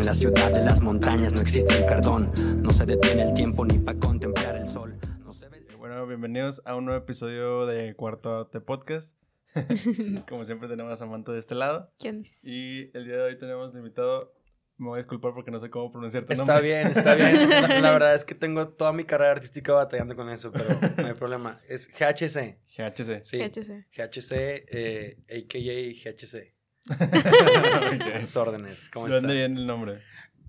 En 0.00 0.06
la 0.06 0.14
ciudad 0.14 0.50
de 0.50 0.64
las 0.64 0.80
montañas 0.80 1.34
no 1.34 1.42
existe 1.42 1.76
el 1.76 1.84
perdón. 1.84 2.32
No 2.62 2.70
se 2.70 2.86
detiene 2.86 3.22
el 3.22 3.34
tiempo 3.34 3.66
ni 3.66 3.78
para 3.78 3.98
contemplar 3.98 4.56
el 4.56 4.66
sol. 4.66 4.96
No 5.24 5.32
se 5.34 5.48
ve 5.50 5.58
el- 5.58 5.76
Bueno, 5.76 6.06
bienvenidos 6.06 6.62
a 6.64 6.74
un 6.74 6.86
nuevo 6.86 6.98
episodio 7.02 7.66
de 7.66 7.94
Cuarto 7.94 8.38
Arte 8.40 8.60
Podcast. 8.62 9.14
Como 10.28 10.44
siempre 10.46 10.68
tenemos 10.68 10.90
a 10.92 10.96
Samantha 10.96 11.32
de 11.32 11.38
este 11.40 11.54
lado. 11.54 11.92
¿Quién 11.98 12.22
es? 12.22 12.42
Y 12.44 12.90
el 12.94 13.04
día 13.04 13.16
de 13.16 13.22
hoy 13.24 13.38
tenemos 13.38 13.74
de 13.74 13.80
invitado, 13.80 14.32
me 14.78 14.86
voy 14.88 14.94
a 15.00 15.02
disculpar 15.02 15.34
porque 15.34 15.50
no 15.50 15.60
sé 15.60 15.68
cómo 15.68 15.92
pronunciar 15.92 16.22
tu 16.24 16.32
Está 16.32 16.44
nombre. 16.46 16.66
bien, 16.66 16.86
está 16.86 17.14
bien. 17.14 17.50
La, 17.50 17.80
la 17.80 17.90
verdad 17.90 18.14
es 18.14 18.24
que 18.24 18.34
tengo 18.34 18.68
toda 18.68 18.92
mi 18.94 19.04
carrera 19.04 19.32
artística 19.32 19.74
batallando 19.74 20.16
con 20.16 20.30
eso, 20.30 20.50
pero 20.50 20.80
no 20.96 21.06
hay 21.06 21.14
problema. 21.14 21.60
Es 21.68 21.88
GHC. 21.88 22.56
GHC. 22.74 23.22
Sí. 23.22 23.38
GHC. 23.38 23.86
GHC, 23.92 24.32
eh, 24.32 25.18
a.k.a. 25.28 26.12
GHC. 26.14 26.54
Ok. 27.00 28.20
Sus 28.20 28.36
órdenes. 28.36 28.90
¿Cómo 28.90 29.06
¿De 29.06 29.14
dónde 29.14 29.34
viene 29.34 29.60
el 29.60 29.66
nombre? 29.66 30.02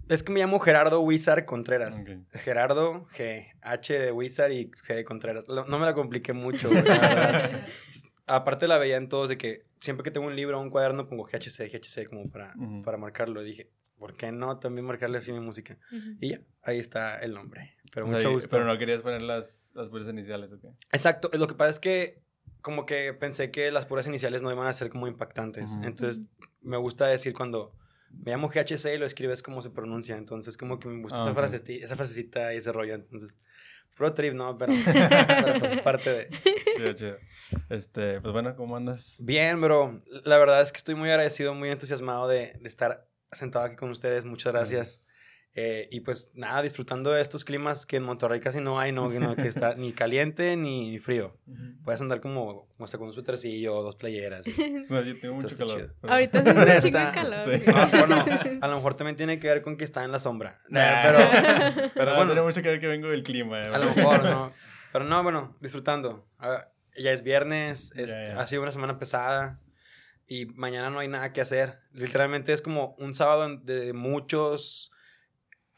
Es 0.09 0.23
que 0.23 0.31
me 0.33 0.39
llamo 0.41 0.59
Gerardo 0.59 0.99
Wizard 1.01 1.45
Contreras. 1.45 2.05
Gerardo, 2.33 3.07
G, 3.15 3.47
H 3.61 3.97
de 3.97 4.11
Wizard 4.11 4.51
y 4.51 4.69
C 4.75 4.93
de 4.95 5.05
Contreras. 5.05 5.45
No 5.47 5.79
me 5.79 5.85
la 5.85 5.93
compliqué 5.93 6.33
mucho. 6.33 6.69
Aparte 8.27 8.67
la 8.67 8.77
veía 8.77 8.97
en 8.97 9.09
todos 9.09 9.29
de 9.29 9.37
que 9.37 9.65
siempre 9.79 10.03
que 10.03 10.11
tengo 10.11 10.27
un 10.27 10.35
libro 10.35 10.57
o 10.59 10.61
un 10.61 10.69
cuaderno 10.69 11.07
pongo 11.07 11.23
GHC, 11.23 11.69
GHC 11.71 12.07
como 12.09 12.29
para, 12.29 12.53
Ujú. 12.57 12.81
para 12.81 12.97
marcarlo. 12.97 13.41
Y 13.41 13.45
dije, 13.45 13.71
¿por 13.97 14.13
qué 14.15 14.31
no 14.31 14.57
también 14.59 14.85
marcarle 14.85 15.17
así 15.17 15.31
mi 15.31 15.39
música? 15.39 15.77
Y 16.19 16.31
ya, 16.31 16.41
ahí 16.61 16.79
está 16.79 17.17
el 17.19 17.33
nombre. 17.33 17.75
Pero 17.93 18.05
O 18.05 18.09
sea, 18.09 18.17
mucho 18.17 18.31
gusto. 18.31 18.49
Pero 18.49 18.65
no 18.65 18.77
querías 18.77 19.01
poner 19.01 19.21
las, 19.21 19.71
las 19.75 19.89
puras 19.89 20.07
iniciales, 20.07 20.51
¿ok? 20.51 20.63
Exacto, 20.91 21.29
lo 21.33 21.47
que 21.47 21.55
pasa 21.55 21.69
es 21.71 21.79
que 21.79 22.21
como 22.61 22.85
que 22.85 23.13
pensé 23.13 23.51
que 23.51 23.71
las 23.71 23.85
puras 23.85 24.07
iniciales 24.07 24.41
no 24.41 24.51
iban 24.51 24.67
a 24.67 24.73
ser 24.73 24.89
como 24.89 25.07
impactantes. 25.07 25.77
Entonces 25.83 26.21
me 26.61 26.77
gusta 26.77 27.07
decir 27.07 27.33
cuando 27.33 27.73
me 28.23 28.31
llamo 28.31 28.49
GHC 28.49 28.93
y 28.93 28.97
lo 28.97 29.05
escribes 29.05 29.41
como 29.41 29.61
se 29.61 29.69
pronuncia. 29.69 30.15
Entonces 30.17 30.57
como 30.57 30.79
que 30.79 30.87
me 30.87 31.01
gusta 31.01 31.17
Ah, 31.19 31.21
esa, 31.21 31.31
ok. 31.31 31.37
fraseci- 31.37 31.83
esa 31.83 31.95
frasecita 31.95 32.53
y 32.53 32.57
ese 32.57 32.71
rollo. 32.71 32.93
Entonces, 32.95 33.35
pro 33.95 34.13
trip, 34.13 34.33
¿no? 34.33 34.57
Pero, 34.57 34.73
pero 34.85 35.59
pues 35.59 35.71
es 35.73 35.79
parte 35.79 36.09
de... 36.09 36.29
Chido, 36.75 36.93
chido. 36.93 37.17
Este, 37.69 38.21
pues 38.21 38.31
bueno, 38.33 38.55
¿cómo 38.55 38.75
andas? 38.77 39.15
Bien, 39.19 39.59
bro. 39.61 40.01
La 40.25 40.37
verdad 40.37 40.61
es 40.61 40.71
que 40.71 40.77
estoy 40.77 40.95
muy 40.95 41.09
agradecido, 41.09 41.53
muy 41.53 41.69
entusiasmado 41.69 42.27
de, 42.27 42.53
de 42.59 42.67
estar 42.67 43.07
sentado 43.31 43.65
aquí 43.65 43.75
con 43.75 43.89
ustedes. 43.91 44.25
Muchas 44.25 44.53
gracias. 44.53 45.07
Eh, 45.53 45.89
y 45.91 45.99
pues 45.99 46.31
nada, 46.33 46.61
disfrutando 46.61 47.11
de 47.11 47.21
estos 47.21 47.43
climas 47.43 47.85
que 47.85 47.97
en 47.97 48.03
Monterrey 48.03 48.39
casi 48.39 48.61
no 48.61 48.79
hay, 48.79 48.93
¿no? 48.93 49.09
Que, 49.09 49.19
no- 49.19 49.35
que 49.35 49.47
está 49.49 49.75
ni 49.75 49.91
caliente 49.91 50.55
ni 50.55 50.97
frío. 50.99 51.35
Puedes 51.83 51.99
andar 52.01 52.21
como, 52.21 52.67
como 52.69 52.85
hasta 52.85 52.97
con 52.97 53.07
un 53.07 53.13
suétercillo 53.13 53.75
o 53.75 53.83
dos 53.83 53.97
playeras. 53.97 54.47
y- 54.47 54.53
No, 54.89 55.01
yo 55.03 55.19
tengo 55.19 55.35
mucho 55.35 55.47
está 55.47 55.57
calor. 55.65 55.75
chido. 55.81 55.93
pero- 55.99 56.13
Ahorita 56.13 56.43
sí 56.43 56.49
es 56.71 56.85
un 56.85 56.91
calor. 56.91 57.41
Sí. 57.41 57.63
Ah, 57.75 57.89
bueno, 57.91 58.25
a 58.61 58.67
lo 58.69 58.75
mejor 58.75 58.93
también 58.93 59.17
tiene 59.17 59.39
que 59.39 59.47
ver 59.49 59.61
con 59.61 59.75
que 59.75 59.83
está 59.83 60.05
en 60.05 60.11
la 60.13 60.19
sombra. 60.19 60.59
Eh, 60.63 60.67
Nah. 60.69 61.01
pero, 61.03 61.89
pero 61.95 62.05
No, 62.11 62.15
bueno, 62.15 62.31
tiene 62.31 62.47
mucho 62.47 62.61
que 62.61 62.69
ver 62.69 62.79
que 62.79 62.87
vengo 62.87 63.09
del 63.09 63.23
clima. 63.23 63.61
eh, 63.61 63.67
a 63.73 63.77
lo 63.77 63.93
mejor, 63.93 64.23
¿no? 64.23 64.53
Pero 64.93 65.03
no, 65.05 65.21
bueno, 65.21 65.57
disfrutando. 65.59 66.25
Ah, 66.39 66.67
Ya 66.97 67.11
es 67.11 67.23
viernes, 67.23 67.91
es- 67.97 68.11
Ya, 68.11 68.27
ya. 68.35 68.39
ha 68.41 68.47
sido 68.47 68.61
una 68.61 68.71
semana 68.71 68.97
pesada 68.99 69.59
y 70.27 70.45
mañana 70.45 70.89
no 70.89 70.99
hay 70.99 71.09
nada 71.09 71.33
que 71.33 71.41
hacer. 71.41 71.79
Literalmente 71.91 72.53
es 72.53 72.61
como 72.61 72.95
un 72.99 73.13
sábado 73.15 73.57
de 73.63 73.91
muchos... 73.91 74.90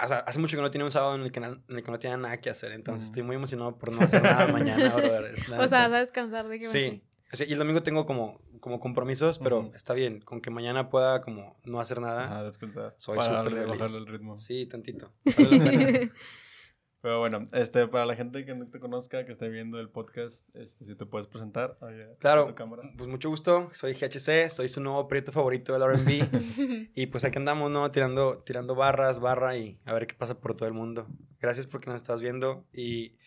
O 0.01 0.07
sea, 0.07 0.19
hace 0.19 0.39
mucho 0.39 0.55
que 0.57 0.61
no 0.61 0.71
tiene 0.71 0.85
un 0.85 0.91
sábado 0.91 1.15
en 1.15 1.21
el 1.21 1.31
que, 1.31 1.39
na- 1.39 1.59
en 1.67 1.75
el 1.77 1.83
que 1.83 1.91
no 1.91 1.99
tiene 1.99 2.17
nada 2.17 2.37
que 2.41 2.49
hacer. 2.49 2.71
Entonces 2.71 3.03
Ujú. 3.03 3.11
estoy 3.11 3.23
muy 3.23 3.35
emocionado 3.35 3.77
por 3.77 3.91
no 3.91 4.01
hacer 4.01 4.21
nada 4.23 4.47
mañana, 4.51 4.95
brother. 4.95 5.33
O 5.33 5.37
sea, 5.37 5.57
vas 5.57 5.73
a 5.73 5.89
descansar 5.99 6.47
de 6.47 6.59
que 6.59 6.65
Sí. 6.65 7.03
Sí, 7.31 7.45
Y 7.47 7.53
el 7.53 7.57
domingo 7.59 7.81
tengo 7.81 8.05
como, 8.05 8.39
como 8.59 8.79
compromisos, 8.79 9.39
pero 9.39 9.71
está 9.73 9.93
bien. 9.95 10.19
Con 10.21 10.39
que 10.39 10.51
mañana 10.51 10.89
pueda 10.89 11.21
como 11.21 11.57
no 11.63 11.79
hacer 11.79 11.99
nada. 11.99 12.37
Ah, 12.39 12.43
descansar. 12.43 12.93
Soy 12.97 13.19
súper 13.19 13.53
feliz. 13.53 13.67
bajarle 13.67 13.97
el 13.97 14.05
ritmo. 14.07 14.37
Sí, 14.37 14.67
tantito. 14.67 15.11
Pero 17.03 17.19
bueno, 17.19 17.43
este, 17.51 17.85
para 17.89 18.05
la 18.05 18.15
gente 18.15 18.45
que 18.45 18.55
no 18.55 18.65
te 18.69 18.79
conozca, 18.79 19.25
que 19.25 19.33
esté 19.33 19.49
viendo 19.49 19.77
el 19.77 19.89
podcast, 19.89 20.41
este, 20.55 20.85
si 20.85 20.95
te 20.95 21.05
puedes 21.05 21.27
presentar. 21.27 21.77
allá 21.81 22.03
en 22.11 22.15
Claro, 22.15 22.47
tu 22.47 22.55
cámara. 22.55 22.81
pues 22.97 23.09
mucho 23.09 23.27
gusto. 23.29 23.69
Soy 23.73 23.91
GHC, 23.93 24.49
soy 24.49 24.69
su 24.69 24.79
nuevo 24.79 25.05
proyecto 25.09 25.33
favorito 25.33 25.73
del 25.73 25.81
R&B. 25.81 26.89
y 26.95 27.05
pues 27.07 27.25
aquí 27.25 27.37
andamos, 27.37 27.69
¿no? 27.71 27.91
Tirando, 27.91 28.37
tirando 28.45 28.73
barras, 28.73 29.19
barra 29.19 29.57
y 29.57 29.81
a 29.83 29.93
ver 29.93 30.07
qué 30.07 30.15
pasa 30.15 30.39
por 30.39 30.55
todo 30.55 30.65
el 30.69 30.73
mundo. 30.73 31.05
Gracias 31.41 31.67
porque 31.67 31.89
nos 31.89 31.97
estás 32.01 32.21
viendo 32.21 32.65
y 32.71 33.17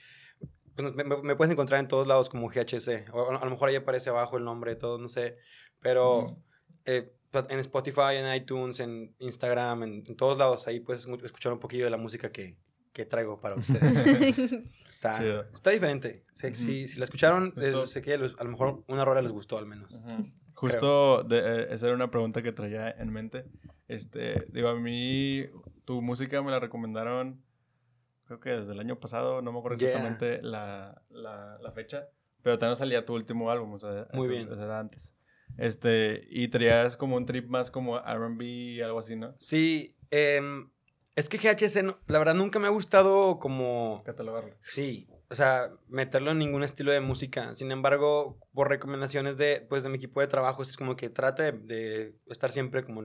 pues, 0.75 0.94
me, 0.94 1.36
puedes 1.36 1.53
encontrar 1.53 1.78
en 1.78 1.86
todos 1.88 2.06
lados 2.06 2.31
como 2.31 2.48
GHC. 2.48 3.10
O 3.12 3.31
a, 3.31 3.36
a 3.36 3.44
lo 3.44 3.50
mejor 3.50 3.69
ahí 3.69 3.76
aparece 3.76 4.09
abajo 4.09 4.38
el 4.38 4.44
nombre, 4.44 4.75
todo, 4.76 4.97
no 4.97 5.09
sé. 5.10 5.36
Pero 5.81 6.38
eh, 6.86 7.12
plat- 7.31 7.50
en 7.50 7.59
Spotify, 7.59 8.15
en 8.16 8.34
iTunes, 8.34 8.81
en 8.81 9.15
Instagram, 9.19 9.82
en, 9.82 10.03
en 10.06 10.16
todos 10.16 10.38
lados, 10.38 10.66
ahí 10.66 10.81
puedes 10.81 11.06
escuchar 11.06 11.53
un 11.53 11.59
poquillo 11.60 11.84
de 11.84 11.91
la 11.91 11.98
música 11.98 12.32
que, 12.32 12.56
que 12.97 13.05
traigo 13.05 13.39
para 13.41 13.57
ustedes. 13.61 14.53
Está, 14.91 15.47
está 15.53 15.71
diferente. 15.71 16.25
Sí, 16.34 16.47
Ujú. 16.47 16.57
si, 16.57 16.89
si 16.89 16.99
la 16.99 17.05
escucharon, 17.05 17.53
eh, 17.59 17.75
sé 17.84 18.01
que 18.01 18.15
a 18.15 18.17
lo 18.19 18.51
mejor 18.51 18.83
una 18.89 19.05
rola 19.05 19.21
les 19.21 19.33
gustó 19.33 19.59
al 19.59 19.67
menos. 19.67 19.93
Ujú. 20.03 20.31
Justo 20.55 21.23
de, 21.23 21.39
eh, 21.39 21.67
esa 21.73 21.87
era 21.87 21.95
una 21.95 22.11
pregunta 22.11 22.41
que 22.43 22.53
traía 22.53 22.91
en 22.91 23.12
mente. 23.12 23.45
Este, 23.89 24.47
digo, 24.49 24.69
a 24.71 24.75
mí 24.75 25.45
tu 25.84 26.01
música 26.01 26.41
me 26.41 26.51
la 26.51 26.59
recomendaron, 26.59 27.43
creo 28.27 28.41
que 28.41 28.51
desde 28.51 28.73
el 28.73 28.81
año 28.81 28.99
pasado, 28.99 29.43
no 29.43 29.53
me 29.53 29.59
acuerdo 29.59 29.77
Yeah. 29.78 29.89
exactamente 29.91 30.41
la, 30.43 31.03
la, 31.11 31.59
la 31.61 31.73
fecha, 31.73 32.09
pero 32.43 32.59
también 32.59 32.77
salía 32.78 33.05
tu 33.05 33.15
último 33.15 33.51
álbum, 33.51 33.75
o 33.75 33.78
sea, 33.78 34.09
Muy 34.15 34.27
eso- 34.28 34.34
bien. 34.34 34.43
eso 34.51 34.65
era 34.65 34.81
antes. 34.81 35.15
Este, 35.59 36.27
y 36.31 36.49
traías 36.49 36.97
como 36.97 37.17
un 37.17 37.27
trip 37.27 37.47
más 37.49 37.71
como 37.71 37.99
R&B, 37.99 38.83
algo 38.83 38.99
así, 38.99 39.15
¿no? 39.15 39.34
Sí, 39.39 39.95
em, 40.11 40.71
es 41.16 41.28
que 41.28 41.38
GHC, 41.38 41.82
no- 41.82 41.99
la 42.06 42.19
verdad, 42.19 42.34
nunca 42.34 42.59
me 42.59 42.66
ha 42.66 42.71
gustado 42.71 43.38
como... 43.41 44.03
Catalogarlo. 44.06 44.54
Sí, 44.62 45.09
o 45.28 45.34
sea, 45.34 45.71
meterlo 45.88 46.31
en 46.31 46.38
ningún 46.38 46.62
estilo 46.62 46.93
de 46.93 47.00
música. 47.00 47.53
Sin 47.54 47.72
embargo, 47.72 48.38
por 48.54 48.69
recomendaciones 48.69 49.37
de, 49.37 49.66
pues, 49.69 49.82
de 49.82 49.88
mi 49.88 49.97
equipo 49.97 50.21
de 50.21 50.28
trabajo, 50.28 50.62
es 50.62 50.77
como 50.77 50.94
que 50.94 51.09
trate 51.10 51.50
de 51.53 52.15
estar 52.28 52.53
siempre 52.53 52.84
como 52.84 53.03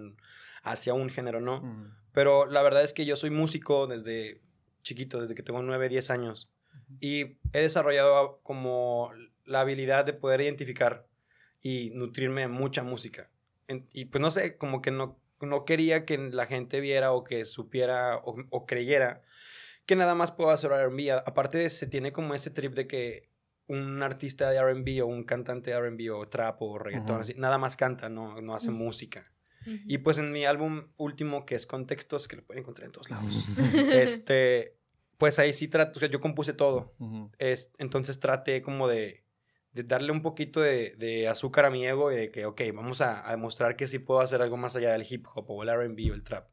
hacia 0.64 0.94
un 0.94 1.10
género, 1.10 1.40
¿no? 1.42 1.62
Pero 2.14 2.46
la 2.46 2.62
verdad 2.62 2.84
es 2.84 2.94
que 2.94 3.06
yo 3.06 3.16
soy 3.16 3.30
músico 3.32 3.88
desde 3.88 4.42
chiquito, 4.84 5.20
desde 5.22 5.34
que 5.34 5.44
tengo 5.44 5.62
9, 5.62 5.90
10 5.90 6.10
años. 6.12 6.50
Y 7.00 7.38
he 7.54 7.62
desarrollado 7.62 8.40
como 8.44 9.12
la 9.46 9.62
habilidad 9.62 10.06
de 10.06 10.14
poder 10.14 10.42
identificar 10.42 11.08
y 11.62 11.92
nutrirme 11.96 12.42
de 12.42 12.48
mucha 12.50 12.84
música. 12.84 13.30
En- 13.68 13.88
y 13.94 14.06
pues 14.06 14.22
no 14.22 14.30
sé, 14.32 14.58
como 14.58 14.82
que 14.82 14.92
no, 14.92 15.18
no 15.42 15.66
quería 15.66 16.06
que 16.06 16.18
la 16.18 16.46
gente 16.46 16.80
viera 16.80 17.12
o 17.12 17.24
que 17.24 17.46
supiera 17.46 18.18
o, 18.18 18.36
o 18.50 18.66
creyera 18.66 19.22
que 19.86 19.96
nada 19.96 20.16
más 20.16 20.32
puedo 20.32 20.52
hacer 20.52 20.72
R&B. 20.72 21.12
Aparte 21.12 21.70
se 21.70 21.88
tiene 21.88 22.12
como 22.12 22.34
ese 22.34 22.50
trip 22.50 22.74
de 22.74 22.88
que 22.88 23.30
un 23.68 24.02
artista 24.04 24.50
de 24.50 24.58
R&B 24.58 25.02
o 25.02 25.08
un 25.08 25.24
cantante 25.24 25.72
de 25.72 25.78
R&B 25.78 26.12
o 26.12 26.28
trap 26.28 26.62
o 26.62 26.78
reggaetón, 26.78 27.22
así, 27.22 27.34
nada 27.38 27.58
más 27.58 27.78
canta, 27.78 28.10
no, 28.10 28.42
no 28.42 28.56
hace 28.56 28.72
música. 28.72 29.32
Y 29.66 30.00
pues 30.00 30.18
en 30.18 30.32
mi 30.32 30.44
álbum 30.46 30.88
último, 30.98 31.46
que 31.46 31.54
es 31.54 31.68
Contextos, 31.68 32.28
que 32.28 32.38
lo 32.38 32.44
pueden 32.44 32.64
encontrar 32.64 32.88
en 32.88 32.92
todos 32.94 33.12
lados, 33.12 33.48
este, 33.92 34.78
pues 35.18 35.38
ahí 35.38 35.54
sí 35.54 35.68
trato, 35.68 35.98
o 35.98 36.00
sea, 36.00 36.10
yo 36.10 36.20
compuse 36.20 36.54
todo. 36.54 36.96
Es, 37.38 37.72
entonces 37.78 38.20
traté 38.20 38.62
como 38.62 38.88
de, 38.88 39.21
de 39.74 39.84
darle 39.84 40.12
un 40.12 40.22
poquito 40.22 40.60
de, 40.62 40.96
de 40.98 41.28
azúcar 41.28 41.66
a 41.66 41.70
mi 41.70 41.86
ego 41.86 42.12
y 42.12 42.16
de 42.16 42.32
que, 42.32 42.46
ok, 42.46 42.62
vamos 42.74 43.02
a, 43.02 43.28
a 43.28 43.32
demostrar 43.32 43.76
que 43.76 43.88
sí 43.88 44.00
puedo 44.00 44.20
hacer 44.20 44.42
algo 44.42 44.58
más 44.58 44.76
allá 44.76 44.92
del 44.92 45.06
hip 45.10 45.26
hop 45.34 45.50
o 45.50 45.64
el 45.64 45.70
RB 45.70 46.12
o 46.12 46.14
el 46.14 46.24
trap. 46.24 46.48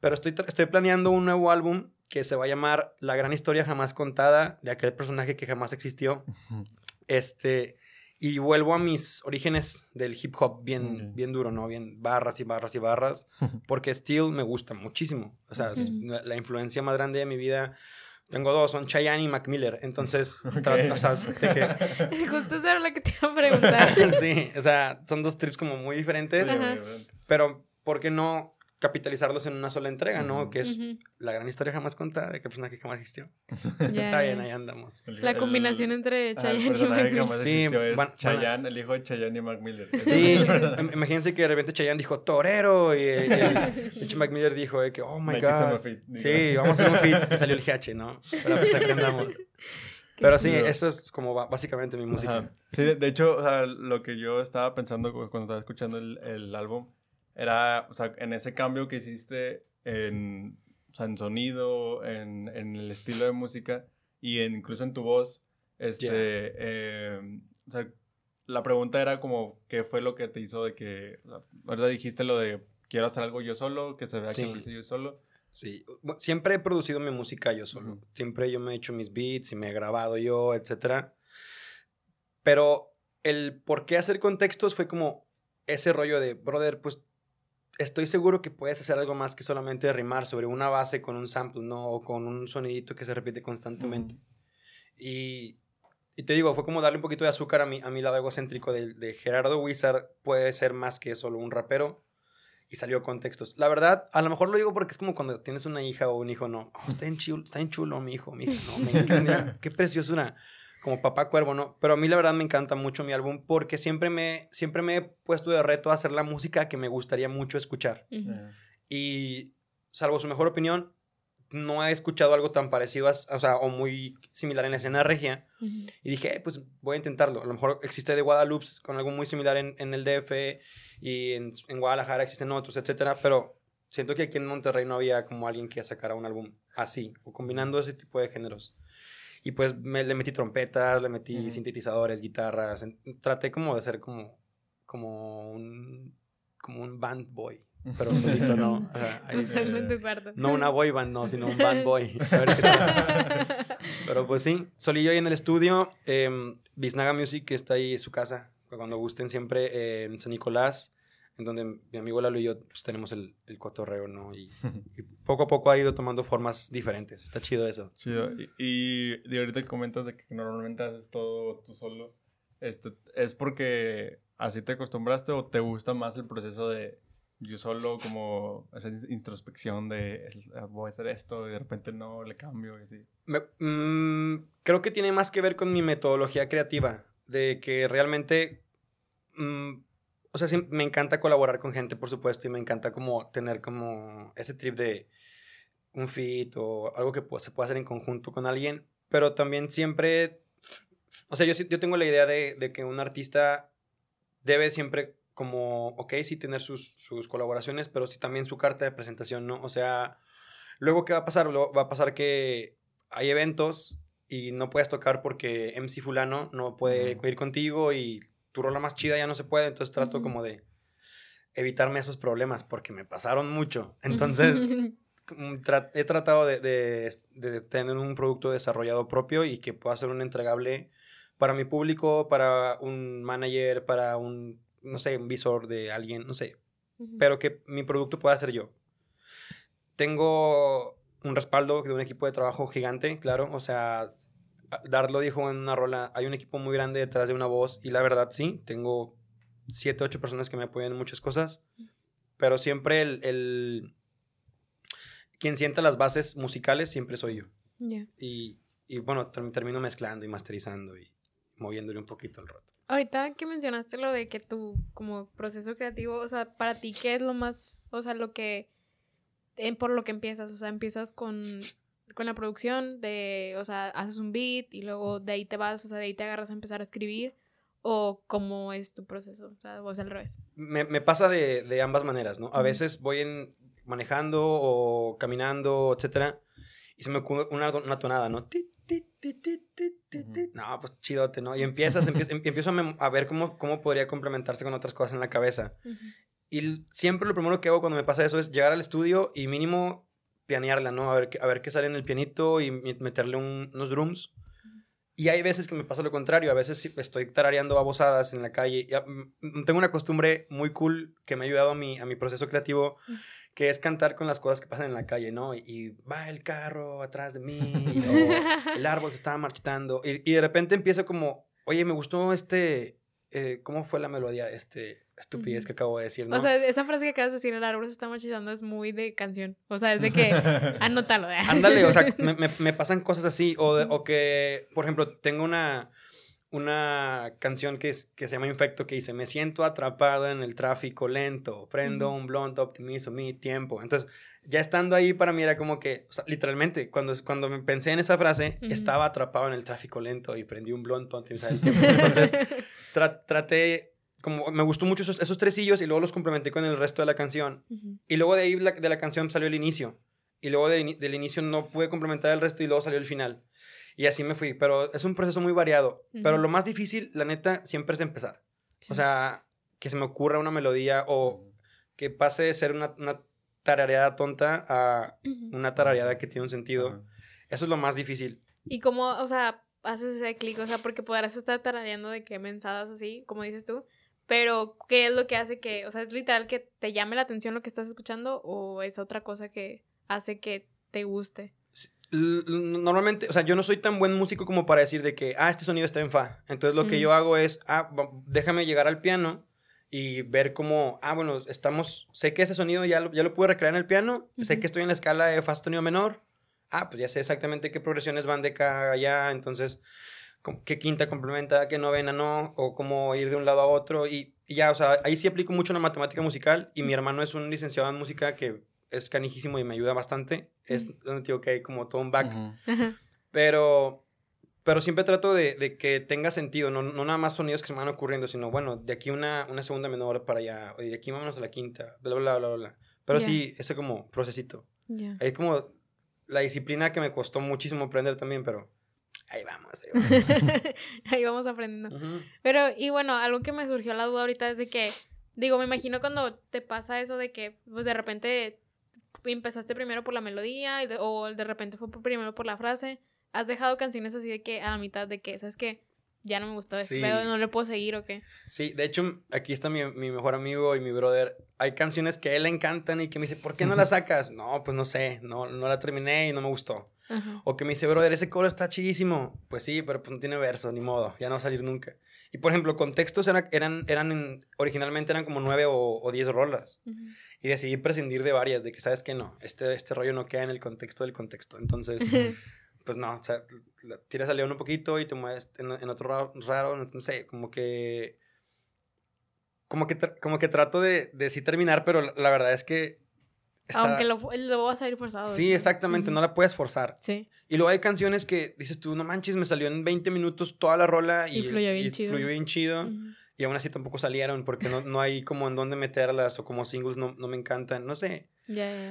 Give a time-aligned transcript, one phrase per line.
[0.00, 3.64] Pero estoy, estoy planeando un nuevo álbum que se va a llamar La gran historia
[3.64, 6.24] jamás contada de aquel personaje que jamás existió.
[7.06, 7.76] Este,
[8.18, 11.66] y vuelvo a mis orígenes del hip hop bien, bien duro, ¿no?
[11.68, 13.28] Bien barras y barras y barras,
[13.66, 15.38] porque Steel me gusta muchísimo.
[15.48, 17.76] O sea, es la influencia más grande de mi vida.
[18.30, 19.78] Tengo dos, son Chayanne y Mac Miller.
[19.82, 20.54] Entonces, Ok.
[20.54, 24.14] tra- o sea, de que- Justo eso era lo que te iba a preguntar.
[24.20, 26.66] sí, o sea, son dos trips como muy diferentes, Sí, Ajá.
[26.70, 27.24] muy diferentes.
[27.26, 30.40] pero ¿por qué no capitalizarlos en una sola entrega, no?
[30.42, 30.50] Ujú.
[30.50, 30.98] Que es Ujú.
[31.18, 33.28] la gran historia jamás contada de aquel personaje que jamás existió.
[33.92, 35.06] Ya, Está bien, ahí andamos.
[35.06, 38.14] El- La el- combinación entre ajá, el Chayanne y personaje Mac que más Sí, van-
[38.16, 39.88] Chayanne, el hijo de Chayanne y Mac Miller.
[40.02, 44.54] Sí, im- imagínense que de repente Chayanne dijo torero y, y el pinche Mac Miller
[44.54, 45.80] dijo de que, oh my Make god.
[45.80, 46.00] fit.
[46.16, 47.32] Sí, vamos a hacer un fit.
[47.32, 48.20] Y salió el GH, ¿no?
[48.30, 49.28] Pues andamos.
[50.18, 52.38] Pero sí, eso es como básicamente mi música.
[52.38, 52.48] Ajá.
[52.72, 56.18] Sí, de, hecho, o sea, lo que yo estaba pensando cu- cuando estaba escuchando el,
[56.18, 56.88] el álbum
[57.40, 60.58] era, o sea, en ese cambio que hiciste en,
[60.90, 63.86] o sea, en sonido, en, en el estilo de música
[64.20, 65.42] y en- incluso en tu voz.
[65.78, 66.12] Este, Ya.
[66.14, 67.20] eh,
[67.66, 67.88] o sea,
[68.46, 71.86] la pregunta era como, ¿qué fue lo que te hizo de que, o sea, ahorita
[71.86, 74.42] dijiste lo de, quiero hacer algo yo solo, que se vea Sí.
[74.44, 75.22] que lo hice yo solo?
[75.52, 75.84] Sí,
[76.18, 77.94] siempre he producido mi música yo solo.
[77.94, 78.06] Ujú.
[78.12, 81.14] Siempre yo me he hecho mis beats y me he grabado yo, etcétera.
[82.42, 85.26] Pero el por qué hacer contextos fue como
[85.66, 87.02] ese rollo de, brother, pues
[87.80, 91.26] estoy seguro que puedes hacer algo más que solamente rimar sobre una base con un
[91.26, 91.86] sample, ¿no?
[91.88, 94.16] O con un sonidito que se repite constantemente.
[94.96, 95.58] Y,
[96.16, 98.16] y te digo, fue como darle un poquito de azúcar a mi, a mi lado
[98.16, 100.06] egocéntrico de, de Gerardo Wizard.
[100.22, 102.04] Puede ser más que solo un rapero.
[102.72, 103.56] Y salió contextos.
[103.58, 106.14] La verdad, a lo mejor lo digo porque es como cuando tienes una hija o
[106.16, 106.70] un hijo, no.
[106.74, 108.78] "Oh, está bien chulo, está bien chulo mi hijo, mi hija, no.
[108.84, 110.36] Me encanta, qué preciosura.
[110.82, 111.76] Como papá cuervo, ¿no?
[111.80, 114.96] Pero a mí la verdad me encanta mucho mi álbum porque siempre me, siempre me
[114.96, 118.06] he puesto de reto a hacer la música que me gustaría mucho escuchar.
[118.10, 118.52] Eh,
[118.88, 119.54] Y
[119.92, 120.92] salvo su mejor opinión,
[121.50, 125.02] no he escuchado algo tan parecido, a, o sea, o muy similar en la escena
[125.02, 125.46] regia.
[126.02, 127.42] Y dije, "Eh, pues voy a intentarlo.
[127.42, 130.60] A lo mejor existe de Guadalupe con algo muy similar en, en el DF
[131.00, 133.16] y en, en Guadalajara existen otros, etcétera.
[133.22, 137.12] Pero siento que aquí en Monterrey no había como alguien que sacara un álbum así,
[137.24, 138.76] o combinando ese tipo de géneros.
[139.42, 142.82] Y pues me, le metí trompetas, le metí sintetizadores, guitarras.
[142.82, 144.38] en- traté como de ser como,
[144.86, 146.14] como un,
[146.60, 147.62] como un band boy,
[147.96, 148.90] pero solito, ¿no?
[148.94, 150.32] Ajá, ahí- Solo en tu cuarto.
[150.34, 152.18] no una boy band, no, sino un band boy.
[152.30, 153.46] A ver qué tal.
[154.06, 155.88] Pero pues sí, solillo ahí en el estudio.
[156.06, 156.28] Eh,
[156.76, 158.50] Biznaga Music, que está ahí en su casa.
[158.68, 160.94] Cuando gusten siempre eh, en San Nicolás,
[161.40, 164.32] en donde mi amigo Lalo y yo pues, tenemos el, el cotorreo, ¿no?
[164.34, 164.48] Y,
[164.96, 167.24] y poco a poco ha ido tomando formas diferentes.
[167.24, 167.92] Está chido eso.
[167.96, 168.30] Chido.
[168.32, 172.14] Y, y de ahorita que comentas de que normalmente haces todo tú solo.
[172.60, 177.00] Este, ¿Es porque así te acostumbraste o te gusta más el proceso de
[177.42, 182.22] yo solo como hacer introspección de ah, voy a hacer esto y de repente no,
[182.22, 183.02] le cambio y así?
[183.24, 188.62] Me- mm, creo que tiene más que ver con mi metodología creativa, de que realmente,
[189.36, 189.72] mm,
[190.32, 193.60] o sea, sí, me encanta colaborar con gente, por supuesto, y me encanta como tener
[193.60, 195.08] como ese trip de
[195.92, 200.40] un fit o algo que se pueda hacer en conjunto con alguien, pero también siempre,
[201.28, 203.70] o sea, yo, yo tengo la idea de, de que un artista
[204.42, 208.92] debe siempre como, ok, sí tener sus, sus colaboraciones, pero sí también su carta de
[208.92, 209.60] presentación, ¿no?
[209.62, 210.18] O sea,
[210.78, 211.46] luego, ¿qué va a pasar?
[211.46, 212.76] Luego va a pasar que
[213.08, 218.20] hay eventos y no puedes tocar porque MC fulano no puede ir contigo y
[218.52, 220.64] tu rola más chida ya no se puede, entonces trato como de
[221.54, 223.96] evitarme esos problemas porque me pasaron mucho.
[224.02, 224.60] Entonces,
[225.26, 230.08] tra- he tratado de, de- de tener un producto desarrollado propio y que pueda ser
[230.08, 230.90] un entregable
[231.38, 236.34] para mi público, para un manager, para un, no sé, un visor de alguien, no
[236.34, 236.56] sé,
[237.18, 238.70] pero que mi producto pueda ser yo.
[239.96, 244.08] Tengo un respaldo de un equipo de trabajo gigante, claro, o sea,
[244.88, 247.80] Dart lo dijo en una rola, hay un equipo muy grande detrás de una voz
[247.82, 249.16] y la verdad sí, tengo
[249.68, 251.62] siete, ocho personas que me apoyan en muchas cosas,
[252.36, 253.94] pero siempre el, el-
[255.38, 257.44] quien sienta las bases musicales siempre soy yo.
[257.78, 258.06] Ya.
[258.18, 258.58] Y,
[258.88, 261.08] y bueno, term- termino mezclando y masterizando y
[261.56, 262.74] moviéndole un poquito el rato.
[262.88, 267.14] Ahorita que mencionaste lo de que tu como proceso creativo, o sea, para ti, ¿qué
[267.14, 268.68] es lo más, o sea, lo que,
[269.56, 270.50] eh, por lo que empiezas?
[270.50, 271.60] O sea, empiezas con,
[272.14, 275.84] con la producción de, o sea, haces un beat y luego de ahí te vas,
[275.84, 277.34] o sea, de ahí te agarras a empezar a escribir,
[277.82, 280.38] o cómo es tu proceso, o sea, es al revés.
[280.54, 282.46] me, me pasa de, de ambas maneras, ¿no?
[282.48, 282.62] A Ujú.
[282.64, 283.54] veces voy en,
[283.86, 286.40] manejando o caminando, etcétera,
[286.96, 288.44] y se me ocurre una, una tonada, ¿no?
[288.44, 290.50] Ti, ti, ti.
[290.52, 291.54] No, pues chidote, ¿no?
[291.56, 295.14] Y empiezas, empie- em- empiezo a, a ver cómo, cómo podría complementarse con otras cosas
[295.14, 295.74] en la cabeza.
[296.48, 299.30] Y l- siempre lo primero que hago cuando me pasa eso es llegar al estudio
[299.34, 300.09] y mínimo
[300.50, 301.12] pianearla, ¿no?
[301.12, 304.32] A ver, a ver qué sale en el pianito y me- meterle un- unos drums.
[305.14, 308.50] Y hay veces que me pasa lo contrario, a veces estoy tarareando babosadas en la
[308.52, 308.86] calle.
[308.88, 312.04] Y, ah, mm, tengo una costumbre muy cool que me ha ayudado a mi, a
[312.06, 312.96] mi proceso creativo,
[313.54, 315.54] que es cantar con las cosas que pasan en la calle, ¿no?
[315.54, 317.60] Y, y va el carro atrás de mí,
[318.72, 320.00] o el árbol se estaba marchitando.
[320.04, 322.98] Y, y de repente empiezo como, oye, me gustó este,
[323.30, 326.36] eh, ¿cómo fue la melodía este estupidez que acabo de decir, no?
[326.36, 328.92] O sea, esa frase que acabas de decir, el árbol se está marchitando, es muy
[328.92, 329.56] de canción.
[329.68, 330.30] O sea, es de que,
[330.80, 331.30] anótalo.
[331.30, 331.36] ¿eh?
[331.48, 333.54] Ándale, o sea, me, me- me pasan cosas así.
[333.58, 335.90] O, de- o que, por ejemplo, tengo una,
[336.50, 340.54] una canción que, es, que se llama Infecto que dice: Me siento atrapado en el
[340.54, 343.82] tráfico lento, prendo un blunt, optimizo mi tiempo.
[343.82, 344.08] Entonces,
[344.44, 347.92] ya estando ahí para mí era como que, o sea, literalmente, cuando, cuando me pensé
[347.92, 351.52] en esa frase, estaba atrapado en el tráfico lento y prendí un blunt para optimizar
[351.52, 351.84] el tiempo.
[351.84, 352.32] Entonces,
[352.94, 353.89] tra- traté
[354.22, 357.06] como me gustó mucho esos, esos tresillos y luego los complementé con el resto de
[357.06, 357.64] la canción.
[357.70, 357.98] Ujú.
[358.08, 359.98] Y luego de ahí la- de la canción salió el inicio.
[360.40, 363.42] Y luego de del inicio no pude complementar el resto y luego salió el final.
[363.96, 364.54] Y así me fui.
[364.54, 366.06] Pero es un proceso muy variado.
[366.12, 366.42] Pero Ujú.
[366.42, 368.42] lo más difícil, la neta, siempre es empezar.
[368.80, 368.92] Sí.
[368.92, 369.44] O sea,
[369.78, 371.46] que se me ocurra una melodía o
[371.96, 373.20] que pase de ser una, una
[373.62, 375.56] tarareada tonta a Ujú.
[375.56, 377.04] una tarareada que tiene un sentido.
[377.50, 378.42] Eso es lo más difícil.
[378.64, 382.38] Y cómo, o sea, haces ese clic, o sea, porque podrás estar tarareando de que
[382.38, 383.84] mensadas así, como dices tú,
[384.30, 387.22] pero ¿qué es lo que hace que, o sea, es literal que te llame la
[387.22, 391.52] atención lo que estás escuchando o es otra cosa que hace que te guste?
[392.12, 395.50] Normalmente, o sea, yo no soy tan buen músico como para decir de que, ah,
[395.50, 396.44] este sonido está en fa.
[396.46, 397.90] Entonces lo que yo hago es, ah,
[398.26, 399.44] déjame llegar al piano
[399.90, 403.48] y ver cómo, ah, bueno, estamos, sé que ese sonido ya lo, ya lo pude
[403.48, 406.22] recrear en el piano, sé que estoy en la escala de fa sostenido menor,
[406.70, 409.80] ah, pues ya sé exactamente qué progresiones van de acá a allá, entonces,
[410.64, 414.34] qué quinta complementa, qué novena no, o cómo ir de un lado a otro, y,
[414.46, 417.34] y ya, o sea, ahí sí aplico mucho la matemática musical, y mi hermano es
[417.34, 421.50] un licenciado en música que es canijísimo y me ayuda bastante, es donde digo que
[421.50, 422.54] hay como todo un back, Ujú.
[422.66, 422.94] Ajá.
[423.30, 424.04] pero,
[424.62, 427.72] pero siempre trato de, de que tenga sentido, no, no nada más sonidos que se
[427.72, 430.94] me van ocurriendo, sino bueno, de aquí una, una segunda menor para allá, y de
[430.96, 432.76] aquí vámonos a la quinta, bla, bla, bla, bla, bla.
[433.04, 433.26] Pero Ya.
[433.26, 434.66] sí, ese como procesito.
[434.88, 435.16] Ya.
[435.20, 435.72] Hay como
[436.26, 438.70] la disciplina que me costó muchísimo aprender también, pero
[439.30, 439.82] ahí vamos.
[439.82, 440.10] Ahí vamos.
[441.10, 441.96] Ahí vamos aprendiendo.
[442.42, 444.92] Pero, y bueno, algo que me surgió la duda ahorita es de que,
[445.34, 448.58] digo, me imagino cuando te pasa eso de que, pues de repente
[449.24, 453.00] empezaste primero por la melodía y de- o de repente fue primero por la frase,
[453.32, 455.82] has dejado canciones así de que a la mitad de que, ¿sabes qué?
[456.22, 457.00] Ya no me gustó este Sí.
[457.00, 458.22] pedo, no le puedo seguir o qué.
[458.46, 461.36] Sí, de hecho, aquí está mi, mi mejor amigo y mi brother.
[461.58, 463.86] Hay canciones que a él le encantan y que me dice, ¿por qué no la
[463.86, 464.30] sacas?
[464.30, 466.92] No, pues no sé, no, no la terminé y no me gustó.
[467.08, 467.40] Ajá.
[467.44, 469.42] O que me dice, brother, ese coro está chidísimo.
[469.48, 471.96] Pues sí, pero pues no tiene verso, ni modo, ya no va a salir nunca.
[472.32, 476.28] Y por ejemplo, contextos era- eran, eran en- originalmente eran como nueve o, o diez
[476.28, 476.82] rolas.
[476.86, 476.98] Ujú.
[477.40, 480.42] Y decidí prescindir de varias, de que sabes que no, este, este rollo no queda
[480.44, 481.58] en el contexto del contexto.
[481.58, 481.98] Entonces,
[482.84, 483.42] pues no, o sea,
[484.08, 487.26] tiras al león un poquito y te mueves en, en otro raro, raro, no sé,
[487.26, 488.18] como que...
[489.68, 492.96] Como que, como que trato de, de sí terminar, pero la, la verdad es que...
[493.68, 495.32] está- Aunque lo, lo va a salir forzado.
[495.32, 496.96] Sí, exactamente, no la puedes forzar.
[497.00, 497.28] Sí.
[497.48, 500.76] Y luego hay canciones que dices tú, no manches, me salió en 20 minutos toda
[500.76, 502.10] la rola y, Y fluyó bien chido.
[502.10, 502.88] fluyó bien chido.
[503.36, 506.64] Y aún así tampoco salieron porque no, no hay como en dónde meterlas o como
[506.64, 508.26] singles no, no me encantan, no sé.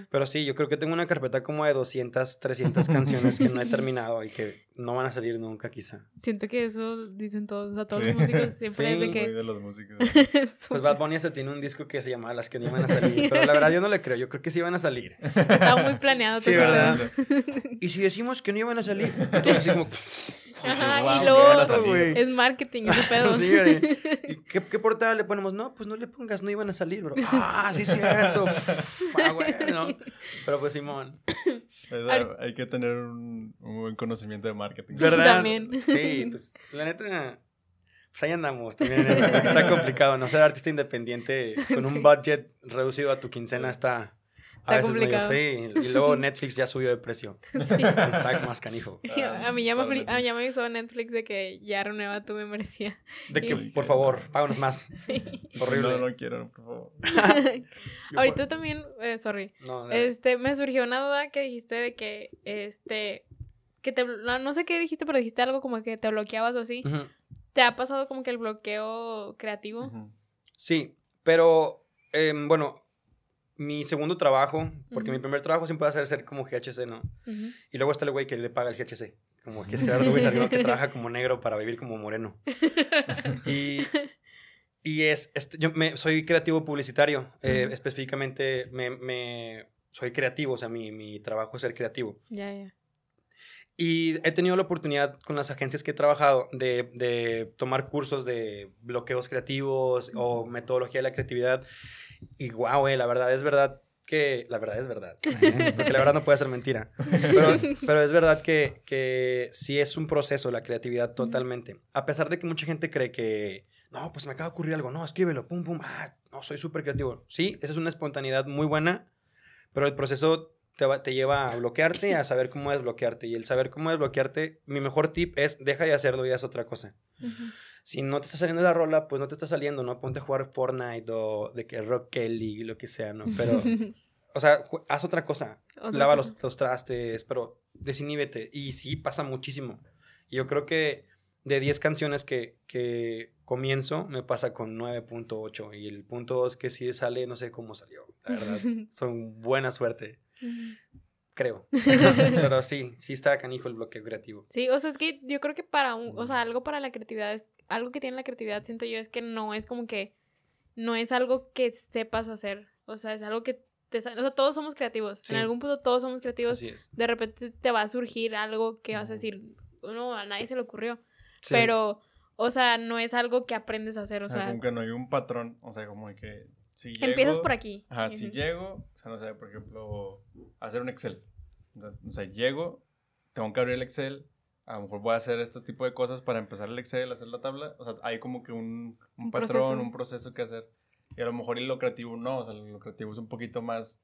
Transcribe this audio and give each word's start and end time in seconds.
Pero 0.10 0.28
sí, 0.28 0.46
yo 0.46 0.56
creo 0.56 0.68
que 0.70 0.78
tengo 0.78 0.94
una 0.94 1.08
carpeta 1.08 1.44
como 1.44 1.66
de 1.66 1.74
200, 1.74 2.40
300 2.40 2.88
canciones 2.88 3.38
que 3.38 3.50
no 3.50 3.62
he 3.62 3.66
terminado 3.68 4.24
y 4.24 4.30
que 4.30 4.68
no 4.76 4.96
van 4.96 5.06
a 5.08 5.12
salir 5.12 5.38
nunca 5.40 5.70
quizá. 5.70 6.06
Siento 6.22 6.48
que 6.48 6.64
eso 6.66 7.08
dicen 7.08 7.48
todos, 7.48 7.78
a 7.78 7.86
todos 7.86 8.02
Sí. 8.04 8.08
los 8.10 8.16
músicos 8.22 8.54
siempre 8.56 8.72
Sí, 8.72 8.84
es 8.94 9.00
de 9.00 9.06
Muy 9.08 9.12
que... 9.12 9.30
de 9.30 9.44
los 9.44 9.62
músicos. 9.62 9.98
Pues 10.70 10.82
Bad 10.82 10.98
Bunny 10.98 11.16
hasta 11.16 11.34
tiene 11.34 11.52
un 11.52 11.60
disco 11.60 11.88
que 11.88 12.02
se 12.02 12.10
llama 12.10 12.34
Las 12.34 12.50
que 12.50 12.60
no 12.60 12.68
iban 12.68 12.84
a 12.86 12.88
salir. 12.88 13.30
Pero 13.30 13.44
la 13.46 13.54
verdad 13.54 13.72
yo 13.72 13.82
no 13.82 13.88
le 13.90 14.02
creo, 14.02 14.16
yo 14.16 14.30
creo 14.30 14.42
que 14.42 14.52
sí 14.52 14.60
iban 14.60 14.74
a 14.76 14.80
salir. 14.80 15.16
Estaba 15.22 15.82
muy 15.84 15.96
planeado 15.96 16.40
Sí, 16.40 16.52
todo 16.52 16.62
¿verdad? 16.62 17.12
Y 17.82 17.90
si 17.90 18.02
decimos 18.02 18.42
que 18.42 18.54
no 18.54 18.60
iban 18.60 18.78
a 18.80 18.84
salir, 18.84 19.14
entonces 19.18 19.58
así 19.58 19.70
como... 19.72 19.88
Ajá, 20.64 21.02
Wow, 21.02 21.12
y 21.12 21.28
a 21.62 21.68
salir. 21.68 21.86
güey. 21.88 22.18
es 22.20 22.28
marketing 22.30 22.84
ese 22.88 23.04
pedo. 23.10 23.34
Sí, 23.34 23.50
güey. 23.50 23.78
¿Y 24.30 24.44
qué, 24.44 24.62
qué 24.64 24.80
portada 24.80 25.16
le 25.16 25.24
ponemos? 25.24 25.54
No, 25.54 25.74
pues 25.76 25.88
no 25.88 25.96
le 25.96 26.08
pongas, 26.08 26.44
no 26.44 26.50
iban 26.50 26.70
a 26.70 26.74
salir, 26.74 27.04
bro. 27.04 27.16
Ah, 27.32 27.72
sí, 27.74 27.86
cierto. 27.86 28.46
ah, 29.24 29.32
bueno. 29.32 29.88
Pero 30.46 30.60
pues 30.60 30.74
Simón. 30.74 31.20
Hay 32.40 32.54
que 32.54 32.66
tener 32.66 32.92
un, 32.96 33.56
un 33.60 33.82
buen 33.82 33.96
conocimiento 33.96 34.48
de 34.48 34.54
marketing. 34.54 34.96
¿Verdad? 34.98 35.26
También. 35.36 35.70
Sí, 35.86 36.28
pues 36.30 36.54
la 36.72 36.86
neta. 36.86 37.40
Pues 38.12 38.24
ahí 38.24 38.32
andamos 38.32 38.76
también. 38.76 39.08
está 39.08 39.70
complicado, 39.70 40.18
¿no? 40.18 40.28
Ser 40.28 40.42
artista 40.42 40.70
independiente 40.70 41.56
con 41.68 41.86
un 41.86 42.02
budget 42.04 42.52
reducido 42.64 43.12
a 43.12 43.20
tu 43.20 43.30
quincena 43.30 43.70
está. 43.70 44.16
A 44.70 44.78
veces 44.78 44.92
complicado. 44.92 45.30
medio 45.30 45.72
feo. 45.74 45.84
Y 45.84 45.88
luego 45.90 46.16
Netflix 46.18 46.56
ya 46.56 46.68
subió 46.68 46.90
de 46.90 46.98
precio. 46.98 47.38
Está 47.54 48.44
más 48.46 48.60
canijo. 48.62 49.00
A 49.46 49.52
mí 49.52 49.64
ya 49.64 49.76
me, 49.76 49.82
a 49.84 49.86
mí 49.86 50.04
ya 50.06 50.06
Netflix. 50.06 50.36
me 50.36 50.44
avisó 50.44 50.70
Netflix 50.70 51.12
de 51.12 51.24
que 51.24 51.60
ya 51.60 51.84
renueva 51.84 52.24
tu 52.24 52.34
membresía. 52.34 52.98
De 53.30 53.42
que, 53.42 53.56
Sí. 53.56 53.72
por 53.74 53.86
favor, 53.86 54.22
páganos 54.32 54.58
más. 54.60 54.90
Sí. 55.06 55.22
Horrible. 55.60 55.90
No, 55.92 56.08
no 56.10 56.16
quiero, 56.16 56.50
por 56.52 56.64
favor. 56.66 56.92
Ahorita 58.16 58.36
por- 58.36 58.48
también, 58.48 58.84
eh, 59.02 59.18
sorry, 59.20 59.54
No, 59.66 59.90
este, 59.92 60.38
me 60.38 60.56
surgió 60.56 60.84
una 60.84 61.00
duda 61.02 61.30
que 61.30 61.42
dijiste 61.42 61.76
de 61.76 61.96
que, 61.96 62.30
este, 62.46 63.26
que 63.82 63.92
te, 63.92 64.06
no, 64.06 64.40
no 64.40 64.54
sé 64.54 64.66
qué 64.66 64.80
dijiste, 64.80 65.06
pero 65.06 65.18
dijiste 65.18 65.42
algo 65.42 65.62
como 65.62 65.82
que 65.84 65.98
te 65.98 66.10
bloqueabas 66.10 66.56
o 66.56 66.60
así. 66.60 66.84
¿Te 67.54 67.62
ha 67.62 67.76
pasado 67.76 68.08
como 68.08 68.24
que 68.24 68.30
el 68.30 68.38
bloqueo 68.38 69.36
creativo? 69.38 69.92
Sí, 70.56 70.96
pero 71.24 71.86
em, 72.12 72.48
bueno, 72.48 72.84
mi 73.60 73.84
segundo 73.84 74.18
trabajo, 74.18 74.72
porque 74.94 75.10
Ujú. 75.12 75.18
mi 75.18 75.22
primer 75.22 75.42
trabajo 75.42 75.68
siempre 75.68 75.84
va 75.86 75.90
a 75.90 75.92
ser 75.92 76.08
ser 76.08 76.26
como 76.26 76.44
GHC, 76.46 76.88
¿no? 76.88 77.02
Y 77.72 77.78
luego 77.78 77.92
está 77.92 78.06
el 78.06 78.12
güey 78.12 78.26
que 78.26 78.38
le 78.38 78.50
paga 78.50 78.70
el 78.72 78.76
GHC. 78.76 79.14
Como 79.44 79.66
que 79.68 79.76
es 79.76 79.82
Gerardo 79.82 80.10
Luis 80.10 80.26
que 80.50 80.58
trabaja 80.64 80.92
como 80.92 81.10
negro 81.10 81.40
para 81.42 81.58
vivir 81.58 81.78
como 81.78 81.98
moreno. 81.98 82.38
Y, 83.46 83.86
y 84.84 85.04
es, 85.04 85.32
yo 85.58 85.72
me, 85.72 85.98
soy 85.98 86.26
creativo 86.26 86.64
publicitario. 86.66 87.32
eh. 87.42 87.68
Específicamente 87.72 88.68
me, 88.72 88.90
me- 88.90 89.68
soy 89.92 90.12
creativo, 90.12 90.54
o 90.54 90.58
sea, 90.58 90.70
mi, 90.70 90.92
mi 90.92 91.20
trabajo 91.20 91.56
es 91.58 91.62
ser 91.62 91.74
creativo. 91.74 92.18
Ya, 92.30 92.54
ya. 92.54 92.74
Y 93.76 94.16
he 94.28 94.32
tenido 94.34 94.56
la 94.58 94.64
oportunidad 94.64 95.20
con 95.22 95.36
las 95.38 95.52
agencias 95.52 95.84
que 95.84 95.92
he 95.92 95.94
trabajado 95.94 96.50
de, 96.52 96.92
de 96.94 97.54
tomar 97.58 97.90
cursos 97.90 98.26
de 98.26 98.72
bloqueos 98.82 99.30
creativos 99.30 100.12
o 100.16 100.46
metodología 100.46 101.00
de 101.00 101.04
la 101.04 101.14
creatividad. 101.14 101.66
Y 102.38 102.50
wow, 102.52 102.88
la 102.88 103.06
verdad 103.06 103.34
es 103.34 103.44
verdad 103.44 103.82
que... 104.06 104.48
La 104.50 104.58
verdad 104.60 104.80
es 104.80 104.88
verdad. 104.88 105.18
Porque 105.76 105.92
la 105.94 106.00
verdad 106.00 106.14
no 106.14 106.24
puede 106.24 106.38
ser 106.38 106.48
mentira. 106.48 106.92
Pero, 107.32 107.58
pero 107.86 108.02
es 108.02 108.12
verdad 108.12 108.42
que, 108.42 108.82
que 108.86 109.50
sí 109.54 109.80
es 109.80 109.98
un 109.98 110.08
proceso 110.08 110.50
la 110.52 110.64
creatividad 110.64 111.14
totalmente. 111.14 111.80
A 111.94 112.06
pesar 112.06 112.30
de 112.30 112.40
que 112.40 112.48
mucha 112.48 112.66
gente 112.66 112.90
cree 112.90 113.12
que... 113.12 113.68
No, 113.92 114.12
pues 114.14 114.26
me 114.26 114.34
acaba 114.34 114.50
de 114.50 114.54
ocurrir 114.54 114.74
algo. 114.76 114.92
No, 114.92 115.04
escríbelo. 115.04 115.48
Pum, 115.48 115.64
pum. 115.64 115.80
Ah, 115.84 116.16
no, 116.32 116.44
soy 116.44 116.58
súper 116.58 116.84
creativo. 116.84 117.26
Sí, 117.28 117.58
esa 117.62 117.72
es 117.72 117.78
una 117.78 117.90
espontaneidad 117.90 118.46
muy 118.46 118.66
buena. 118.68 119.12
Pero 119.74 119.88
el 119.88 119.96
proceso 119.96 120.56
te, 120.78 120.86
va- 120.86 121.02
te 121.04 121.14
lleva 121.14 121.52
a 121.52 121.56
bloquearte 121.56 122.10
y 122.10 122.14
a 122.14 122.24
saber 122.24 122.50
cómo 122.50 122.72
desbloquearte. 122.72 123.28
Y 123.28 123.36
el 123.36 123.46
saber 123.46 123.70
cómo 123.72 123.90
desbloquearte, 123.90 124.62
mi 124.66 124.80
mejor 124.80 125.10
tip 125.10 125.38
es 125.38 125.58
deja 125.64 125.86
de 125.86 125.94
hacerlo 125.94 126.26
y 126.26 126.32
haz 126.32 126.44
otra 126.44 126.66
cosa. 126.66 126.96
Si 127.90 128.04
no 128.04 128.22
te 128.22 128.26
está 128.26 128.38
saliendo 128.38 128.62
la 128.62 128.72
rola, 128.72 129.08
pues 129.08 129.20
no 129.20 129.28
te 129.28 129.34
está 129.34 129.48
saliendo, 129.48 129.82
¿no? 129.82 130.00
Ponte 130.00 130.20
a 130.20 130.22
jugar 130.22 130.46
Fortnite 130.54 131.12
o 131.12 131.52
de 131.56 131.66
que 131.66 131.82
Rock 131.82 132.12
Kelly, 132.12 132.64
lo 132.64 132.78
que 132.78 132.88
sea, 132.88 133.14
¿no? 133.14 133.26
Pero, 133.36 133.64
o 134.36 134.40
sea, 134.40 134.64
haz 134.88 135.04
otra 135.06 135.24
cosa. 135.24 135.60
Otra 135.76 135.98
Lava 135.98 136.16
cosa. 136.16 136.30
los, 136.30 136.44
los 136.44 136.56
trastes, 136.56 137.24
pero 137.24 137.64
desiníbete. 137.74 138.52
Y 138.54 138.74
sí, 138.74 138.96
pasa 138.96 139.24
muchísimo. 139.24 139.82
Y 140.28 140.36
yo 140.36 140.46
creo 140.46 140.68
que 140.68 141.08
de 141.46 141.60
10 141.60 141.80
canciones 141.80 142.24
que, 142.24 142.60
que 142.68 143.34
comienzo, 143.44 144.06
me 144.06 144.22
pasa 144.22 144.54
con 144.54 144.78
9.8. 144.78 145.76
Y 145.76 145.88
el 145.88 146.04
punto 146.04 146.36
2 146.36 146.58
que 146.58 146.70
sí 146.70 146.94
sale, 146.94 147.26
no 147.26 147.36
sé 147.36 147.50
cómo 147.50 147.74
salió. 147.74 148.06
La 148.24 148.36
verdad, 148.36 148.60
son 148.92 149.42
buena 149.42 149.72
suerte. 149.72 150.20
Creo. 151.34 151.68
Pero 151.72 152.62
sí, 152.62 152.94
sí 153.00 153.14
está 153.14 153.36
canijo 153.40 153.68
el 153.68 153.74
bloqueo 153.74 154.04
creativo. 154.04 154.46
Sí, 154.52 154.70
o 154.70 154.78
sea, 154.78 154.92
es 154.92 154.98
que 155.00 155.22
yo 155.24 155.40
creo 155.40 155.56
que 155.56 155.64
para 155.64 155.96
un, 155.96 156.14
o 156.16 156.28
sea, 156.28 156.42
algo 156.42 156.64
para 156.64 156.80
la 156.80 156.92
creatividad 156.92 157.34
es, 157.34 157.46
algo 157.70 157.92
que 157.92 158.00
tiene 158.00 158.18
la 158.18 158.24
creatividad, 158.24 158.64
siento 158.64 158.86
yo, 158.86 158.98
es 158.98 159.10
que 159.10 159.22
no 159.22 159.54
es 159.54 159.66
como 159.66 159.88
que, 159.88 160.16
no 160.76 160.96
es 160.96 161.12
algo 161.12 161.52
que 161.54 161.72
sepas 161.72 162.28
hacer. 162.28 162.68
O 162.86 162.98
sea, 162.98 163.14
es 163.14 163.22
algo 163.22 163.44
que 163.44 163.64
te 163.90 164.00
o 164.00 164.02
sea, 164.02 164.32
todos 164.32 164.56
somos 164.56 164.76
creativos. 164.76 165.20
Sí. 165.24 165.34
En 165.34 165.40
algún 165.40 165.60
punto 165.60 165.80
todos 165.82 166.02
somos 166.02 166.22
creativos. 166.22 166.54
Así 166.54 166.70
es. 166.70 166.90
De 166.92 167.08
repente 167.08 167.52
te 167.52 167.72
va 167.72 167.82
a 167.82 167.88
surgir 167.88 168.36
algo 168.36 168.82
que 168.82 168.96
vas 168.96 169.10
a 169.10 169.14
decir, 169.14 169.42
no, 169.82 170.14
a 170.14 170.26
nadie 170.26 170.48
se 170.48 170.56
le 170.56 170.62
ocurrió. 170.62 171.00
Sí. 171.42 171.54
Pero, 171.54 172.02
o 172.36 172.50
sea, 172.50 172.78
no 172.78 173.00
es 173.00 173.14
algo 173.14 173.46
que 173.46 173.56
aprendes 173.56 173.98
a 173.98 174.02
hacer, 174.02 174.24
o 174.24 174.26
O 174.26 174.30
sea, 174.30 174.40
sea, 174.40 174.48
como 174.50 174.62
que 174.62 174.72
no 174.72 174.82
hay 174.82 174.90
un 174.90 175.10
patrón, 175.10 175.58
o 175.62 175.74
sea, 175.74 175.88
como 175.88 176.08
que 176.16 176.48
si 176.76 176.94
llego... 176.94 177.06
empiezas 177.06 177.38
por 177.40 177.52
aquí. 177.52 177.86
Ajá, 177.90 178.10
si 178.10 178.28
Ujú. 178.28 178.36
llego, 178.36 178.66
o 178.96 178.98
sea, 178.98 179.12
no 179.12 179.18
sé, 179.18 179.34
por 179.36 179.50
ejemplo, 179.50 180.24
hacer 180.60 180.82
un 180.82 180.90
Excel. 180.90 181.24
O 182.08 182.12
sea, 182.12 182.26
llego, 182.26 182.84
tengo 183.32 183.52
que 183.54 183.60
abrir 183.60 183.76
el 183.76 183.82
Excel, 183.82 184.26
a 184.70 184.76
lo 184.76 184.84
mejor 184.84 185.02
voy 185.02 185.14
a 185.14 185.18
hacer 185.18 185.40
este 185.40 185.62
tipo 185.62 185.84
de 185.84 185.94
cosas 185.96 186.22
para 186.22 186.38
empezar 186.38 186.70
el 186.70 186.78
Excel, 186.78 187.12
hacer 187.12 187.28
la 187.28 187.42
tabla. 187.42 187.76
O 187.80 187.84
sea, 187.86 187.96
hay 188.04 188.20
como 188.20 188.44
que 188.44 188.52
un, 188.52 189.00
un 189.18 189.26
Un 189.26 189.32
patrón, 189.32 189.50
proceso. 189.50 189.82
un 189.82 189.92
proceso 189.92 190.34
que 190.34 190.44
hacer. 190.44 190.70
Y 191.18 191.22
a 191.22 191.26
lo 191.26 191.34
mejor 191.34 191.58
y 191.58 191.66
lo 191.66 191.80
creativo 191.80 192.16
no, 192.18 192.38
o 192.38 192.46
sea, 192.46 192.54
lo 192.54 192.80
creativo 192.80 193.12
es 193.12 193.18
un 193.18 193.28
poquito 193.28 193.64
más 193.64 194.00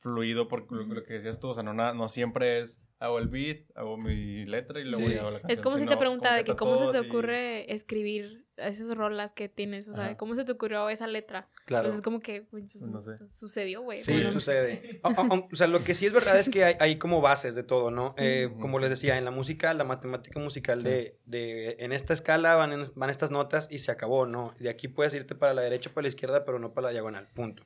fluido 0.00 0.48
porque 0.48 0.74
lo, 0.74 1.04
que 1.04 1.14
decías 1.14 1.38
tú, 1.38 1.48
o 1.48 1.54
sea, 1.54 1.62
no, 1.62 1.72
no 1.74 2.08
siempre 2.08 2.58
es 2.60 2.82
hago 2.98 3.18
el 3.18 3.28
beat, 3.28 3.60
hago 3.76 3.96
mi 3.96 4.44
letra 4.44 4.78
y 4.78 4.84
luego 4.84 5.06
Sí. 5.08 5.14
ya 5.14 5.20
hago 5.20 5.30
la 5.30 5.40
canción. 5.40 5.52
Es 5.58 5.62
como 5.62 5.78
si 5.78 5.86
te 5.86 5.96
preguntara 5.96 6.36
de 6.36 6.44
que 6.44 6.54
cómo 6.54 6.76
se 6.76 6.92
te 6.92 6.98
ocurre 6.98 7.72
escribir 7.72 8.44
esas 8.58 8.94
rolas 8.94 9.32
que 9.32 9.48
tienes, 9.48 9.88
o 9.88 9.94
sea, 9.94 10.04
Ajá. 10.04 10.16
cómo 10.18 10.34
se 10.34 10.44
te 10.44 10.52
ocurrió 10.52 10.86
esa 10.90 11.06
letra. 11.06 11.48
Claro. 11.64 11.84
Pues 11.84 11.94
es 11.94 12.02
como 12.02 12.20
que 12.20 12.40
güey, 12.52 12.64
pues, 12.68 12.90
No 12.90 13.00
sé. 13.00 13.12
sucedió, 13.30 13.80
güey. 13.80 13.96
Sí, 13.96 14.12
Bueno, 14.12 14.28
sucede. 14.30 15.00
O, 15.02 15.08
o- 15.08 15.48
o 15.50 15.56
sea, 15.56 15.66
lo 15.66 15.82
que 15.82 15.94
sí 15.94 16.04
es 16.04 16.12
verdad 16.12 16.38
es 16.38 16.50
que 16.50 16.62
hay, 16.64 16.74
hay 16.78 16.98
como 16.98 17.22
bases 17.22 17.54
de 17.54 17.62
todo, 17.62 17.90
¿no? 17.90 18.14
Eh. 18.18 18.50
Como 18.60 18.78
les 18.78 18.90
decía, 18.90 19.16
en 19.16 19.24
la 19.24 19.30
música, 19.30 19.72
la 19.72 19.84
matemática 19.84 20.38
musical 20.38 20.82
Sí. 20.82 20.88
de, 20.88 21.18
de 21.24 21.76
en 21.78 21.92
esta 21.92 22.12
escala 22.12 22.54
van, 22.56 22.72
en- 22.74 22.86
van 22.96 23.08
estas 23.08 23.30
notas 23.30 23.66
y 23.70 23.78
se 23.78 23.90
acabó, 23.92 24.26
¿no? 24.26 24.54
De 24.58 24.68
aquí 24.68 24.88
puedes 24.88 25.14
irte 25.14 25.34
para 25.34 25.54
la 25.54 25.62
derecha 25.62 25.88
o 25.88 25.94
para 25.94 26.02
la 26.02 26.08
izquierda, 26.08 26.44
pero 26.44 26.58
no 26.58 26.74
para 26.74 26.88
la 26.88 26.92
diagonal, 26.92 27.28
punto. 27.34 27.64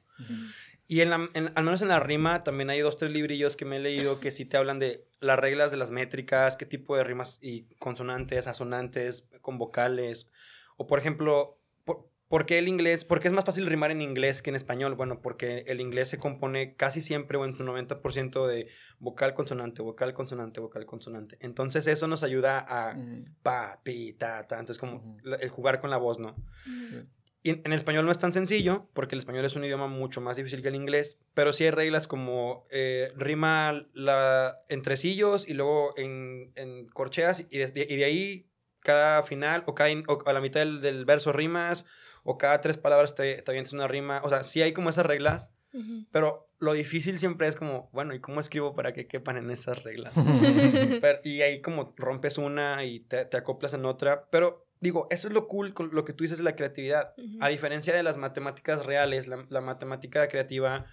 Y 0.87 1.00
en 1.00 1.11
la- 1.11 1.31
en- 1.35 1.50
al 1.55 1.64
menos 1.64 1.81
en 1.83 1.88
la 1.88 2.00
rima 2.00 2.45
también 2.45 2.69
hay 2.71 2.81
dos, 2.81 2.97
tres 2.97 3.11
librillos 3.11 3.57
que 3.57 3.64
me 3.64 3.76
he 3.76 3.81
leído 3.81 4.21
que 4.21 4.31
sí 4.31 4.45
te 4.45 4.57
hablan 4.57 4.79
de 4.79 5.07
las 5.21 5.38
reglas 5.38 5.71
de 5.71 5.79
las 5.79 5.91
métricas, 5.91 6.57
qué 6.57 6.67
tipo 6.67 6.95
de 6.97 7.05
rimas 7.05 7.38
y 7.41 7.62
consonantes, 7.79 8.47
asonantes, 8.47 9.26
con 9.41 9.57
vocales. 9.57 10.31
O 10.76 10.87
por 10.87 10.99
ejemplo, 10.99 11.59
por, 11.85 12.11
¿por 12.29 12.45
qué 12.45 12.59
el 12.59 12.69
inglés? 12.69 13.07
¿Por 13.07 13.21
qué 13.21 13.29
es 13.29 13.35
más 13.35 13.47
fácil 13.47 13.64
rimar 13.67 13.91
en 13.93 14.03
inglés 14.03 14.43
que 14.43 14.50
en 14.50 14.57
español? 14.57 14.95
Bueno, 14.95 15.23
porque 15.23 15.64
el 15.69 15.81
inglés 15.81 16.11
se 16.11 16.19
compone 16.19 16.75
casi 16.76 17.00
siempre 17.00 17.38
o 17.38 17.47
en 17.47 17.57
su 17.57 17.64
90% 17.64 18.47
de 18.47 18.69
vocal, 18.99 19.33
consonante, 19.33 19.81
vocal, 19.81 20.12
consonante, 20.12 20.61
vocal, 20.61 20.85
consonante. 20.85 21.38
Entonces 21.41 21.87
eso 21.87 22.07
nos 22.09 22.23
ayuda 22.23 22.59
a 22.59 22.95
Ujú. 22.95 23.25
pa, 23.43 23.81
pi, 23.83 24.12
ta, 24.12 24.47
ta. 24.47 24.59
Entonces 24.61 24.79
como 24.79 24.97
Ujú. 24.97 25.17
la- 25.23 25.37
el 25.37 25.49
jugar 25.49 25.81
con 25.81 25.88
la 25.88 25.97
voz, 25.97 26.19
¿no? 26.19 26.31
Ujú. 26.67 27.07
Y 27.24 27.24
en, 27.51 27.61
en 27.65 27.73
el 27.73 27.77
español 27.79 28.05
no 28.07 28.11
es 28.13 28.19
tan 28.19 28.33
sencillo, 28.33 28.89
porque 28.95 29.15
el 29.15 29.19
español 29.21 29.45
es 29.45 29.55
un 29.57 29.65
idioma 29.65 29.87
mucho 29.87 30.21
más 30.21 30.37
difícil 30.37 30.63
que 30.63 30.69
el 30.69 30.75
inglés, 30.75 31.19
pero 31.35 31.53
sí 31.53 31.65
hay 31.65 31.71
reglas 31.71 32.07
como 32.07 32.65
eh, 32.71 33.13
rima 33.17 33.87
la, 33.93 34.57
en 34.69 34.83
tresillos 34.83 35.47
y 35.49 35.55
luego 35.55 35.93
en, 35.99 36.53
en 36.57 36.87
corcheas, 36.89 37.47
y 37.51 37.59
de, 37.59 37.87
y 37.89 37.97
de 37.97 38.05
ahí 38.05 38.47
cada 38.81 39.23
final 39.23 39.63
o, 39.67 39.75
cada 39.75 39.91
in- 39.91 40.05
o 40.09 40.23
a 40.27 40.33
la 40.33 40.41
mitad 40.41 40.61
del, 40.61 40.81
del 40.81 41.05
verso 41.05 41.33
rimas, 41.33 41.87
o 42.23 42.39
cada 42.39 42.61
tres 42.61 42.79
palabras 42.79 43.15
te, 43.15 43.43
te 43.43 43.51
avientas 43.51 43.73
una 43.75 43.87
rima. 43.89 44.21
O 44.25 44.29
sea, 44.31 44.43
sí 44.43 44.63
hay 44.63 44.73
como 44.73 44.89
esas 44.91 45.05
reglas, 45.07 45.53
Ujú. 45.75 46.07
pero 46.11 46.49
lo 46.59 46.73
difícil 46.73 47.19
siempre 47.19 47.47
es 47.47 47.57
como, 47.57 47.91
bueno, 47.93 48.15
¿y 48.15 48.21
cómo 48.21 48.41
escribo 48.41 48.75
para 48.75 48.93
que 48.95 49.07
quepan 49.07 49.37
en 49.37 49.51
esas 49.51 49.83
reglas? 49.83 50.15
Pero- 51.01 51.21
y 51.25 51.42
ahí 51.42 51.61
como 51.61 51.92
rompes 51.99 52.38
una 52.38 52.83
y 52.85 53.01
te, 53.01 53.27
te 53.27 53.37
acoplas 53.37 53.75
en 53.75 53.85
otra. 53.85 54.27
Pero 54.31 54.63
digo, 54.85 55.09
eso 55.11 55.27
es 55.29 55.35
lo 55.35 55.49
cool 55.49 55.75
con 55.75 55.90
lo 55.92 56.05
que 56.05 56.12
tú 56.12 56.23
dices 56.23 56.38
de 56.38 56.44
la 56.44 56.55
creatividad. 56.55 57.14
A 57.40 57.49
diferencia 57.49 57.94
de 57.94 58.03
las 58.03 58.16
matemáticas 58.16 58.87
reales, 58.87 59.27
la, 59.27 59.44
la 59.49 59.61
matemática 59.61 60.29
creativa 60.29 60.87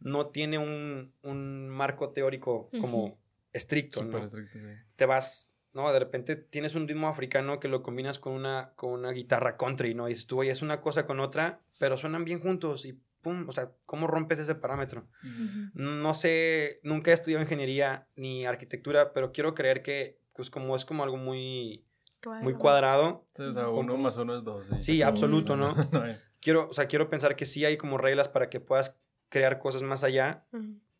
no 0.00 0.28
tiene 0.28 0.58
un, 0.58 1.12
un 1.22 1.68
marco 1.68 2.10
teórico 2.10 2.70
como 2.80 3.18
estricto, 3.52 4.00
Súper 4.00 4.20
¿no? 4.20 4.26
estricto, 4.26 4.58
sí. 4.58 4.64
Te 4.96 5.06
vas, 5.06 5.54
¿no? 5.74 5.92
De 5.92 5.98
repente 5.98 6.36
tienes 6.36 6.74
un 6.74 6.88
ritmo 6.88 7.08
africano 7.08 7.60
que 7.60 7.68
lo 7.68 7.82
combinas 7.82 8.18
con 8.18 8.32
una, 8.32 8.72
con 8.76 8.92
una 8.92 9.10
guitarra 9.10 9.56
country, 9.56 9.94
¿no? 9.94 10.08
Y 10.08 10.12
dices 10.12 10.26
tú, 10.26 10.40
oye, 10.40 10.50
es 10.50 10.62
una 10.62 10.80
cosa 10.80 11.04
con 11.04 11.20
otra, 11.20 11.60
pero 11.78 11.96
suenan 11.96 12.24
bien 12.24 12.40
juntos 12.40 12.84
y 12.84 12.98
pum, 13.20 13.48
o 13.48 13.52
sea, 13.52 13.70
¿cómo 13.86 14.06
rompes 14.06 14.38
ese 14.38 14.54
parámetro? 14.54 15.06
No 15.74 16.14
sé, 16.14 16.80
nunca 16.82 17.10
he 17.10 17.14
estudiado 17.14 17.42
ingeniería 17.42 18.06
ni 18.16 18.46
arquitectura, 18.46 19.12
pero 19.12 19.32
quiero 19.32 19.54
creer 19.54 19.82
que, 19.82 20.18
pues 20.34 20.50
como 20.50 20.74
es 20.74 20.84
como 20.84 21.04
algo 21.04 21.16
muy, 21.16 21.84
muy 22.42 22.54
cuadrado, 22.54 23.26
Sí, 23.34 23.42
o 23.42 23.52
sea, 23.52 23.64
Como- 23.64 23.80
uno 23.80 23.96
más 23.96 24.16
uno 24.16 24.36
es 24.38 24.44
dos. 24.44 24.64
Sí, 24.80 25.02
absoluto, 25.02 25.56
¿no? 25.56 25.74
quiero, 26.40 26.68
o 26.68 26.72
sea, 26.72 26.86
quiero 26.86 27.08
pensar 27.08 27.36
que 27.36 27.46
sí 27.46 27.64
hay 27.64 27.76
como 27.76 27.98
reglas 27.98 28.28
para 28.28 28.48
que 28.50 28.60
puedas 28.60 28.96
crear 29.28 29.58
cosas 29.58 29.82
más 29.82 30.04
allá. 30.04 30.46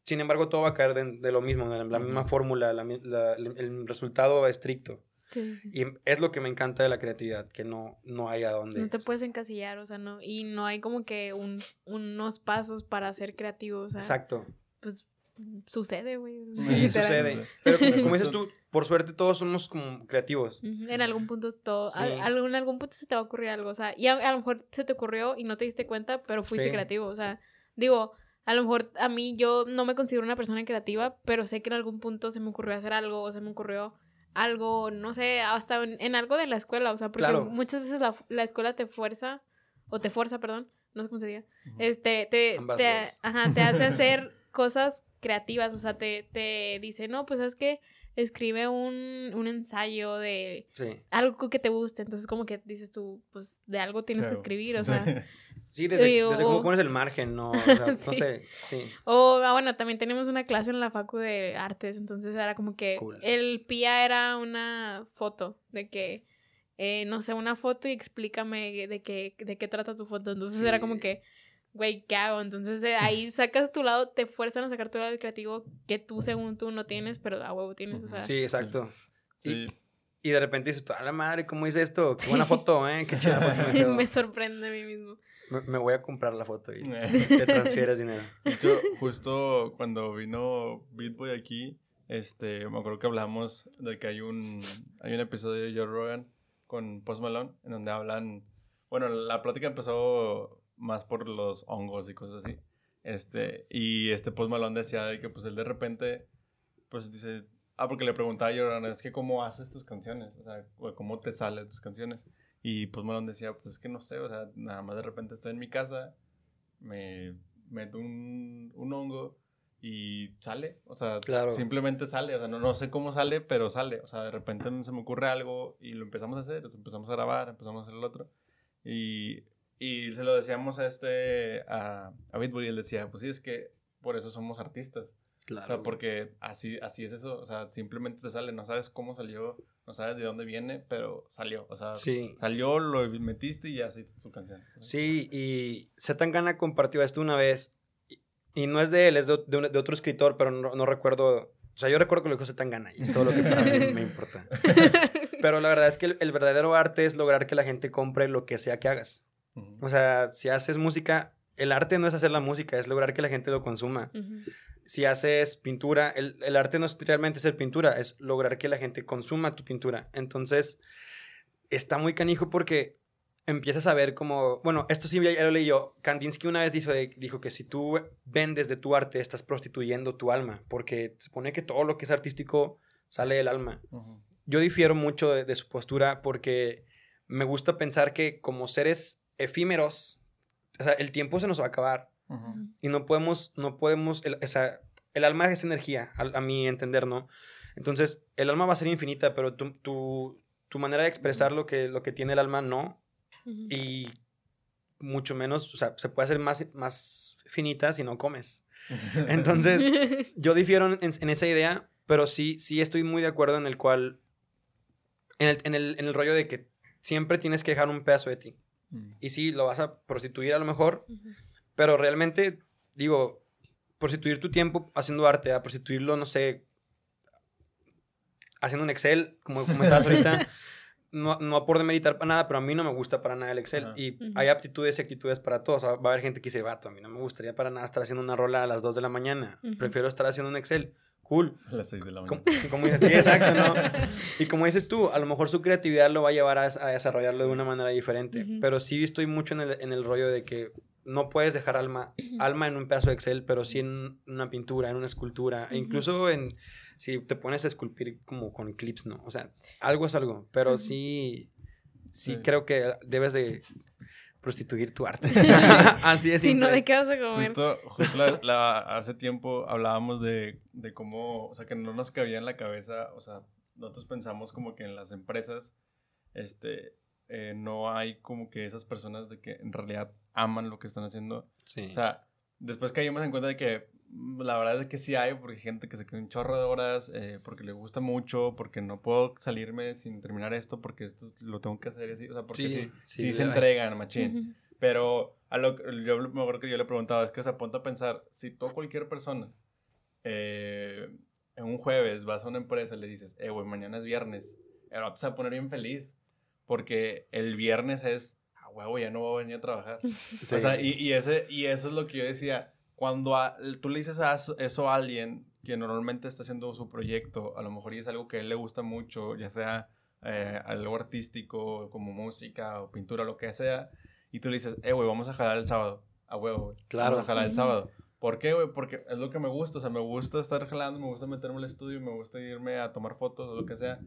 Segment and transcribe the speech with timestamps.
[0.05, 2.83] Sin embargo, todo va a caer de, de lo mismo, de la, misma fórmula, la
[2.85, 5.03] mi- la- el, resultado estricto.
[5.31, 5.81] Sí, sí, sí.
[5.81, 8.81] Y es lo que me encanta de la creatividad, que no, no hay a dónde.
[8.81, 12.83] No te puedes encasillar, o sea, no, y no hay como que un, unos pasos
[12.85, 14.45] para ser creativo, o sea, Exacto.
[14.81, 15.07] pues
[15.67, 16.55] sucede, güey.
[16.55, 17.47] Sí, sucede.
[17.65, 20.63] Pero como dices tú, por suerte todos somos como creativos.
[20.63, 21.99] En algún punto todo, Sí.
[22.03, 24.31] al- en algún punto se te va a ocurrir algo, o sea, y a, a
[24.33, 26.71] lo mejor se te ocurrió y no te diste cuenta, pero fuiste Sí.
[26.73, 27.41] creativo, o sea,
[27.77, 28.13] digo,
[28.45, 31.71] a lo mejor a mí yo no me considero una persona creativa, pero sé que
[31.71, 33.95] en algún punto se me ocurrió hacer algo, o se me ocurrió
[34.35, 37.45] algo, no sé, hasta en, en algo de la escuela, o sea, porque Claro.
[37.47, 39.43] muchas veces la, la escuela te fuerza,
[39.91, 41.45] o te fuerza, perdón, no sé cómo se diga,
[41.79, 47.25] este, te, te, ajá, te hace hacer cosas creativas, o sea, te, te dice, no,
[47.25, 47.81] pues es que
[48.17, 51.01] escribe un, un ensayo de Sí.
[51.11, 54.35] algo que te guste, entonces como que dices tú, pues de algo tienes Claro.
[54.35, 55.05] que escribir, o sea,
[55.57, 57.53] Sí, desde, Oye, desde o- cómo pones el margen, ¿no?
[57.53, 58.83] O sea, No sé, sí.
[59.05, 62.75] o ah, bueno, también tenemos una clase en la facu de artes, entonces era como
[62.77, 63.19] que Cool.
[63.23, 66.27] el PIA era una foto de que
[66.79, 70.33] eh, no sé, una foto y explícame de qué, de qué trata tu foto.
[70.33, 71.23] Entonces era como que,
[71.73, 72.41] güey, ¿qué hago?
[72.41, 76.57] Entonces ahí sacas tu lado, te fuerzan a sacar tu lado creativo que tú según
[76.57, 78.19] tú no tienes, pero a huevo tienes, o sea.
[78.19, 78.91] Sí, exacto.
[79.39, 79.67] Sí.
[80.23, 82.17] Y de repente dices, a la madre, ¿cómo hice esto?
[82.17, 83.07] Qué buena foto, ¿eh?
[83.07, 83.95] Qué chida foto me quedó.
[83.95, 85.17] me sorprende a mí mismo.
[85.51, 86.83] Me, me voy a comprar la foto y
[87.29, 88.23] te transfieres dinero.
[88.45, 91.77] De hecho, justo cuando vino Beatboy aquí,
[92.09, 94.63] este, me acuerdo que hablamos de que hay un,
[95.01, 96.29] hay un episodio de Joe Rogan
[96.67, 98.45] con Post Malone en donde hablan,
[98.91, 102.59] bueno, la plática empezó más por los hongos y cosas así.
[103.05, 106.29] Este, y este Post Malone decía de que pues él de repente,
[106.89, 107.45] pues dice,
[107.77, 110.65] ah, porque le preguntaba a Joe Rogan, es que cómo haces tus canciones, o sea,
[110.95, 112.25] cómo te salen tus canciones.
[112.63, 115.35] Y Post Malone decía, pues es que no sé, o sea, nada más de repente
[115.35, 116.15] estoy en mi casa,
[116.81, 117.35] me
[117.71, 119.37] meto un, un hongo
[119.81, 121.53] y sale, o sea, Claro.
[121.55, 124.69] simplemente sale, o sea, no, no sé cómo sale, pero sale, o sea, de repente
[124.85, 127.99] se me ocurre algo y lo empezamos a hacer, empezamos a grabar, empezamos a hacer
[127.99, 128.31] el otro
[128.85, 129.43] y,
[129.83, 133.41] y se lo decíamos a este, a, a Bitbull y él decía, pues sí, es
[133.41, 135.07] que por eso somos artistas,
[135.45, 135.65] Claro.
[135.65, 139.13] o sea, porque así, así es eso, o sea, simplemente te sale, no sabes cómo
[139.15, 139.57] salió,
[139.89, 142.35] no sabes de dónde viene, pero salió, o sea, Sí.
[142.39, 144.63] salió, lo metiste y ya hiciste su canción.
[144.81, 147.73] Sí, y Zetangana compartió esto una vez.
[148.09, 148.21] Y,
[148.55, 150.87] y no es de él, es de, de un- de otro escritor, pero no, no
[150.87, 151.53] recuerdo.
[151.75, 153.93] O sea, yo recuerdo que lo dijo Zetangana y es todo lo que para mí
[153.93, 154.47] me importa.
[155.43, 158.29] Pero la verdad es que el, el verdadero arte es lograr que la gente compre
[158.29, 159.25] lo que sea que hagas.
[159.81, 163.23] O sea, si haces música, el arte no es hacer la música, es lograr que
[163.23, 164.11] la gente lo consuma.
[164.87, 168.79] Si haces pintura, el, el arte no es realmente hacer pintura, es lograr que la
[168.79, 170.09] gente consuma tu pintura.
[170.13, 170.79] Entonces,
[171.71, 172.99] está muy canijo porque
[173.47, 175.97] empiezas a ver como, bueno, esto sí ya, ya lo leí yo.
[176.03, 180.31] Kandinsky una vez dijo, dijo que si tú vendes de tu arte, estás prostituyendo tu
[180.31, 183.81] alma, porque se supone que todo lo que es artístico sale del alma.
[184.47, 186.85] Yo difiero mucho de, de su postura porque
[187.27, 190.23] me gusta pensar que como seres efímeros,
[190.79, 192.11] o sea, el tiempo se nos va a acabar.
[192.81, 194.81] Y no podemos, no podemos, el, o sea,
[195.13, 197.29] el alma es energía, a, a mi entender, ¿no?
[197.77, 201.67] Entonces, el alma va a ser infinita, pero tu, tu, tu manera de expresar lo
[201.67, 203.03] que, lo que tiene el alma no,
[203.45, 204.09] y
[204.99, 208.67] mucho menos, o sea, se puede hacer más, más finita si no comes.
[209.29, 209.83] Entonces,
[210.37, 213.77] yo difiero en, en esa idea, pero sí, sí estoy muy de acuerdo en el
[213.77, 214.21] cual,
[215.39, 216.69] en el, en el, en el rollo de que
[217.01, 218.57] siempre tienes que dejar un pedazo de ti.
[218.93, 219.15] Ujú.
[219.21, 221.07] Y sí, lo vas a prostituir a lo mejor,
[221.75, 222.61] pero realmente,
[222.95, 223.43] digo,
[223.99, 226.67] prostituir tu tiempo haciendo arte, a prostituirlo, no sé,
[228.61, 230.49] haciendo un Excel, como comentabas ahorita,
[231.13, 233.59] no, no por demeritar para nada, pero a mí no me gusta para nada el
[233.59, 233.93] Excel.
[233.97, 235.85] Y hay aptitudes y actitudes para todos.
[235.85, 237.71] O sea, va a haber gente que dice, vato, a mí no me gustaría para
[237.71, 239.61] nada estar haciendo una rola a las 2 de la mañana.
[239.79, 240.95] Prefiero estar haciendo un Excel.
[241.23, 241.57] Cool.
[241.71, 242.69] A las 6 de la Como, mañana.
[242.71, 243.75] como dices, sí, exacto, ¿no?
[244.39, 246.89] Y como dices tú, a lo mejor su creatividad lo va a llevar a, a
[246.89, 248.47] desarrollarlo de una manera diferente.
[248.61, 250.73] Pero sí estoy mucho en el, en el rollo de que
[251.05, 254.91] no puedes dejar alma, alma en un pedazo de Excel, pero sí en una pintura,
[254.91, 256.55] en una escultura, e incluso en
[256.99, 259.21] si te pones a esculpir como con clips, ¿no?
[259.25, 261.49] O sea, algo es algo, pero sí,
[262.13, 262.37] Sí.
[262.45, 263.63] creo que debes de
[264.43, 265.29] prostituir tu arte.
[266.03, 266.43] Así es.
[266.43, 267.47] Si no, ¿de qué vas a comer?
[267.49, 272.11] Justo, justo la- la- hace tiempo hablábamos de, de cómo, o sea, que no nos
[272.11, 273.41] cabía en la cabeza, o sea,
[273.77, 275.75] nosotros pensamos como que en las empresas,
[276.35, 276.95] este,
[277.29, 281.05] eh, no hay como que esas personas de que en realidad aman lo que están
[281.05, 281.49] haciendo.
[281.65, 281.87] Sí.
[281.91, 282.27] O sea,
[282.59, 285.89] después caímos en cuenta de que la verdad es que sí hay, porque hay gente
[285.89, 289.35] que se queda un chorro de horas, eh, porque le gusta mucho, porque no puedo
[289.39, 292.69] salirme sin terminar esto, porque esto lo tengo que hacer así, o sea, porque Sí,
[292.69, 294.37] sí, sí, sí, sí se entregan, machín.
[294.39, 294.55] Ujú.
[294.79, 297.79] Pero a lo, que- yo me acuerdo que yo le preguntaba, es que se apunta
[297.79, 299.49] a pensar, si tú a cualquier persona
[300.25, 301.09] eh,
[301.57, 304.59] en un jueves vas a una empresa y le dices, eh, güey, mañana es viernes,
[304.91, 306.15] el vato se va a poner bien feliz,
[306.67, 309.99] porque el viernes es, ah, huevo, ya no voy a venir a trabajar.
[310.03, 310.55] Sí.
[310.57, 313.89] O sea, y, y ese, y eso es lo que yo decía, cuando a- tú
[313.89, 317.95] le dices a eso- a alguien que normalmente está haciendo su proyecto, a lo mejor
[317.95, 319.89] y es algo que a él le gusta mucho, ya sea
[320.25, 323.91] eh, algo artístico, como música o pintura, lo que sea,
[324.31, 326.77] y tú le dices, eh, güey, vamos a jalar el sábado, a huevo, güey.
[326.87, 327.17] Claro.
[327.17, 327.91] Vamos a jalar el sábado.
[328.21, 328.69] ¿Por qué, güey?
[328.73, 331.57] Porque es lo que me gusta, o sea, me gusta estar jalando, me gusta meterme
[331.59, 333.99] al estudio, me gusta irme a tomar fotos o lo que sea.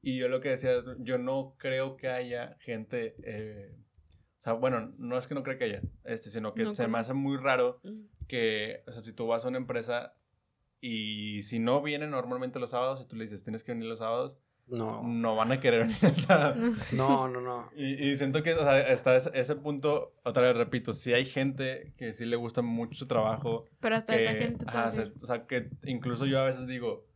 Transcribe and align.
Y 0.00 0.16
yo 0.16 0.28
lo 0.28 0.40
que 0.40 0.50
decía, 0.50 0.74
yo 1.00 1.18
no 1.18 1.54
creo 1.58 1.96
que 1.96 2.06
haya 2.06 2.56
gente, 2.60 3.16
eh, 3.24 3.74
o 4.38 4.40
sea, 4.40 4.52
bueno, 4.52 4.92
no 4.98 5.18
es 5.18 5.26
que 5.26 5.34
no 5.34 5.42
creo 5.42 5.58
que 5.58 5.64
haya, 5.64 5.82
este, 6.04 6.30
sino 6.30 6.54
que 6.54 6.62
No 6.64 6.72
se 6.74 6.82
me 6.82 6.86
conozco. 6.92 7.00
hace 7.02 7.14
muy 7.14 7.36
raro 7.36 7.80
que, 8.28 8.82
o 8.86 8.92
sea, 8.92 9.02
si 9.02 9.12
tú 9.12 9.26
vas 9.26 9.44
a 9.44 9.48
una 9.48 9.58
empresa 9.58 10.14
y 10.80 11.42
si 11.42 11.58
no 11.58 11.82
vienen 11.82 12.10
normalmente 12.10 12.58
los 12.60 12.70
sábados 12.70 13.00
y 13.00 13.06
tú 13.06 13.16
le 13.16 13.24
dices, 13.24 13.42
tienes 13.42 13.64
que 13.64 13.72
venir 13.72 13.88
los 13.88 13.98
sábados, 13.98 14.38
No, 14.68 15.02
no 15.02 15.34
van 15.34 15.50
a 15.50 15.60
querer 15.60 15.86
venir 15.86 15.98
el 16.02 16.16
sábado. 16.20 16.54
No. 16.92 17.26
no, 17.28 17.40
no. 17.40 17.70
Y, 17.74 18.10
y 18.10 18.16
siento 18.16 18.42
que, 18.44 18.52
o 18.54 18.58
sea, 18.58 18.80
está 18.92 19.16
ese, 19.16 19.30
ese 19.34 19.56
punto, 19.56 20.14
otra 20.24 20.42
vez 20.42 20.56
repito, 20.56 20.92
si 20.92 21.12
hay 21.14 21.24
gente 21.24 21.94
que 21.96 22.12
sí 22.12 22.24
le 22.26 22.36
gusta 22.36 22.62
mucho 22.62 22.94
su 22.98 23.06
trabajo, 23.08 23.64
Pero 23.80 23.96
hasta 23.96 24.14
que, 24.14 24.22
esa 24.22 24.32
gente. 24.34 24.64
ajá, 24.68 24.86
o 24.86 24.92
sea, 24.92 25.02
decir, 25.04 25.22
o 25.22 25.26
sea, 25.26 25.46
que 25.46 25.70
incluso 25.84 26.26
yo 26.26 26.38
a 26.38 26.44
veces 26.44 26.66
digo, 26.68 27.07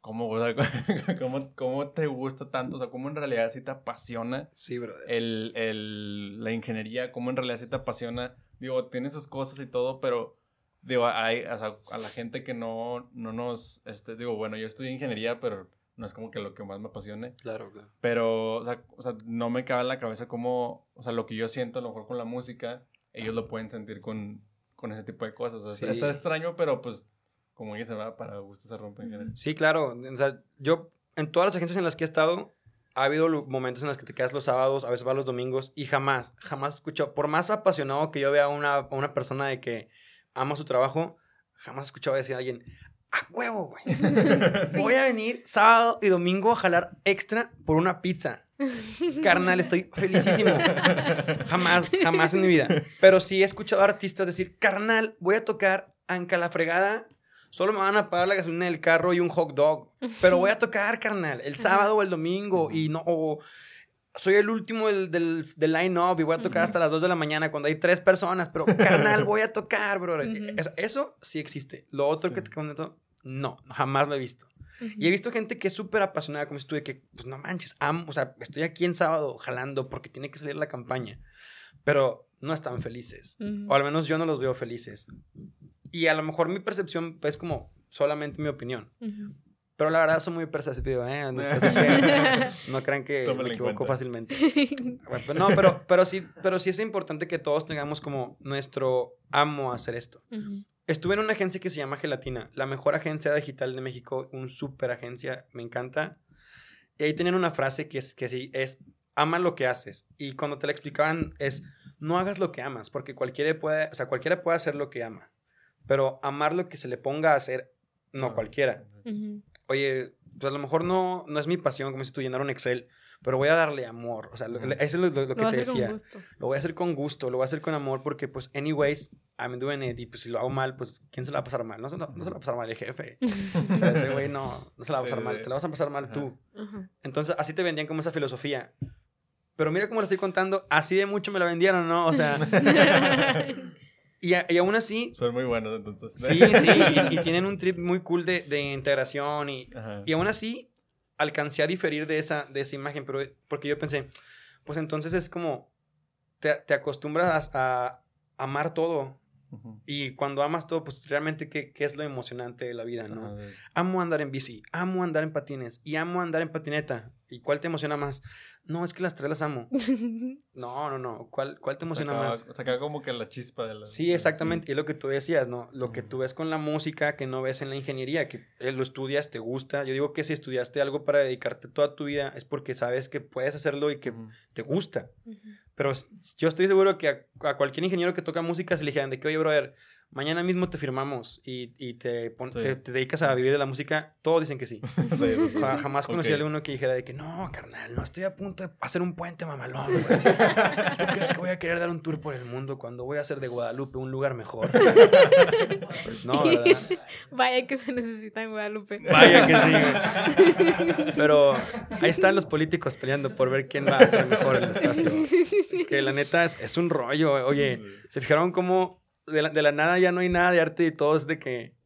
¿cómo, 0.00 0.28
o 0.28 0.38
sea, 0.38 0.54
cómo, 1.18 1.54
cómo 1.54 1.90
te 1.90 2.06
gusta 2.06 2.50
tanto? 2.50 2.76
O 2.76 2.78
sea, 2.78 2.90
¿cómo 2.90 3.08
en 3.08 3.16
realidad 3.16 3.50
sí 3.52 3.60
te 3.60 3.70
apasiona 3.70 4.48
Sí, 4.52 4.78
el, 5.06 5.52
el, 5.54 6.42
la 6.42 6.52
ingeniería? 6.52 7.12
¿Cómo 7.12 7.30
en 7.30 7.36
realidad 7.36 7.58
sí 7.58 7.66
te 7.66 7.76
apasiona? 7.76 8.36
Digo, 8.60 8.86
tiene 8.86 9.10
sus 9.10 9.26
cosas 9.26 9.60
y 9.60 9.66
todo, 9.66 10.00
pero 10.00 10.36
digo, 10.82 11.06
hay, 11.06 11.44
o 11.44 11.58
sea, 11.58 11.76
a 11.90 11.98
la 11.98 12.08
gente 12.08 12.44
que 12.44 12.54
no, 12.54 13.10
no 13.12 13.32
nos, 13.32 13.82
este, 13.84 14.16
digo, 14.16 14.36
bueno, 14.36 14.56
yo 14.56 14.66
estudié 14.66 14.90
ingeniería, 14.90 15.40
pero 15.40 15.68
no 15.96 16.06
es 16.06 16.14
como 16.14 16.30
que 16.30 16.38
lo 16.40 16.54
que 16.54 16.64
más 16.64 16.80
me 16.80 16.88
apasione. 16.88 17.34
Claro, 17.42 17.70
claro. 17.72 17.88
Pero, 18.00 18.56
o 18.56 18.64
sea, 18.64 18.84
o 18.96 19.02
sea, 19.02 19.16
no 19.24 19.50
me 19.50 19.64
cabe 19.64 19.82
en 19.82 19.88
la 19.88 19.98
cabeza 19.98 20.28
cómo, 20.28 20.88
o 20.94 21.02
sea, 21.02 21.12
lo 21.12 21.26
que 21.26 21.34
yo 21.34 21.48
siento 21.48 21.78
a 21.78 21.82
lo 21.82 21.88
mejor 21.88 22.06
con 22.06 22.18
la 22.18 22.24
música, 22.24 22.84
ellos 23.12 23.34
lo 23.34 23.48
pueden 23.48 23.68
sentir 23.68 24.00
con, 24.00 24.42
con 24.76 24.92
ese 24.92 25.02
tipo 25.02 25.24
de 25.24 25.34
cosas. 25.34 25.60
O 25.60 25.68
sea, 25.68 25.88
Sí. 25.88 25.92
Está 25.92 26.10
extraño, 26.10 26.54
pero 26.56 26.80
pues, 26.80 27.04
como 27.58 27.74
dice, 27.74 27.92
va 27.92 28.16
para 28.16 28.38
gusto 28.38 28.68
se 28.68 28.76
rompe 28.76 29.02
en 29.02 29.10
general. 29.10 29.36
Sí, 29.36 29.52
claro. 29.52 29.92
O 29.92 30.16
sea, 30.16 30.40
yo, 30.58 30.92
en 31.16 31.32
todas 31.32 31.48
las 31.48 31.56
agencias 31.56 31.76
en 31.76 31.82
las 31.82 31.96
que 31.96 32.04
he 32.04 32.06
estado, 32.06 32.54
ha 32.94 33.02
habido 33.02 33.28
momentos 33.46 33.82
en 33.82 33.88
los 33.88 33.98
que 33.98 34.06
te 34.06 34.14
quedas 34.14 34.32
los 34.32 34.44
sábados, 34.44 34.84
a 34.84 34.90
veces 34.90 35.02
vas 35.02 35.16
los 35.16 35.24
domingos, 35.24 35.72
y 35.74 35.86
jamás, 35.86 36.36
jamás 36.38 36.74
he 36.74 36.76
escuchado, 36.76 37.14
por 37.14 37.26
más 37.26 37.50
apasionado 37.50 38.12
que 38.12 38.20
yo 38.20 38.30
vea 38.30 38.44
a 38.44 38.48
una, 38.48 38.74
a 38.76 38.94
una 38.94 39.12
persona 39.12 39.48
de 39.48 39.58
que 39.58 39.88
ama 40.34 40.54
su 40.54 40.64
trabajo, 40.64 41.16
jamás 41.54 41.86
he 41.86 41.88
escuchado 41.88 42.14
decir 42.14 42.36
a 42.36 42.38
alguien, 42.38 42.62
¡a 43.10 43.26
huevo, 43.32 43.70
güey! 43.70 43.82
Voy 44.80 44.94
a 44.94 45.02
venir 45.02 45.42
sábado 45.44 45.98
y 46.00 46.10
domingo 46.10 46.52
a 46.52 46.56
jalar 46.56 46.90
extra 47.04 47.50
por 47.66 47.74
una 47.74 48.02
pizza. 48.02 48.44
Carnal, 49.20 49.58
estoy 49.58 49.90
felicísimo. 49.92 50.56
Jamás, 51.48 51.90
jamás 52.02 52.34
en 52.34 52.40
mi 52.40 52.46
vida. 52.46 52.68
Pero 53.00 53.18
sí 53.18 53.42
he 53.42 53.44
escuchado 53.44 53.82
artistas 53.82 54.28
decir, 54.28 54.58
carnal, 54.58 55.16
voy 55.18 55.34
a 55.34 55.44
tocar 55.44 55.94
Anca 56.08 56.38
la 56.38 56.50
fregada 56.50 57.06
Solo 57.50 57.72
me 57.72 57.78
van 57.78 57.96
a 57.96 58.10
pagar 58.10 58.28
la 58.28 58.34
gasolina 58.34 58.66
del 58.66 58.80
carro 58.80 59.12
y 59.12 59.20
un 59.20 59.28
hot 59.28 59.54
dog. 59.54 59.90
Pero 60.20 60.38
voy 60.38 60.50
a 60.50 60.58
tocar, 60.58 61.00
carnal, 61.00 61.40
el 61.42 61.56
sábado 61.56 61.96
o 61.96 62.02
el 62.02 62.10
domingo. 62.10 62.70
Y 62.70 62.88
no, 62.88 63.02
o 63.06 63.40
soy 64.14 64.34
el 64.34 64.50
último 64.50 64.88
del, 64.88 65.10
del, 65.10 65.46
del 65.56 65.72
line-up 65.72 66.18
y 66.20 66.24
voy 66.24 66.34
a 66.34 66.42
tocar 66.42 66.64
hasta 66.64 66.78
las 66.78 66.90
2 66.90 67.02
de 67.02 67.08
la 67.08 67.14
mañana 67.14 67.50
cuando 67.50 67.68
hay 67.68 67.76
tres 67.76 68.00
personas. 68.00 68.50
Pero, 68.50 68.66
carnal, 68.66 69.24
voy 69.24 69.40
a 69.40 69.52
tocar, 69.52 69.98
bro. 69.98 70.16
Ujú. 70.16 70.54
eso, 70.56 70.72
eso 70.76 71.16
sí 71.22 71.38
existe. 71.38 71.86
Lo 71.90 72.08
otro 72.08 72.32
que 72.32 72.42
te 72.42 72.50
comento, 72.50 72.98
no, 73.22 73.56
jamás 73.68 74.08
lo 74.08 74.14
he 74.14 74.18
visto. 74.18 74.46
Y 74.80 75.08
he 75.08 75.10
visto 75.10 75.32
gente 75.32 75.58
que 75.58 75.68
es 75.68 75.74
súper 75.74 76.02
apasionada, 76.02 76.46
como 76.46 76.58
de 76.60 76.82
que, 76.82 77.02
pues 77.14 77.26
no 77.26 77.38
manches, 77.38 77.76
amo, 77.80 78.04
o 78.06 78.12
sea, 78.12 78.36
estoy 78.40 78.62
aquí 78.62 78.84
en 78.84 78.94
sábado 78.94 79.36
jalando 79.38 79.88
porque 79.88 80.08
tiene 80.08 80.30
que 80.30 80.38
salir 80.38 80.56
la 80.56 80.68
campaña. 80.68 81.20
Pero 81.84 82.28
no 82.40 82.52
están 82.52 82.82
felices. 82.82 83.38
O 83.66 83.74
al 83.74 83.82
menos 83.82 84.06
yo 84.06 84.18
no 84.18 84.26
los 84.26 84.38
veo 84.38 84.54
felices. 84.54 85.06
Y 85.92 86.06
a 86.06 86.14
lo 86.14 86.22
mejor 86.22 86.48
mi 86.48 86.60
percepción 86.60 87.18
es 87.22 87.36
como 87.36 87.72
solamente 87.88 88.40
mi 88.40 88.48
opinión. 88.48 88.90
Pero 89.78 89.90
la 89.90 90.00
verdad 90.00 90.18
soy 90.18 90.34
muy 90.34 90.46
perceptivo, 90.46 91.06
¿eh? 91.06 91.24
Que 92.66 92.70
no 92.72 92.82
crean 92.82 93.04
que 93.04 93.24
Tómalo 93.24 93.48
me 93.48 93.54
equivoco 93.54 93.86
fácilmente. 93.86 94.34
Pues 95.08 95.34
no, 95.36 95.48
pero, 95.54 95.84
pero, 95.86 96.04
sí, 96.04 96.26
pero 96.42 96.58
sí 96.58 96.70
es 96.70 96.80
importante 96.80 97.28
que 97.28 97.38
todos 97.38 97.64
tengamos 97.64 98.00
como 98.00 98.36
nuestro 98.40 99.14
amo 99.30 99.70
a 99.72 99.76
hacer 99.76 99.94
esto. 99.94 100.22
Estuve 100.88 101.14
en 101.14 101.20
una 101.20 101.34
agencia 101.34 101.60
que 101.60 101.70
se 101.70 101.76
llama 101.76 101.96
Gelatina, 101.96 102.50
la 102.54 102.66
mejor 102.66 102.96
agencia 102.96 103.32
digital 103.34 103.74
de 103.74 103.80
México, 103.80 104.28
un 104.32 104.48
super 104.48 104.90
agencia, 104.90 105.46
me 105.52 105.62
encanta. 105.62 106.18
Y 106.98 107.04
ahí 107.04 107.14
tenían 107.14 107.36
una 107.36 107.52
frase 107.52 107.88
que 107.88 107.98
es 107.98 108.14
que 108.14 108.28
sí, 108.28 108.50
es 108.54 108.82
ama 109.14 109.38
lo 109.38 109.54
que 109.54 109.68
haces. 109.68 110.08
Y 110.16 110.32
cuando 110.32 110.58
te 110.58 110.66
la 110.66 110.72
explicaban 110.72 111.34
es 111.38 111.62
no 112.00 112.18
hagas 112.18 112.38
lo 112.38 112.50
que 112.50 112.62
amas, 112.62 112.90
porque 112.90 113.14
cualquiera 113.14 113.58
puede, 113.58 113.90
o 113.90 113.94
sea, 113.94 114.06
cualquiera 114.06 114.42
puede 114.42 114.56
hacer 114.56 114.74
lo 114.74 114.90
que 114.90 115.04
ama. 115.04 115.30
Pero 115.88 116.20
amar 116.22 116.54
lo 116.54 116.68
que 116.68 116.76
se 116.76 116.86
le 116.86 116.96
ponga 116.98 117.32
a 117.32 117.36
hacer, 117.36 117.72
no 118.12 118.26
Ah. 118.28 118.34
cualquiera. 118.34 118.84
Ujú. 119.04 119.42
Oye, 119.66 120.14
pues 120.38 120.50
a 120.50 120.52
lo 120.54 120.60
mejor 120.60 120.84
no, 120.84 121.24
no 121.26 121.40
es 121.40 121.48
mi 121.48 121.56
pasión, 121.56 121.90
como 121.90 122.04
si 122.04 122.12
tú 122.12 122.20
llenar 122.22 122.40
un 122.40 122.50
Excel, 122.50 122.86
pero 123.22 123.36
voy 123.38 123.48
a 123.48 123.54
darle 123.56 123.84
amor. 123.86 124.30
O 124.32 124.36
sea, 124.36 124.46
lo- 124.46 124.60
eso 124.60 124.74
es 124.78 124.94
lo, 124.94 125.10
lo- 125.10 125.26
lo 125.26 125.34
que 125.34 125.42
Lo 125.42 125.50
te 125.50 125.56
decía. 125.56 125.90
gusto. 125.90 126.18
Lo 126.38 126.46
voy 126.46 126.54
a 126.54 126.58
hacer 126.58 126.74
con 126.74 126.94
gusto, 126.94 127.30
lo 127.30 127.38
voy 127.38 127.44
a 127.44 127.46
hacer 127.46 127.60
con 127.60 127.74
amor 127.74 128.02
porque, 128.04 128.28
pues, 128.28 128.50
anyways, 128.54 129.10
I'm 129.38 129.58
doing 129.58 129.82
it. 129.82 129.98
Y 129.98 130.06
pues, 130.06 130.22
si 130.22 130.28
lo 130.28 130.38
hago 130.38 130.50
mal, 130.50 130.76
pues, 130.76 131.02
¿quién 131.10 131.24
se 131.24 131.32
la 131.32 131.38
va 131.38 131.40
a 131.40 131.44
pasar 131.44 131.64
mal? 131.64 131.80
No 131.82 131.88
se, 131.88 131.96
lo- 131.98 132.06
no 132.14 132.22
se 132.22 132.30
la 132.30 132.34
va 132.34 132.36
a 132.36 132.40
pasar 132.40 132.56
mal 132.56 132.70
el 132.70 132.76
jefe. 132.76 133.18
O 133.74 133.78
sea, 133.78 133.90
ese 133.90 134.10
güey 134.10 134.28
no, 134.28 134.72
no 134.76 134.84
se 134.84 134.92
la 134.92 134.98
va 134.98 135.04
a 135.04 135.08
Sí, 135.08 135.10
pasar 135.14 135.24
mal. 135.24 135.36
sí. 135.36 135.42
Te 135.42 135.48
la 135.48 135.54
vas 135.56 135.64
a 135.64 135.68
pasar 135.70 135.90
mal 135.90 136.04
Ajá. 136.04 136.12
tú. 136.12 136.38
Ajá. 136.56 136.88
Entonces, 137.02 137.34
así 137.38 137.52
te 137.54 137.62
vendían 137.64 137.86
como 137.88 138.00
esa 138.00 138.12
filosofía. 138.12 138.72
Pero 139.56 139.72
mira 139.72 139.88
cómo 139.88 140.00
lo 140.00 140.04
estoy 140.04 140.18
contando. 140.18 140.66
Así 140.70 140.94
de 140.94 141.06
mucho 141.06 141.32
me 141.32 141.40
la 141.40 141.44
vendieron, 141.46 141.88
¿no? 141.88 142.06
O 142.06 142.12
sea, 142.12 142.38
y, 144.20 144.34
a- 144.34 144.46
y 144.48 144.58
aún 144.58 144.74
así, 144.74 145.12
Son 145.16 145.32
muy 145.34 145.44
buenos, 145.44 145.76
entonces. 145.76 146.14
sí, 146.14 146.40
sí. 146.54 146.68
Y, 147.10 147.14
y 147.18 147.20
tienen 147.22 147.46
un 147.46 147.58
trip 147.58 147.78
muy 147.78 148.00
cool 148.00 148.24
de, 148.24 148.42
de 148.42 148.60
integración. 148.72 149.48
Y, 149.48 149.68
Ajá. 149.74 150.02
y 150.06 150.12
aún 150.12 150.26
así, 150.26 150.70
alcancé 151.16 151.62
a 151.62 151.66
diferir 151.66 152.06
de 152.06 152.18
esa, 152.18 152.44
de 152.46 152.60
esa 152.60 152.74
imagen. 152.76 153.04
Pero 153.04 153.20
porque 153.48 153.68
yo 153.68 153.78
pensé, 153.78 154.08
pues 154.64 154.78
entonces 154.78 155.12
es 155.14 155.28
como, 155.28 155.70
te, 156.40 156.54
te 156.66 156.74
acostumbras 156.74 157.50
a 157.54 158.02
amar 158.36 158.74
todo. 158.74 159.20
Y 159.86 160.14
cuando 160.14 160.42
amas 160.42 160.66
todo, 160.66 160.84
pues 160.84 161.08
realmente, 161.08 161.48
¿qué, 161.48 161.72
qué 161.72 161.84
es 161.86 161.96
lo 161.96 162.02
emocionante 162.02 162.66
de 162.66 162.74
la 162.74 162.84
vida, 162.84 163.08
no? 163.08 163.34
Amo 163.72 164.02
andar 164.02 164.20
en 164.20 164.30
bici, 164.30 164.62
amo 164.72 165.02
andar 165.02 165.22
en 165.24 165.32
patines 165.32 165.80
y 165.84 165.96
amo 165.96 166.20
andar 166.20 166.42
en 166.42 166.50
patineta. 166.50 167.10
¿Y 167.30 167.40
cuál 167.40 167.60
te 167.60 167.66
emociona 167.66 167.96
más? 167.96 168.22
No, 168.64 168.84
es 168.84 168.92
que 168.94 169.02
las 169.02 169.14
tres 169.14 169.28
las 169.28 169.42
amo. 169.42 169.68
No, 170.54 170.90
no, 170.90 170.98
no. 170.98 171.28
¿Cuál, 171.30 171.58
cuál 171.60 171.78
te 171.78 171.84
emociona 171.84 172.12
sacaba- 172.12 172.28
más? 172.30 172.46
Sacaba 172.56 172.78
como 172.78 173.00
que 173.02 173.12
la 173.12 173.28
chispa 173.28 173.66
de 173.66 173.74
la. 173.74 173.86
Sí, 173.86 174.12
exactamente. 174.12 174.66
Y 174.68 174.72
es 174.72 174.76
lo 174.76 174.84
que 174.84 174.94
tú 174.94 175.06
decías, 175.08 175.46
¿no? 175.46 175.68
Lo 175.72 175.92
que 175.92 176.02
tú 176.02 176.18
ves 176.18 176.34
con 176.34 176.50
la 176.50 176.58
música 176.58 177.16
que 177.16 177.26
no 177.26 177.42
ves 177.42 177.62
en 177.62 177.70
la 177.70 177.76
ingeniería, 177.76 178.28
que 178.28 178.44
eh, 178.58 178.72
lo 178.72 178.82
estudias, 178.82 179.30
te 179.30 179.38
gusta. 179.38 179.84
Yo 179.84 179.92
digo 179.92 180.12
que 180.12 180.24
si 180.24 180.32
estudiaste 180.32 180.80
algo 180.80 181.04
para 181.04 181.20
dedicarte 181.20 181.68
toda 181.68 181.94
tu 181.94 182.06
vida 182.06 182.32
es 182.34 182.44
porque 182.44 182.74
sabes 182.74 183.08
que 183.08 183.20
puedes 183.20 183.54
hacerlo 183.54 183.90
y 183.90 184.00
que 184.00 184.12
te 184.52 184.62
gusta. 184.62 185.10
Pero 185.76 185.92
yo 186.38 186.48
estoy 186.48 186.66
seguro 186.66 186.98
que 186.98 187.08
a, 187.08 187.26
a 187.48 187.56
cualquier 187.56 187.84
ingeniero 187.84 188.14
que 188.14 188.22
toca 188.22 188.42
música 188.42 188.76
se 188.76 188.82
le 188.84 188.90
dijeran 188.90 189.10
de 189.10 189.20
que, 189.20 189.28
oye, 189.28 189.38
brother, 189.38 189.74
mañana 190.10 190.42
mismo 190.42 190.68
te 190.70 190.78
firmamos 190.78 191.40
y, 191.44 191.72
y 191.78 191.94
te, 191.94 192.30
pon- 192.30 192.52
Sí. 192.52 192.60
te, 192.62 192.76
te 192.76 192.92
dedicas 192.92 193.22
a 193.22 193.34
vivir 193.34 193.52
de 193.52 193.58
la 193.58 193.66
música, 193.66 194.14
todos 194.22 194.40
dicen 194.40 194.58
que 194.58 194.66
sí. 194.66 194.80
Sí, 194.96 195.02
sí, 195.16 195.48
sí. 195.52 195.58
Ja- 195.60 195.78
jamás 195.78 196.06
conocí 196.06 196.32
a 196.32 196.44
uno 196.44 196.62
que 196.62 196.72
dijera 196.72 196.94
de 196.94 197.04
que, 197.04 197.12
no, 197.12 197.50
carnal, 197.52 197.94
no 197.94 198.02
estoy 198.02 198.24
a 198.24 198.34
punto 198.34 198.66
de 198.66 198.72
hacer 198.80 199.02
un 199.02 199.14
puente 199.14 199.44
mamalón, 199.46 199.86
güey. 199.92 200.02
¿Tú 200.98 201.04
crees 201.12 201.30
que 201.32 201.38
voy 201.38 201.50
a 201.50 201.58
querer 201.58 201.78
dar 201.78 201.90
un 201.90 202.00
tour 202.02 202.20
por 202.20 202.34
el 202.34 202.44
mundo 202.44 202.78
cuando 202.78 203.04
voy 203.04 203.18
a 203.18 203.20
hacer 203.20 203.40
de 203.40 203.48
Guadalupe 203.48 203.98
un 203.98 204.10
lugar 204.10 204.34
mejor? 204.34 204.70
Pues 206.04 206.24
no, 206.24 206.44
¿verdad? 206.44 206.76
Vaya 207.30 207.66
que 207.66 207.76
se 207.76 207.92
necesita 207.92 208.42
en 208.42 208.50
Guadalupe. 208.50 208.98
Vaya 209.10 209.46
que 209.46 209.54
sí, 209.54 209.70
güey. 209.70 211.12
Pero 211.16 211.52
ahí 212.00 212.10
están 212.10 212.34
los 212.34 212.46
políticos 212.46 212.96
peleando 212.96 213.34
por 213.34 213.50
ver 213.50 213.68
quién 213.68 213.86
va 213.86 213.98
a 213.98 214.06
ser 214.06 214.26
mejor 214.26 214.56
el 214.56 214.64
espacio. 214.64 215.10
Que 215.88 216.02
la 216.02 216.12
neta 216.12 216.44
es, 216.44 216.58
es 216.60 216.76
un 216.76 216.90
rollo. 216.90 217.46
Oye, 217.46 217.80
¿se 218.10 218.20
fijaron 218.20 218.52
cómo 218.52 218.97
de 219.30 219.42
la, 219.42 219.50
de 219.50 219.62
la 219.62 219.72
nada 219.72 219.98
ya 219.98 220.12
no 220.12 220.20
hay 220.20 220.28
nada 220.28 220.50
de 220.50 220.60
arte 220.60 220.86
y 220.86 220.92
todo 220.92 221.14
es 221.14 221.26
de 221.26 221.38
que 221.38 221.78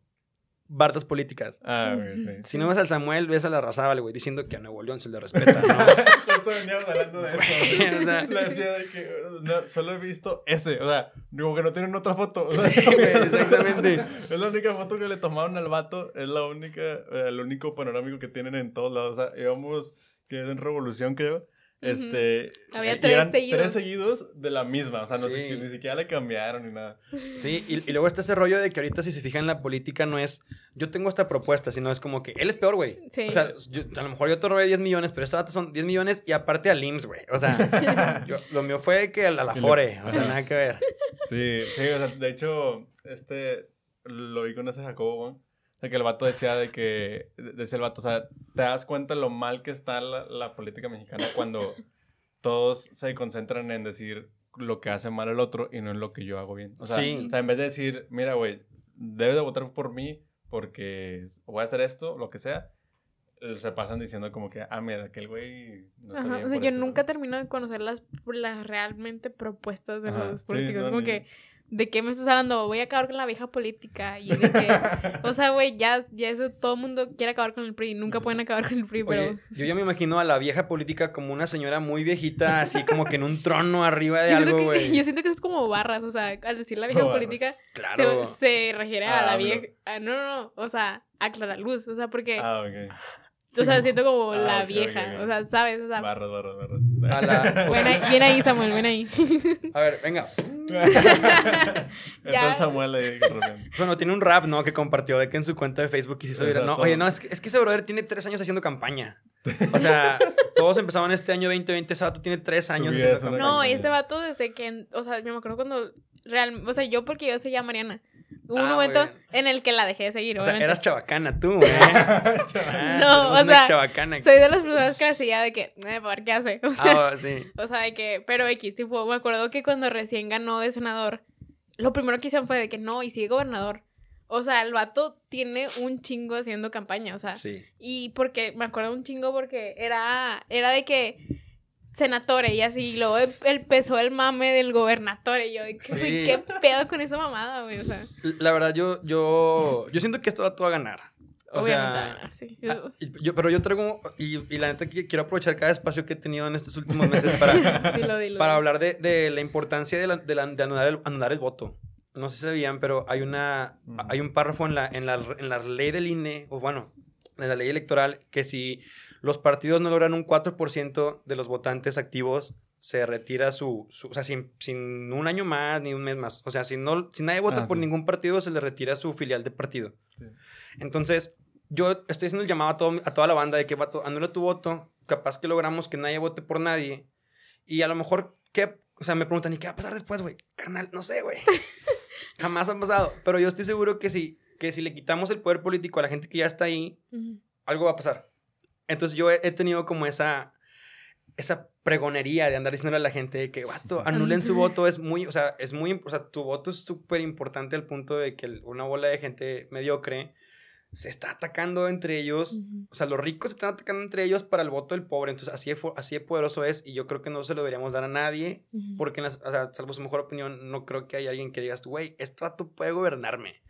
bardas 0.72 1.04
políticas? 1.04 1.60
Ah, 1.64 1.94
güey, 1.96 2.16
sí. 2.16 2.30
Si 2.44 2.58
no 2.58 2.66
ves 2.66 2.78
al 2.78 2.86
Samuel, 2.86 3.26
ves 3.26 3.44
a 3.44 3.50
la 3.50 3.60
Razábal, 3.60 4.00
güey, 4.00 4.14
diciendo 4.14 4.48
que 4.48 4.56
a 4.56 4.60
Nuevo 4.60 4.82
León 4.82 5.00
se 5.00 5.08
le 5.08 5.20
respeta, 5.20 5.60
¿no? 5.60 5.68
Justo 6.34 6.50
veníamos 6.50 6.88
hablando 6.88 7.22
de 7.22 7.28
eso. 7.28 7.38
Güey, 7.76 7.94
o 7.94 8.04
sea. 8.04 8.24
Le 8.24 8.44
decía 8.44 8.72
de 8.72 8.86
que 8.86 9.10
no, 9.42 9.66
solo 9.66 9.92
he 9.92 9.98
visto 9.98 10.42
ese. 10.46 10.80
O 10.80 10.88
sea, 10.88 11.12
digo 11.30 11.54
que 11.54 11.62
no 11.62 11.72
tienen 11.72 11.94
otra 11.94 12.14
foto. 12.14 12.48
O 12.48 12.52
sea, 12.52 12.70
Sí, 12.70 12.84
güey, 12.84 13.12
exactamente. 13.22 14.04
Es 14.30 14.40
la 14.40 14.48
única 14.48 14.74
foto 14.74 14.98
que 14.98 15.08
le 15.08 15.18
tomaron 15.18 15.56
al 15.58 15.68
vato. 15.68 16.12
Es 16.14 16.28
la 16.28 16.46
única, 16.46 16.80
eh, 16.80 17.24
el 17.28 17.40
único 17.40 17.74
panorámico 17.74 18.18
que 18.18 18.28
tienen 18.28 18.54
en 18.54 18.72
todos 18.72 18.92
lados. 18.92 19.18
O 19.18 19.22
sea, 19.22 19.38
íbamos, 19.40 19.94
que 20.28 20.40
es 20.40 20.48
en 20.48 20.56
Revolución, 20.56 21.14
creo. 21.14 21.46
Este. 21.82 22.52
Había 22.78 22.94
y 22.94 23.00
tres 23.00 23.12
eran 23.12 23.32
seguidos. 23.32 23.60
Tres 23.60 23.72
seguidos 23.72 24.40
de 24.40 24.50
la 24.50 24.62
misma. 24.64 25.02
O 25.02 25.06
sea, 25.06 25.18
no 25.18 25.28
Sí. 25.28 25.34
sé, 25.34 25.56
ni 25.58 25.68
siquiera 25.68 25.96
le 25.96 26.06
cambiaron 26.06 26.64
ni 26.66 26.72
nada. 26.72 27.00
Sí, 27.38 27.64
y, 27.68 27.74
y 27.88 27.92
luego 27.92 28.06
está 28.06 28.20
ese 28.20 28.34
rollo 28.36 28.58
de 28.60 28.70
que 28.70 28.78
ahorita 28.80 29.02
si 29.02 29.10
se 29.12 29.20
fijan 29.20 29.40
en 29.40 29.46
la 29.48 29.60
política 29.60 30.06
no 30.06 30.18
es 30.18 30.40
yo 30.74 30.90
tengo 30.90 31.08
esta 31.08 31.28
propuesta, 31.28 31.70
sino 31.70 31.90
es 31.90 31.98
como 32.00 32.22
que 32.22 32.32
él 32.36 32.48
es 32.48 32.56
peor, 32.56 32.76
güey. 32.76 32.98
Sí. 33.10 33.26
O 33.28 33.30
sea, 33.32 33.52
yo- 33.70 33.82
a 33.96 34.02
lo 34.02 34.08
mejor 34.08 34.28
yo 34.28 34.38
te 34.38 34.48
robé 34.48 34.66
10 34.66 34.80
millones, 34.80 35.12
pero 35.12 35.24
esta 35.24 35.38
data 35.38 35.50
son 35.52 35.72
10 35.72 35.84
millones 35.84 36.22
y 36.26 36.32
aparte 36.32 36.70
al 36.70 36.82
IMSS, 36.82 37.06
güey. 37.06 37.20
O 37.32 37.38
sea, 37.38 37.56
yo- 38.28 38.36
lo 38.52 38.62
mío 38.62 38.78
fue 38.78 39.10
que 39.10 39.26
a 39.26 39.30
la, 39.32 39.54
Fore, 39.56 40.00
o 40.06 40.12
sea, 40.12 40.22
nada 40.26 40.46
que 40.46 40.54
ver. 40.54 40.78
Sí, 41.28 41.62
sí, 41.74 41.88
o 41.88 41.98
sea, 41.98 42.06
de 42.06 42.28
hecho, 42.28 42.76
este, 43.04 43.68
lo 44.04 44.44
vi 44.44 44.54
con 44.54 44.68
ese 44.68 44.82
Jacobo, 44.82 45.16
güey. 45.30 45.34
O 45.82 45.84
sea, 45.84 45.90
que 45.90 45.96
el 45.96 46.02
vato 46.04 46.26
decía 46.26 46.54
de 46.54 46.70
que, 46.70 47.32
de- 47.36 47.52
decía 47.54 47.74
el 47.74 47.82
vato, 47.82 48.00
o 48.00 48.02
sea, 48.02 48.28
te 48.54 48.62
das 48.62 48.86
cuenta 48.86 49.16
lo 49.16 49.30
mal 49.30 49.62
que 49.62 49.72
está 49.72 50.00
la, 50.00 50.24
la 50.26 50.54
política 50.54 50.88
mexicana 50.88 51.24
cuando 51.34 51.74
todos 52.40 52.84
se 52.92 53.14
concentran 53.16 53.68
en 53.72 53.82
decir 53.82 54.30
lo 54.56 54.80
que 54.80 54.90
hace 54.90 55.10
mal 55.10 55.28
el 55.28 55.40
otro 55.40 55.68
y 55.72 55.80
no 55.80 55.90
en 55.90 55.98
lo 55.98 56.12
que 56.12 56.24
yo 56.24 56.38
hago 56.38 56.54
bien. 56.54 56.76
O 56.78 56.86
sea, 56.86 56.98
Sí. 56.98 57.24
o 57.26 57.28
sea, 57.30 57.40
en 57.40 57.46
vez 57.48 57.58
de 57.58 57.64
decir, 57.64 58.06
mira, 58.10 58.34
güey, 58.34 58.62
debes 58.94 59.34
de 59.34 59.40
votar 59.40 59.72
por 59.72 59.92
mí 59.92 60.22
porque 60.50 61.30
voy 61.46 61.62
a 61.62 61.64
hacer 61.64 61.80
esto, 61.80 62.16
lo 62.16 62.28
que 62.28 62.38
sea, 62.38 62.70
eh, 63.40 63.58
se 63.58 63.72
pasan 63.72 63.98
diciendo 63.98 64.30
como 64.30 64.50
que, 64.50 64.64
ah, 64.70 64.80
mira, 64.80 65.02
aquel 65.04 65.26
güey 65.26 65.88
no 66.06 66.16
Ajá, 66.16 66.36
o 66.44 66.48
sea, 66.48 66.58
yo 66.60 66.68
esto". 66.68 66.78
nunca 66.78 67.04
termino 67.06 67.36
de 67.38 67.48
conocer 67.48 67.80
las, 67.80 68.04
las 68.26 68.64
realmente 68.68 69.30
propuestas 69.30 70.00
de 70.02 70.10
Ajá, 70.10 70.26
los 70.26 70.40
sí, 70.40 70.46
políticos. 70.46 70.82
no, 70.82 70.88
como 70.90 71.00
ni- 71.00 71.06
que, 71.06 71.26
¿de 71.72 71.88
qué 71.88 72.02
me 72.02 72.10
estás 72.10 72.28
hablando? 72.28 72.66
Voy 72.66 72.80
a 72.80 72.82
acabar 72.84 73.06
con 73.06 73.16
la 73.16 73.24
vieja 73.24 73.46
política. 73.46 74.20
Y 74.20 74.28
de 74.28 74.52
que, 74.52 74.68
o 75.26 75.32
sea, 75.32 75.50
güey, 75.50 75.78
ya, 75.78 76.04
ya 76.12 76.28
eso, 76.28 76.50
todo 76.50 76.74
el 76.74 76.80
mundo 76.80 77.08
quiere 77.16 77.32
acabar 77.32 77.54
con 77.54 77.64
el 77.64 77.74
PRI. 77.74 77.94
Nunca 77.94 78.20
pueden 78.20 78.40
acabar 78.40 78.68
con 78.68 78.78
el 78.78 78.84
PRI, 78.86 79.04
pero... 79.04 79.22
Oye, 79.22 79.36
yo 79.50 79.64
ya 79.64 79.74
me 79.74 79.80
imagino 79.80 80.20
a 80.20 80.24
la 80.24 80.36
vieja 80.38 80.68
política 80.68 81.12
como 81.12 81.32
una 81.32 81.46
señora 81.46 81.80
muy 81.80 82.04
viejita, 82.04 82.60
así 82.60 82.84
como 82.84 83.06
que 83.06 83.16
en 83.16 83.22
un 83.22 83.42
trono 83.42 83.84
arriba 83.84 84.20
de 84.22 84.32
yo, 84.32 84.36
algo, 84.36 84.64
güey. 84.64 84.92
yo 84.96 85.02
siento 85.02 85.22
que 85.22 85.28
eso 85.28 85.36
es 85.36 85.40
como 85.40 85.66
barras, 85.68 86.02
o 86.02 86.10
sea, 86.10 86.38
al 86.42 86.58
decir 86.58 86.76
la 86.78 86.86
vieja 86.86 87.10
política, 87.10 87.52
Claro. 87.72 88.26
se, 88.26 88.70
se 88.70 88.76
refiere 88.76 89.06
a 89.06 89.20
Ah, 89.20 89.26
la 89.26 89.36
vieja... 89.38 89.66
ah, 89.86 89.98
no, 89.98 90.12
no, 90.14 90.24
no, 90.42 90.52
o 90.56 90.68
sea, 90.68 91.04
a 91.20 91.32
Clara 91.32 91.56
Luz, 91.56 91.88
o 91.88 91.94
sea, 91.94 92.08
porque... 92.08 92.38
Ah, 92.38 92.64
ok. 93.54 93.60
o 93.60 93.64
sea, 93.64 93.82
siento 93.82 94.04
como 94.04 94.32
Ah, 94.32 94.36
la 94.36 94.64
vieja, 94.64 95.14
o 95.20 95.26
sea, 95.26 95.44
¿sabes? 95.44 95.80
O 95.80 95.88
sea, 95.88 96.00
Barras, 96.00 96.30
barras, 96.30 96.56
barras. 96.56 96.82
A 97.12 97.22
la- 97.22 97.66
ahí, 98.04 98.10
bien 98.10 98.22
ahí, 98.22 98.42
Samuel, 98.42 98.72
ven 98.72 98.86
ahí. 98.86 99.08
A 99.74 99.80
ver, 99.80 100.00
venga. 100.02 100.28
Entonces 102.24 102.58
Samuel 102.58 102.94
ahí 102.94 103.18
de 103.18 103.28
repente. 103.28 103.70
Bueno, 103.76 103.96
tiene 103.96 104.12
un 104.12 104.20
rap, 104.20 104.44
¿no? 104.46 104.62
Que 104.64 104.72
compartió 104.72 105.18
de 105.18 105.28
que 105.28 105.36
en 105.36 105.44
su 105.44 105.54
cuenta 105.54 105.82
de 105.82 105.88
Facebook 105.88 106.18
y 106.22 106.26
se 106.26 106.32
hizo 106.32 106.46
viral. 106.46 106.66
No, 106.66 106.76
oye, 106.76 106.96
no, 106.96 107.06
es 107.06 107.20
que, 107.20 107.28
es 107.28 107.40
que 107.40 107.48
ese 107.48 107.58
brother 107.58 107.82
tiene 107.82 108.02
tres 108.02 108.26
años 108.26 108.40
haciendo 108.40 108.60
campaña. 108.60 109.20
O 109.72 109.78
sea, 109.78 110.18
todos 110.56 110.76
empezaban 110.78 111.10
este 111.12 111.32
año 111.32 111.48
2020, 111.48 111.92
ese 111.92 112.04
vato 112.04 112.20
tiene 112.22 112.38
tres 112.38 112.70
años 112.70 112.94
haciendo 112.94 113.20
campaña. 113.20 113.38
No, 113.42 113.62
ese 113.62 113.88
vato 113.88 114.20
desde 114.20 114.54
que, 114.54 114.86
o 114.92 115.02
sea, 115.02 115.18
yo 115.18 115.32
me 115.32 115.38
acuerdo 115.38 115.56
cuando 115.56 115.92
real, 116.24 116.62
o 116.66 116.72
sea, 116.72 116.84
yo 116.84 117.04
porque 117.04 117.26
yo 117.28 117.38
soy 117.38 117.52
ya 117.52 117.62
Mariana. 117.62 118.00
Hubo 118.48 118.56
un 118.56 118.60
Ah, 118.62 118.72
momento 118.74 119.08
en 119.32 119.46
el 119.46 119.62
que 119.62 119.72
la 119.72 119.86
dejé 119.86 120.04
de 120.04 120.12
seguir, 120.12 120.38
O 120.38 120.42
sea, 120.42 120.56
eras 120.58 120.80
chabacana 120.80 121.38
tú, 121.40 121.52
¿eh? 121.62 121.78
Ah, 121.82 122.96
No, 123.00 123.28
o 123.28 123.42
una 123.42 123.44
sea, 123.58 123.64
chabacana. 123.66 124.20
Soy 124.20 124.34
de 124.34 124.48
las 124.48 124.62
personas 124.62 124.96
que 124.96 125.04
decía 125.06 125.40
de 125.40 125.52
que, 125.52 125.74
eh, 125.86 126.00
¿por 126.02 126.22
qué 126.24 126.32
hace? 126.32 126.60
O 126.66 126.70
sea, 126.72 127.08
Ah, 127.08 127.16
sí. 127.16 127.46
o 127.56 127.66
sea, 127.66 127.80
de 127.80 127.94
que, 127.94 128.22
pero 128.26 128.46
X, 128.46 128.74
tipo, 128.74 129.06
me 129.06 129.14
acuerdo 129.14 129.50
que 129.50 129.62
cuando 129.62 129.88
recién 129.90 130.28
ganó 130.28 130.60
de 130.60 130.72
senador, 130.72 131.22
lo 131.76 131.92
primero 131.92 132.18
que 132.18 132.28
hicieron 132.28 132.46
fue 132.46 132.58
de 132.58 132.68
que 132.68 132.78
no, 132.78 133.02
y 133.02 133.10
sigue 133.10 133.28
gobernador. 133.28 133.82
O 134.26 134.42
sea, 134.42 134.62
el 134.62 134.72
vato 134.72 135.14
tiene 135.28 135.68
un 135.80 136.00
chingo 136.00 136.36
haciendo 136.36 136.70
campaña, 136.70 137.14
o 137.14 137.18
sea. 137.18 137.34
Sí. 137.34 137.64
Y 137.78 138.10
porque, 138.10 138.52
me 138.52 138.64
acuerdo 138.64 138.92
un 138.92 139.04
chingo 139.04 139.30
porque 139.32 139.74
era, 139.76 140.42
era 140.48 140.70
de 140.70 140.84
que 140.84 141.18
senatore 141.94 142.54
y 142.54 142.62
así, 142.62 142.80
y 142.80 142.96
luego 142.98 143.18
em- 143.18 143.32
empezó 143.44 143.98
el 143.98 144.10
mame 144.10 144.52
del 144.52 144.72
gobernatore, 144.72 145.48
y 145.48 145.54
yo, 145.54 145.62
que, 145.64 145.78
Sí. 145.80 145.98
¿qué 146.24 146.40
pedo 146.60 146.88
con 146.88 147.00
esa 147.00 147.16
mamada, 147.16 147.62
güey? 147.64 147.78
O 147.80 147.84
sea, 147.84 148.06
La 148.38 148.52
verdad, 148.52 148.74
yo, 148.74 149.00
yo, 149.04 149.86
yo 149.92 150.00
siento 150.00 150.20
que 150.20 150.30
esto 150.30 150.42
va 150.42 150.54
todo 150.56 150.66
a 150.68 150.70
ganar. 150.70 151.00
O 151.54 151.60
obviamente, 151.60 151.70
sea, 151.70 151.82
va 151.92 152.00
a 152.02 152.14
ganar, 152.14 152.34
sí. 152.34 152.58
ah, 152.66 152.90
y- 152.98 153.12
yo, 153.22 153.34
pero 153.34 153.50
yo 153.50 153.60
traigo, 153.60 154.00
y, 154.16 154.38
y 154.54 154.58
la 154.58 154.68
neta 154.68 154.88
que 154.88 155.06
quiero 155.06 155.24
aprovechar 155.24 155.54
cada 155.56 155.70
espacio 155.70 156.06
que 156.06 156.14
he 156.14 156.16
tenido 156.16 156.46
en 156.46 156.54
estos 156.54 156.78
últimos 156.78 157.10
meses 157.10 157.34
para, 157.34 157.52
Dilo, 157.92 158.16
dilo, 158.18 158.38
para 158.38 158.52
dilo. 158.52 158.56
hablar 158.56 158.78
de, 158.78 158.94
de 158.94 159.28
la 159.30 159.42
importancia 159.42 159.98
de, 159.98 160.06
la- 160.06 160.16
de 160.16 160.34
la- 160.34 160.46
de 160.46 160.62
anular, 160.62 160.88
el, 160.88 161.00
anular 161.04 161.30
el 161.30 161.38
voto. 161.38 161.76
No 162.14 162.30
sé 162.30 162.36
si 162.36 162.42
sabían, 162.44 162.80
pero 162.80 163.04
hay 163.08 163.20
una 163.20 163.78
Ujú. 163.86 163.98
hay 164.08 164.20
un 164.20 164.32
párrafo 164.32 164.64
en 164.66 164.74
la, 164.74 164.86
en, 164.86 165.04
la, 165.04 165.14
en 165.38 165.48
la 165.50 165.58
ley 165.58 165.90
del 165.90 166.06
INE, 166.06 166.46
o 166.48 166.58
bueno, 166.58 166.90
en 167.36 167.48
la 167.48 167.56
ley 167.56 167.68
electoral, 167.68 168.20
que 168.30 168.44
si 168.44 168.80
los 169.22 169.38
partidos 169.38 169.80
no 169.80 169.88
logran 169.90 170.12
un 170.14 170.26
4% 170.26 171.22
de 171.24 171.36
los 171.36 171.48
votantes 171.48 171.96
activos, 171.96 172.54
se 172.80 173.06
retira 173.06 173.52
su, 173.52 173.86
su- 173.90 174.08
o 174.08 174.12
sea, 174.12 174.24
sin, 174.24 174.52
sin 174.58 175.12
un 175.12 175.26
año 175.28 175.44
más 175.44 175.80
ni 175.82 175.94
un 175.94 176.02
mes 176.02 176.16
más. 176.16 176.42
O 176.44 176.50
sea, 176.50 176.64
si, 176.64 176.76
no, 176.76 177.10
si 177.14 177.22
nadie 177.22 177.40
vota 177.40 177.62
Ah, 177.62 177.66
por 177.66 177.76
sí. 177.76 177.80
ningún 177.80 178.04
partido, 178.04 178.40
se 178.40 178.50
le 178.50 178.58
retira 178.60 178.96
su 178.96 179.12
filial 179.14 179.44
de 179.44 179.50
partido. 179.52 179.94
Sí. 180.18 180.24
Entonces, 180.80 181.34
yo 181.68 182.04
estoy 182.08 182.26
haciendo 182.26 182.42
el 182.42 182.48
llamado 182.48 182.70
a, 182.70 182.76
todo- 182.76 183.00
a 183.04 183.14
toda 183.14 183.26
la 183.28 183.34
banda 183.34 183.56
de 183.56 183.66
que, 183.66 183.76
vato, 183.76 184.04
anula 184.04 184.32
tu 184.32 184.40
voto, 184.40 184.92
capaz 185.06 185.38
que 185.38 185.46
logramos 185.48 185.88
que 185.88 185.96
nadie 185.96 186.18
vote 186.18 186.42
por 186.42 186.58
nadie. 186.60 187.06
Y 187.64 187.82
a 187.82 187.88
lo 187.88 187.94
mejor, 187.94 188.36
¿qué? 188.52 188.80
O 188.96 189.04
sea, 189.04 189.14
me 189.14 189.26
preguntan, 189.26 189.52
¿y 189.52 189.58
qué 189.58 189.68
va 189.68 189.72
a 189.72 189.76
pasar 189.76 189.94
después, 189.94 190.20
güey? 190.22 190.36
Carnal, 190.56 190.88
no 190.92 191.02
sé, 191.04 191.22
güey. 191.22 191.38
Jamás 192.38 192.68
han 192.68 192.80
pasado. 192.80 193.12
Pero 193.24 193.38
yo 193.38 193.46
estoy 193.48 193.64
seguro 193.64 193.98
que 194.00 194.10
si, 194.10 194.38
que 194.58 194.72
si 194.72 194.82
le 194.82 194.92
quitamos 194.94 195.30
el 195.30 195.40
poder 195.40 195.62
político 195.62 196.00
a 196.00 196.02
la 196.02 196.08
gente 196.08 196.28
que 196.28 196.38
ya 196.38 196.46
está 196.46 196.64
ahí, 196.64 196.98
algo 197.64 197.84
va 197.84 197.92
a 197.92 197.96
pasar. 197.96 198.31
Entonces 198.88 199.16
yo 199.16 199.30
he, 199.30 199.40
he 199.42 199.52
tenido 199.52 199.86
como 199.86 200.06
esa, 200.06 200.52
esa 201.36 201.68
pregonería 201.82 202.48
de 202.50 202.56
andar 202.56 202.72
diciéndole 202.72 202.96
a 202.96 203.00
la 203.00 203.10
gente 203.10 203.50
que, 203.50 203.64
vato, 203.64 204.02
anulen 204.06 204.42
su 204.42 204.54
voto. 204.54 204.86
Es 204.86 204.98
muy, 204.98 205.26
o 205.26 205.32
sea, 205.32 205.56
es 205.58 205.72
muy, 205.72 206.00
o 206.04 206.10
sea, 206.10 206.28
tu 206.30 206.42
voto 206.44 206.70
es 206.70 206.76
súper 206.84 207.20
importante 207.20 207.76
al 207.76 207.84
punto 207.86 208.16
de 208.18 208.36
que 208.36 208.60
una 208.64 208.84
bola 208.84 209.08
de 209.08 209.18
gente 209.18 209.68
mediocre 209.70 210.34
se 210.92 211.08
está 211.08 211.30
atacando 211.30 211.88
entre 211.88 212.18
ellos. 212.20 212.58
O 212.90 212.94
sea, 212.94 213.06
los 213.06 213.18
ricos 213.18 213.52
se 213.52 213.56
están 213.56 213.72
atacando 213.72 214.02
entre 214.02 214.24
ellos 214.24 214.44
para 214.44 214.62
el 214.62 214.68
voto 214.68 214.94
del 214.94 215.06
pobre. 215.06 215.30
Entonces, 215.30 215.54
así 215.54 215.70
de, 215.72 215.78
así 215.96 216.16
de 216.16 216.20
poderoso 216.20 216.64
es. 216.64 216.82
Y 216.86 216.92
yo 216.92 217.06
creo 217.06 217.22
que 217.22 217.30
no 217.30 217.42
se 217.42 217.54
lo 217.54 217.62
deberíamos 217.62 217.94
dar 217.94 218.04
a 218.04 218.08
nadie. 218.08 218.66
Porque, 218.98 219.20
en 219.20 219.24
las- 219.24 219.40
o 219.42 219.50
sea, 219.50 219.72
salvo 219.72 219.94
su 219.94 220.02
mejor 220.02 220.20
opinión, 220.20 220.70
no 220.70 220.84
creo 220.84 221.08
que 221.08 221.16
haya 221.16 221.30
alguien 221.30 221.50
que 221.50 221.62
digas, 221.62 221.80
güey, 221.82 222.14
este 222.18 222.44
vato 222.44 222.68
puede 222.72 222.90
gobernarme. 222.92 223.62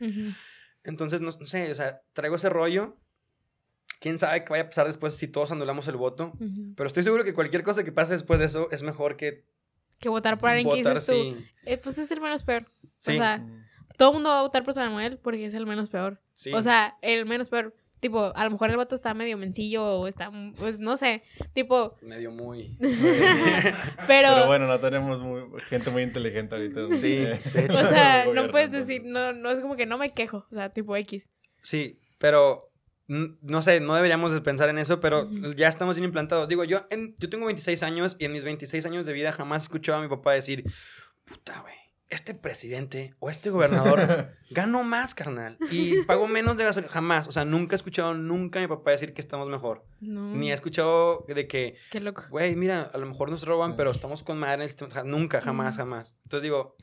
Entonces, 0.85 1.21
no, 1.21 1.29
no 1.39 1.47
sé, 1.47 1.71
o 1.71 1.75
sea, 1.77 2.03
traigo 2.13 2.35
ese 2.37 2.49
rollo. 2.49 2.97
Quién 4.03 4.19
sabe 4.19 4.43
qué 4.45 4.51
vaya 4.51 4.65
a 4.65 4.67
pasar 4.67 4.87
después 4.89 5.17
si 5.17 5.29
todos 5.29 5.53
anulamos 5.53 5.87
el 5.89 5.97
voto. 5.97 6.33
Pero 6.77 6.87
estoy 6.89 7.05
seguro 7.05 7.23
que 7.25 7.33
cualquier 7.35 7.63
cosa 7.63 7.85
que 7.85 7.93
pase 7.93 8.13
después 8.13 8.39
de 8.41 8.47
eso 8.47 8.69
es 8.73 8.83
mejor 8.83 9.17
que 9.17 9.45
Que 10.01 10.09
votar 10.11 10.39
por 10.39 10.51
alguien 10.51 10.69
que 10.69 10.79
votar 10.83 10.95
dices 10.99 11.07
tú. 11.07 11.23
sí. 11.39 11.47
eh, 11.65 11.79
pues 11.79 11.97
es 11.99 12.11
el 12.11 12.21
menos 12.21 12.43
peor. 12.43 12.67
Sí, 12.97 13.13
O 13.13 13.15
sea, 13.15 13.47
todo 13.97 14.11
el 14.11 14.15
mundo 14.15 14.31
va 14.31 14.41
a 14.41 14.43
votar 14.43 14.65
por 14.65 14.75
Samuel 14.75 15.19
porque 15.23 15.45
es 15.47 15.55
el 15.55 15.67
menos 15.67 15.89
peor. 15.89 16.21
sí. 16.35 16.53
O 16.53 16.61
sea, 16.61 16.99
el 17.01 17.25
menos 17.27 17.49
peor. 17.49 17.75
Tipo, 18.01 18.33
a 18.35 18.45
lo 18.45 18.51
mejor 18.51 18.69
el 18.71 18.77
vato 18.77 18.97
está 18.97 19.15
medio 19.15 19.39
mencillo 19.39 19.85
o 19.85 20.09
está, 20.09 20.33
pues 20.59 20.81
no 20.81 20.97
sé. 20.97 21.23
Tipo, 21.55 21.95
medio 22.03 22.33
muy. 22.33 22.77
pero. 22.81 24.31
Pero 24.35 24.47
bueno, 24.49 24.67
no 24.67 24.81
tenemos 24.81 25.21
muy- 25.21 25.61
gente 25.69 25.91
muy 25.91 26.03
inteligente 26.03 26.55
ahorita. 26.57 26.81
¿no? 26.81 26.93
Sí, 26.97 27.15
de 27.17 27.35
hecho. 27.55 27.73
o 27.75 27.87
sea, 27.89 28.27
no 28.35 28.49
puedes 28.49 28.73
decir, 28.73 29.03
no, 29.05 29.33
no 29.33 29.51
es 29.51 29.61
como 29.61 29.77
que 29.77 29.87
no 29.87 29.99
me 29.99 30.13
quejo. 30.13 30.47
O 30.51 30.55
sea, 30.55 30.71
tipo 30.71 30.97
X. 30.97 31.29
Sí, 31.63 32.01
pero 32.19 32.72
no 33.41 33.63
sé, 33.63 33.81
no 33.81 33.95
deberíamos 33.95 34.33
de 34.33 34.41
pensar 34.41 34.69
en 34.69 34.79
eso, 34.79 35.01
pero 35.01 35.29
ya 35.57 35.69
estamos 35.69 35.97
bien 35.97 36.05
implantados. 36.07 36.49
Digo, 36.49 36.65
yo, 36.65 36.87
en- 36.91 37.15
yo 37.19 37.29
tengo 37.29 37.47
26 37.47 37.83
años 37.83 38.17
y 38.19 38.25
en 38.25 38.33
mis 38.33 38.45
26 38.45 38.87
años 38.87 39.07
de 39.07 39.13
vida 39.13 39.33
jamás 39.33 39.63
he 39.63 39.67
escuchado 39.67 39.99
a 39.99 40.03
mi 40.03 40.09
papá 40.09 40.33
decir, 40.33 40.65
puta, 41.25 41.61
güey, 41.61 41.75
este 42.09 42.35
presidente 42.35 43.15
o 43.21 43.31
este 43.31 43.49
gobernador 43.51 44.35
ganó 44.51 44.85
más, 44.85 45.15
carnal, 45.15 45.57
y 45.71 46.03
pagó 46.03 46.27
menos 46.27 46.57
de 46.59 46.65
gasolina. 46.65 46.93
Jamás, 46.93 47.27
o 47.27 47.33
sea, 47.33 47.45
nunca 47.47 47.75
he 47.75 47.77
escuchado 47.77 48.13
nunca 48.15 48.59
a 48.59 48.63
mi 48.63 48.69
papá 48.69 48.91
decir 48.91 49.15
que 49.15 49.21
estamos 49.23 49.49
mejor. 49.49 49.85
No. 50.01 50.35
Ni 50.35 50.51
he 50.51 50.55
escuchado 50.55 51.25
de 51.27 51.47
que, 51.47 51.77
Qué 51.91 52.01
loco. 52.01 52.23
güey, 52.31 52.55
mira, 52.55 52.83
a 52.93 52.99
lo 52.99 53.07
mejor 53.07 53.31
nos 53.31 53.45
roban, 53.47 53.77
pero 53.77 53.91
estamos 53.91 54.23
con 54.23 54.39
madre 54.39 54.57
en 54.57 54.63
el 54.63 54.69
sistema. 54.69 55.05
Nunca, 55.05 55.41
jamás, 55.41 55.77
jamás. 55.79 56.19
Entonces 56.25 56.43
digo, 56.43 56.77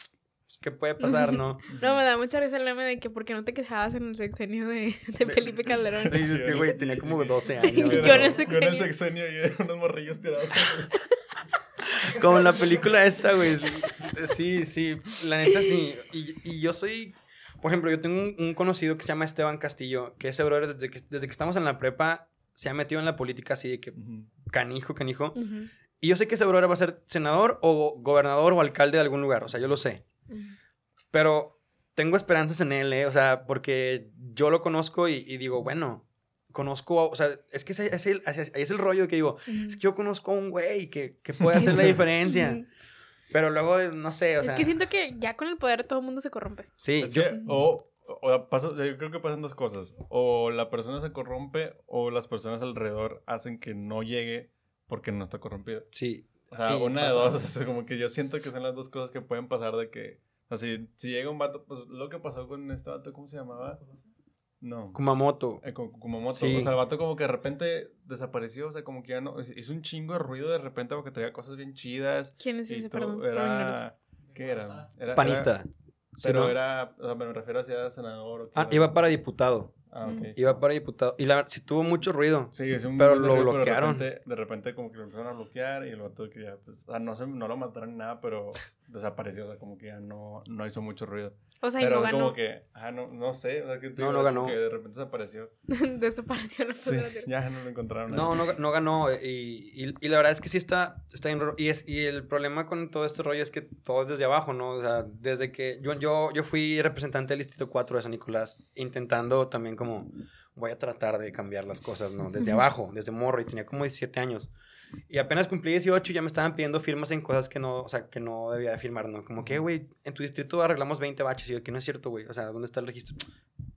pues, 0.49 0.57
¿qué 0.63 0.71
puede 0.71 0.95
pasar, 0.95 1.31
no? 1.31 1.59
No, 1.81 1.95
me 1.95 2.03
da 2.03 2.17
mucha 2.17 2.39
risa 2.39 2.57
el 2.57 2.63
meme 2.63 2.83
de 2.83 2.99
que 2.99 3.11
porque 3.11 3.33
no 3.35 3.43
te 3.43 3.53
quejabas 3.53 3.93
en 3.93 4.07
el 4.09 4.15
sexenio 4.15 4.67
de, 4.67 4.95
de 5.07 5.25
Felipe 5.27 5.63
Calderón. 5.63 6.09
Sí, 6.09 6.17
es 6.17 6.41
que, 6.41 6.53
güey, 6.53 6.75
tenía 6.75 6.97
como 6.97 7.23
12 7.23 7.53
Yo 7.53 7.59
años. 7.61 7.77
en 7.93 7.99
el 7.99 8.05
Yo 8.05 8.13
en 8.57 8.63
el 8.63 8.77
sexenio. 8.79 9.23
y 9.27 9.61
unos 9.61 9.77
morrillos 9.77 10.19
tirados. 10.19 10.49
Como 12.19 12.39
en 12.39 12.43
la 12.45 12.53
película 12.53 13.05
esta, 13.05 13.33
güey. 13.33 13.57
Sí, 14.35 14.65
sí, 14.65 14.97
la 15.23 15.37
neta 15.37 15.61
sí. 15.61 15.95
Y, 16.13 16.35
y 16.43 16.59
yo 16.61 16.73
soy, 16.73 17.13
por 17.61 17.71
ejemplo, 17.71 17.91
yo 17.91 18.01
tengo 18.01 18.19
un, 18.19 18.35
un 18.39 18.53
conocido 18.55 18.97
que 18.97 19.03
se 19.03 19.09
llama 19.09 19.25
Esteban 19.25 19.59
Castillo, 19.59 20.15
que 20.17 20.29
ese 20.29 20.43
brother 20.43 20.73
desde 20.75 20.89
que, 20.89 20.99
desde 21.11 21.27
que 21.27 21.31
estamos 21.31 21.55
en 21.57 21.63
la 21.65 21.77
prepa 21.77 22.27
se 22.55 22.69
ha 22.69 22.73
metido 22.73 22.99
en 22.99 23.05
la 23.05 23.15
política 23.15 23.53
así 23.53 23.69
de 23.69 23.79
que 23.79 23.93
canijo, 24.51 24.95
canijo. 24.95 25.33
Y 26.01 26.07
yo 26.07 26.15
sé 26.15 26.27
que 26.27 26.35
ese 26.35 26.45
brother 26.45 26.67
va 26.69 26.73
a 26.73 26.77
ser 26.77 27.03
senador 27.05 27.59
o 27.61 27.95
gobernador 27.99 28.53
o 28.53 28.61
alcalde 28.61 28.97
de 28.97 29.01
algún 29.01 29.21
lugar, 29.21 29.43
o 29.43 29.47
sea, 29.47 29.59
yo 29.59 29.67
lo 29.67 29.77
sé. 29.77 30.05
Pero 31.11 31.59
tengo 31.95 32.15
esperanzas 32.17 32.61
en 32.61 32.71
él, 32.71 32.93
¿eh? 32.93 33.05
O 33.05 33.11
sea, 33.11 33.45
porque 33.45 34.11
yo 34.33 34.49
lo 34.49 34.61
conozco 34.61 35.07
y, 35.07 35.15
y 35.27 35.37
digo, 35.37 35.63
bueno, 35.63 36.05
conozco, 36.51 36.99
a- 37.01 37.05
o 37.07 37.15
sea, 37.15 37.29
es 37.51 37.63
que 37.65 37.73
ese 37.73 37.93
es 37.93 38.05
el, 38.07 38.21
es 38.25 38.71
el 38.71 38.77
rollo 38.77 39.07
que 39.07 39.15
digo, 39.15 39.37
es 39.47 39.75
que 39.75 39.81
yo 39.81 39.95
conozco 39.95 40.31
a 40.31 40.35
un 40.35 40.49
güey 40.49 40.89
que, 40.89 41.19
que 41.23 41.33
puede 41.33 41.57
hacer 41.57 41.75
la 41.75 41.83
diferencia. 41.83 42.65
Pero 43.31 43.51
luego, 43.51 43.77
no 43.91 44.11
sé, 44.11 44.37
o 44.39 44.43
sea. 44.43 44.53
es 44.53 44.57
que 44.57 44.65
siento 44.65 44.89
que 44.89 45.13
ya 45.19 45.35
con 45.37 45.47
el 45.47 45.57
poder 45.57 45.83
todo 45.83 45.99
el 45.99 46.05
mundo 46.05 46.19
se 46.21 46.31
corrompe. 46.31 46.65
Sí, 46.75 47.01
Es 47.05 47.13
yo- 47.13 47.21
que, 47.23 47.39
o, 47.47 47.91
o 48.07 48.49
pasa- 48.49 48.69
yo 48.75 48.97
creo 48.97 49.11
que 49.11 49.19
pasan 49.19 49.41
dos 49.43 49.53
cosas. 49.53 49.95
O 50.09 50.49
la 50.49 50.69
persona 50.71 50.99
se 51.01 51.11
corrompe 51.11 51.75
o 51.85 52.09
las 52.09 52.27
personas 52.27 52.61
alrededor 52.63 53.21
hacen 53.27 53.59
que 53.59 53.75
no 53.75 54.01
llegue 54.01 54.51
porque 54.87 55.11
no 55.11 55.23
está 55.25 55.37
corrompido. 55.39 55.83
sí. 55.91 56.25
O 56.51 56.55
sea, 56.55 56.77
Y 56.77 56.81
una 56.81 57.05
de 57.07 57.11
dos. 57.11 57.33
o 57.45 57.47
sea, 57.47 57.65
como 57.65 57.85
que 57.85 57.97
yo 57.97 58.09
siento 58.09 58.39
que 58.39 58.51
son 58.51 58.63
las 58.63 58.75
dos 58.75 58.89
cosas 58.89 59.11
que 59.11 59.21
pueden 59.21 59.47
pasar 59.47 59.75
de 59.75 59.89
que... 59.89 60.21
O 60.49 60.57
sea, 60.57 60.67
si, 60.77 60.89
si 60.95 61.11
llega 61.11 61.29
un 61.29 61.37
vato, 61.37 61.63
pues 61.65 61.81
lo 61.87 62.09
que 62.09 62.17
pasó 62.19 62.47
con 62.47 62.71
este 62.71 62.89
vato, 62.89 63.13
¿cómo 63.13 63.27
se 63.27 63.37
llamaba? 63.37 63.79
No. 64.61 64.91
Kumamoto. 64.93 65.61
Eh, 65.63 65.73
con 65.73 65.91
Kumamoto. 65.91 66.35
Sí. 66.37 66.55
O 66.57 66.61
sea, 66.61 66.71
el 66.71 66.77
vato 66.77 66.97
como 66.97 67.15
que 67.15 67.23
de 67.23 67.27
repente 67.29 67.91
desapareció. 68.05 68.69
O 68.69 68.73
sea, 68.73 68.83
como 68.83 69.03
que 69.03 69.09
ya 69.11 69.21
no... 69.21 69.35
Hizo 69.55 69.71
un 69.71 69.81
chingo 69.83 70.13
de 70.13 70.19
ruido 70.19 70.49
de 70.49 70.57
repente 70.57 70.95
porque 70.95 71.11
traía 71.11 71.31
cosas 71.31 71.55
bien 71.55 71.73
chidas. 71.73 72.35
¿Quién 72.41 72.59
es 72.59 72.69
ese? 72.71 72.89
Perdón. 72.89 73.23
Era... 73.23 73.97
¿Qué 74.33 74.49
era? 74.49 74.91
Era- 74.97 75.15
Panista. 75.15 75.51
era- 75.61 75.63
Sí, 76.15 76.27
pero 76.27 76.41
¿no? 76.41 76.49
era... 76.49 76.95
O 76.99 77.05
sea, 77.05 77.15
me 77.15 77.31
refiero 77.31 77.59
a 77.59 77.63
si 77.63 77.71
era 77.71 77.89
senador 77.91 78.41
o 78.41 78.45
qué 78.47 78.51
Ah, 78.55 78.63
era. 78.63 78.75
iba 78.75 78.93
para 78.93 79.07
diputado. 79.07 79.73
Ah, 79.91 80.07
ok. 80.07 80.37
Iba 80.37 80.59
para 80.59 80.73
diputado. 80.73 81.15
Y 81.17 81.25
la 81.25 81.35
verdad, 81.35 81.49
sí 81.51 81.61
tuvo 81.61 81.83
mucho 81.83 82.11
ruido. 82.11 82.49
Sí, 82.51 82.71
es 82.71 82.85
un 82.85 82.97
Pero 82.97 83.15
lo 83.15 83.35
ruido, 83.35 83.51
bloquearon. 83.53 83.97
de, 83.97 84.09
repente, 84.09 84.29
de 84.29 84.35
repente 84.35 84.75
como 84.75 84.91
que 84.91 84.97
lo 84.97 85.03
empezaron 85.03 85.27
a 85.27 85.33
bloquear 85.33 85.85
y 85.87 85.89
el 85.89 86.01
vato 86.01 86.29
que 86.29 86.43
ya, 86.43 86.57
pues, 86.63 86.83
o 86.87 86.91
sea, 86.91 86.99
no, 86.99 87.15
se, 87.15 87.25
no 87.25 87.47
lo 87.47 87.57
mataron 87.57 87.91
ni 87.91 87.97
nada, 87.97 88.21
pero 88.21 88.53
desapareció, 88.89 89.45
o 89.45 89.47
sea, 89.47 89.57
como 89.57 89.77
que 89.77 89.87
ya 89.87 89.99
no, 89.99 90.43
no 90.49 90.65
hizo 90.65 90.81
mucho 90.81 91.05
ruido. 91.05 91.33
O 91.61 91.69
sea, 91.69 91.81
y 91.81 91.83
pero 91.83 91.97
no 91.97 92.05
es 92.05 92.11
ganó. 92.11 92.23
como 92.25 92.33
que, 92.35 92.63
ah, 92.73 92.91
no, 92.91 93.07
no 93.07 93.33
sé, 93.33 93.61
o 93.63 93.67
sea, 93.67 93.79
que 93.79 93.89
No, 93.91 94.11
no 94.11 94.23
ganó. 94.23 94.45
que 94.45 94.55
de 94.55 94.69
repente 94.69 94.99
desapareció. 94.99 95.49
Desapareció 95.99 96.65
la 96.65 96.75
Sí, 96.75 96.95
ya 97.27 97.49
no 97.49 97.63
lo 97.63 97.69
encontraron. 97.69 98.11
No, 98.11 98.33
no, 98.35 98.45
no 98.53 98.71
ganó. 98.71 99.11
Y, 99.11 99.71
y, 99.73 99.93
y 99.99 100.07
la 100.07 100.17
verdad 100.17 100.31
es 100.31 100.41
que 100.41 100.49
sí 100.49 100.57
está, 100.57 101.03
está 101.13 101.29
raro. 101.35 101.53
Y, 101.57 101.67
es, 101.67 101.87
y 101.87 102.05
el 102.05 102.25
problema 102.25 102.65
con 102.65 102.89
todo 102.91 103.05
este 103.05 103.23
rollo 103.23 103.43
es 103.43 103.51
que 103.51 103.61
todo 103.61 104.03
es 104.03 104.09
desde 104.09 104.23
abajo, 104.25 104.53
¿no? 104.53 104.69
O 104.71 104.81
sea, 104.81 105.03
desde 105.03 105.51
que 105.51 105.79
yo, 105.81 105.93
yo, 105.93 106.31
yo 106.33 106.43
fui 106.43 106.81
representante 106.81 107.33
del 107.33 107.39
Distrito 107.39 107.69
4 107.69 107.97
de 107.97 108.03
San 108.03 108.11
Nicolás, 108.11 108.67
intentando 108.75 109.49
también 109.49 109.75
como, 109.75 110.09
voy 110.55 110.71
a 110.71 110.77
tratar 110.77 111.17
de 111.17 111.31
cambiar 111.31 111.65
las 111.65 111.81
cosas, 111.81 112.13
¿no? 112.13 112.31
Desde 112.31 112.53
abajo, 112.53 112.89
desde 112.93 113.11
morro, 113.11 113.41
y 113.41 113.45
tenía 113.45 113.65
como 113.65 113.83
17 113.83 114.19
años. 114.19 114.51
Y 115.07 115.17
apenas 115.19 115.47
cumplí 115.47 115.71
18 115.71 116.11
y 116.11 116.15
ya 116.15 116.21
me 116.21 116.27
estaban 116.27 116.55
pidiendo 116.55 116.79
firmas 116.79 117.11
en 117.11 117.21
cosas 117.21 117.47
que 117.49 117.59
no, 117.59 117.81
o 117.81 117.89
sea, 117.89 118.07
que 118.09 118.19
no 118.19 118.51
debía 118.51 118.71
de 118.71 118.77
firmar, 118.79 119.07
¿no? 119.09 119.23
Como 119.23 119.45
que, 119.45 119.59
güey, 119.59 119.87
en 120.03 120.13
tu 120.13 120.23
distrito 120.23 120.61
arreglamos 120.63 120.99
20 120.99 121.21
baches. 121.23 121.49
Y 121.49 121.53
yo, 121.53 121.63
que 121.63 121.71
no 121.71 121.77
es 121.77 121.83
cierto, 121.83 122.09
güey. 122.09 122.25
O 122.25 122.33
sea, 122.33 122.45
¿dónde 122.45 122.65
está 122.65 122.79
el 122.79 122.87
registro? 122.87 123.15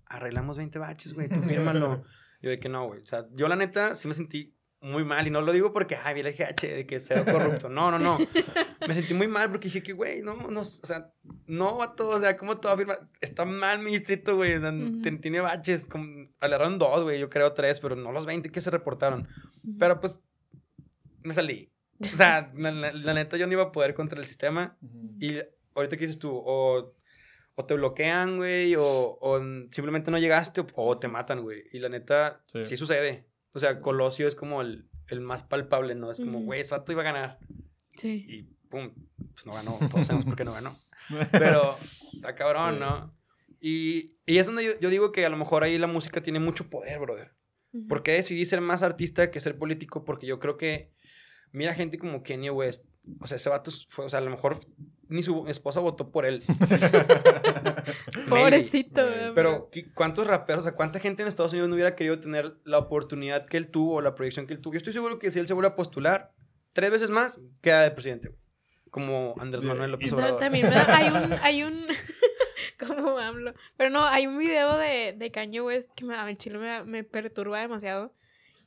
Arreglamos 0.06 0.56
20 0.56 0.78
baches, 0.78 1.14
güey, 1.14 1.28
tú 1.28 1.40
fírmalo. 1.42 2.04
Yo 2.42 2.50
de 2.50 2.58
que 2.58 2.68
no, 2.68 2.86
güey. 2.86 3.00
O 3.02 3.06
sea, 3.06 3.24
yo 3.36 3.46
la 3.46 3.54
neta 3.54 3.94
sí 3.94 4.08
me 4.08 4.14
sentí 4.14 4.52
muy 4.80 5.04
mal. 5.04 5.24
Y 5.24 5.30
no 5.30 5.42
lo 5.42 5.52
digo 5.52 5.72
porque, 5.72 5.94
ay, 5.94 6.12
vi 6.14 6.20
el 6.22 6.34
GH 6.34 6.60
de 6.74 6.86
que 6.88 6.98
sea 6.98 7.24
corrupto. 7.24 7.68
No, 7.68 7.92
no, 7.92 8.00
no. 8.00 8.18
Me 8.88 8.94
sentí 8.94 9.14
muy 9.14 9.28
mal 9.28 9.48
porque 9.48 9.68
dije 9.68 9.80
que, 9.80 9.92
güey, 9.92 10.22
no, 10.22 10.34
no, 10.34 10.58
o 10.60 10.64
sea, 10.64 11.12
no, 11.46 11.76
vato, 11.76 12.08
o 12.08 12.18
sea, 12.18 12.36
¿cómo 12.36 12.58
te 12.58 12.66
va 12.66 12.74
a 12.74 12.76
firmar? 12.76 13.08
Está 13.20 13.44
mal 13.44 13.78
mi 13.78 13.92
distrito, 13.92 14.34
güey. 14.34 14.54
O 14.56 14.60
sea, 14.60 14.70
Ujú. 14.72 15.02
ten- 15.02 15.20
tiene 15.20 15.40
baches. 15.40 15.84
Como, 15.84 16.24
agarraron 16.40 16.80
dos, 16.80 17.04
güey, 17.04 17.20
yo 17.20 17.30
creo 17.30 17.52
tres, 17.52 17.78
pero 17.78 17.94
no 17.94 18.10
los 18.10 18.26
20 18.26 18.50
que 18.50 18.60
se 18.60 18.70
reportaron. 18.72 19.28
Ujú. 19.62 19.76
Pero 19.78 20.00
pues, 20.00 20.20
me 21.24 21.34
salí. 21.34 21.70
O 22.00 22.16
sea, 22.16 22.50
la, 22.56 22.70
la- 22.70 22.92
la 22.92 23.14
neta 23.14 23.36
yo 23.36 23.46
no 23.46 23.52
iba 23.52 23.64
a 23.64 23.72
poder 23.72 23.94
contra 23.94 24.20
el 24.20 24.26
sistema. 24.26 24.76
Y 25.20 25.38
ahorita 25.74 25.96
que 25.96 26.06
dices 26.06 26.18
tú, 26.18 26.30
o, 26.34 26.94
o 27.54 27.64
te 27.66 27.74
bloquean, 27.74 28.36
güey, 28.36 28.74
o, 28.76 29.18
o 29.20 29.40
simplemente 29.70 30.10
no 30.10 30.18
llegaste, 30.18 30.60
o, 30.62 30.66
o 30.74 30.98
te 30.98 31.08
matan, 31.08 31.42
güey. 31.42 31.64
Y 31.72 31.78
la 31.78 31.88
neta, 31.88 32.42
sí. 32.46 32.64
Sí. 32.64 32.76
sucede. 32.76 33.26
O 33.54 33.58
sea, 33.58 33.80
Colosio 33.80 34.26
es 34.26 34.34
como 34.34 34.62
el, 34.62 34.88
el 35.08 35.20
más 35.20 35.42
palpable, 35.44 35.94
¿no? 35.94 36.10
Es 36.10 36.18
como, 36.18 36.40
güey, 36.40 36.60
ese 36.60 36.74
vato 36.74 36.92
iba 36.92 37.02
a 37.02 37.04
ganar. 37.04 37.38
Sí. 37.96 38.24
Y 38.26 38.42
pum, 38.68 38.92
pues 39.34 39.44
no 39.46 39.52
ganó. 39.52 39.78
Todos 39.90 40.06
sabemos 40.06 40.24
por 40.24 40.36
qué 40.36 40.44
no 40.44 40.52
ganó. 40.52 40.78
Pero 41.32 41.76
está 42.14 42.34
cabrón, 42.34 42.74
Sí. 42.74 42.80
¿no? 42.80 43.14
Y, 43.60 44.16
y 44.26 44.38
es 44.38 44.46
donde 44.46 44.64
yo, 44.64 44.70
yo 44.80 44.88
digo 44.90 45.12
que 45.12 45.24
a 45.24 45.28
lo 45.28 45.36
mejor 45.36 45.62
ahí 45.62 45.76
la 45.78 45.86
música 45.86 46.20
tiene 46.22 46.40
mucho 46.40 46.68
poder, 46.70 46.98
brother. 46.98 47.32
Ujú. 47.72 47.86
¿Por 47.88 48.02
qué 48.02 48.12
decidí 48.12 48.44
ser 48.44 48.60
más 48.60 48.82
artista 48.82 49.30
que 49.30 49.40
ser 49.40 49.56
político? 49.58 50.04
Porque 50.04 50.26
yo 50.26 50.40
creo 50.40 50.56
que, 50.56 50.90
mira 51.52 51.74
gente 51.74 51.98
como 51.98 52.22
Kanye 52.22 52.50
West. 52.50 52.84
O 53.20 53.26
sea, 53.26 53.36
ese 53.36 53.48
vato 53.50 53.70
fue, 53.88 54.04
o 54.04 54.08
sea, 54.08 54.18
a 54.20 54.22
lo 54.22 54.30
mejor 54.30 54.58
ni 55.08 55.22
su 55.22 55.46
esposa 55.48 55.80
votó 55.80 56.10
por 56.10 56.24
él. 56.24 56.42
Pobrecito. 58.28 59.02
Pero, 59.34 59.68
¿qué- 59.70 59.92
¿cuántos 59.92 60.26
raperos, 60.26 60.60
o 60.60 60.64
sea, 60.64 60.74
cuánta 60.74 60.98
gente 61.00 61.22
en 61.22 61.28
Estados 61.28 61.52
Unidos 61.52 61.68
no 61.68 61.74
hubiera 61.74 61.94
querido 61.94 62.18
tener 62.20 62.54
la 62.64 62.78
oportunidad 62.78 63.46
que 63.46 63.56
él 63.56 63.68
tuvo 63.68 63.96
o 63.96 64.00
la 64.00 64.14
proyección 64.14 64.46
que 64.46 64.54
él 64.54 64.60
tuvo? 64.60 64.74
Yo 64.74 64.78
estoy 64.78 64.92
seguro 64.92 65.18
que 65.18 65.30
si 65.30 65.38
él 65.38 65.46
se 65.46 65.54
vuelve 65.54 65.68
a 65.68 65.76
postular 65.76 66.32
tres 66.72 66.90
veces 66.90 67.10
más, 67.10 67.40
queda 67.60 67.82
de 67.82 67.90
presidente. 67.90 68.30
Como 68.90 69.34
Andrés 69.38 69.64
Manuel 69.64 69.90
López 69.92 70.12
Obrador. 70.12 70.38
también 70.38 70.68
me 70.68 70.74
da- 70.74 70.96
hay 70.96 71.08
un, 71.08 71.32
hay 71.32 71.62
un, 71.62 71.86
como 72.78 73.18
hablo, 73.18 73.54
pero 73.76 73.88
no, 73.90 74.04
hay 74.04 74.26
un 74.26 74.38
video 74.38 74.76
de, 74.76 75.14
de 75.16 75.30
Kanye 75.30 75.62
West 75.62 75.90
que 75.96 76.04
me, 76.04 76.14
a 76.14 76.24
mí 76.26 76.36
chile 76.36 76.58
me, 76.58 76.84
me 76.84 77.02
perturba 77.02 77.60
demasiado, 77.60 78.14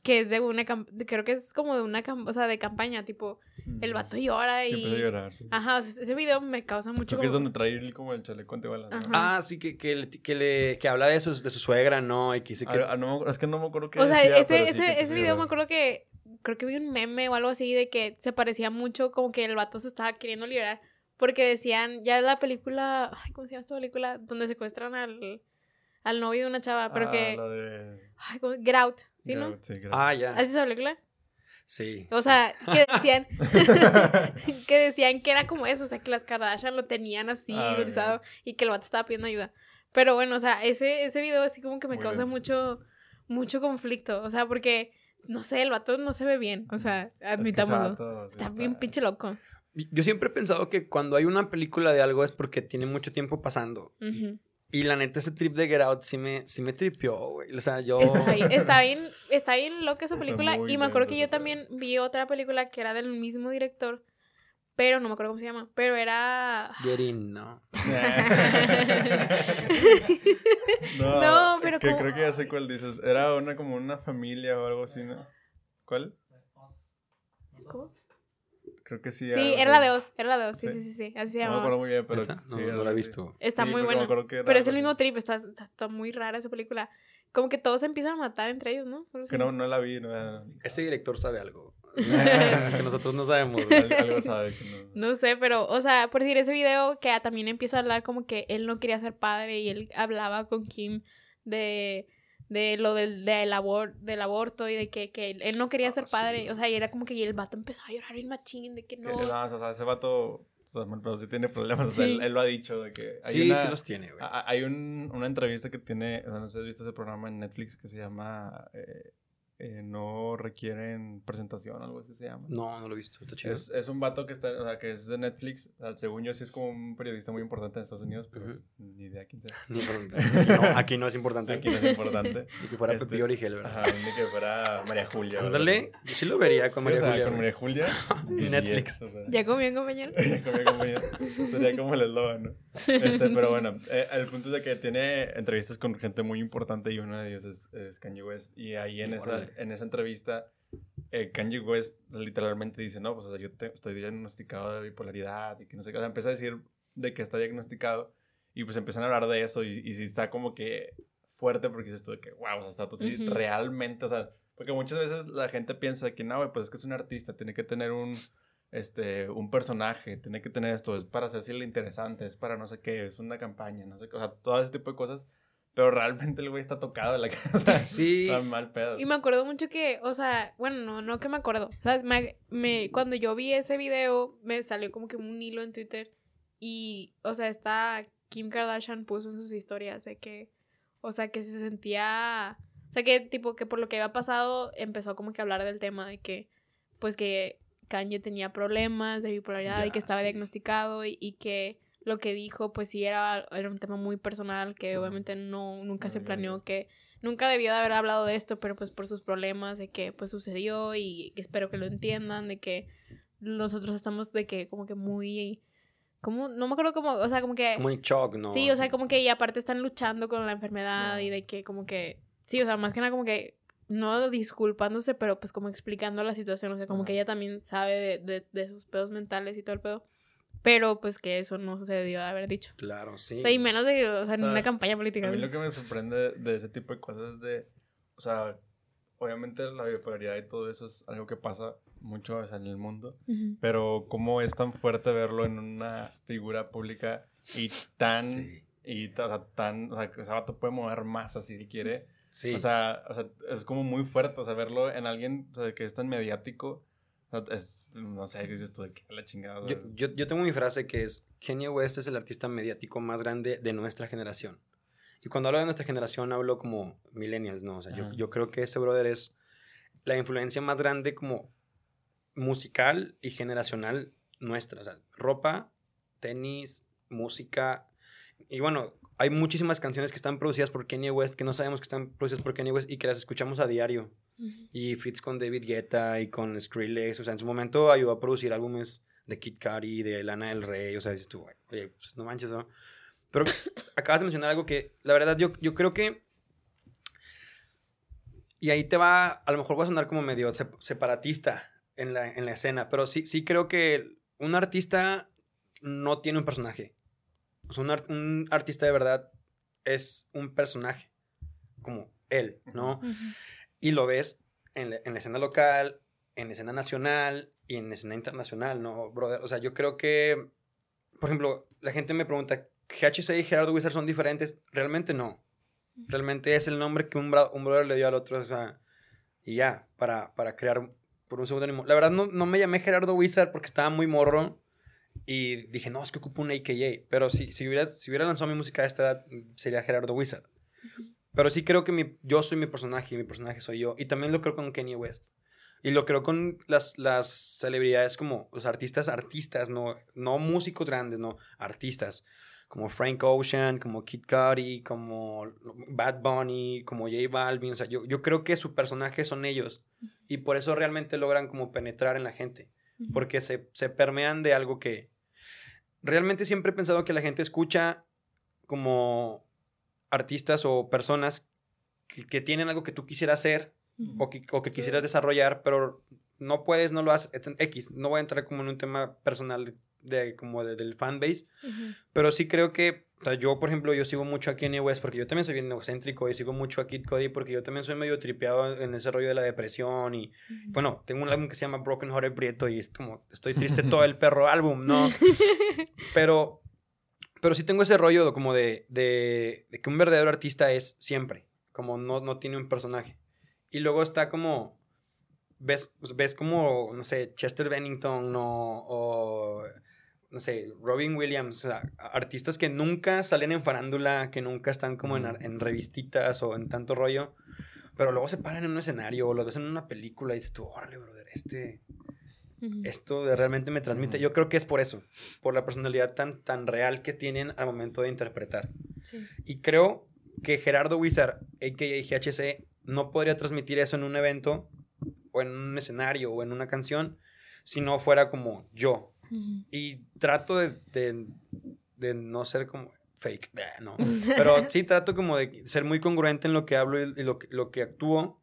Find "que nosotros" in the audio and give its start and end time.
91.96-93.12, 212.58-213.96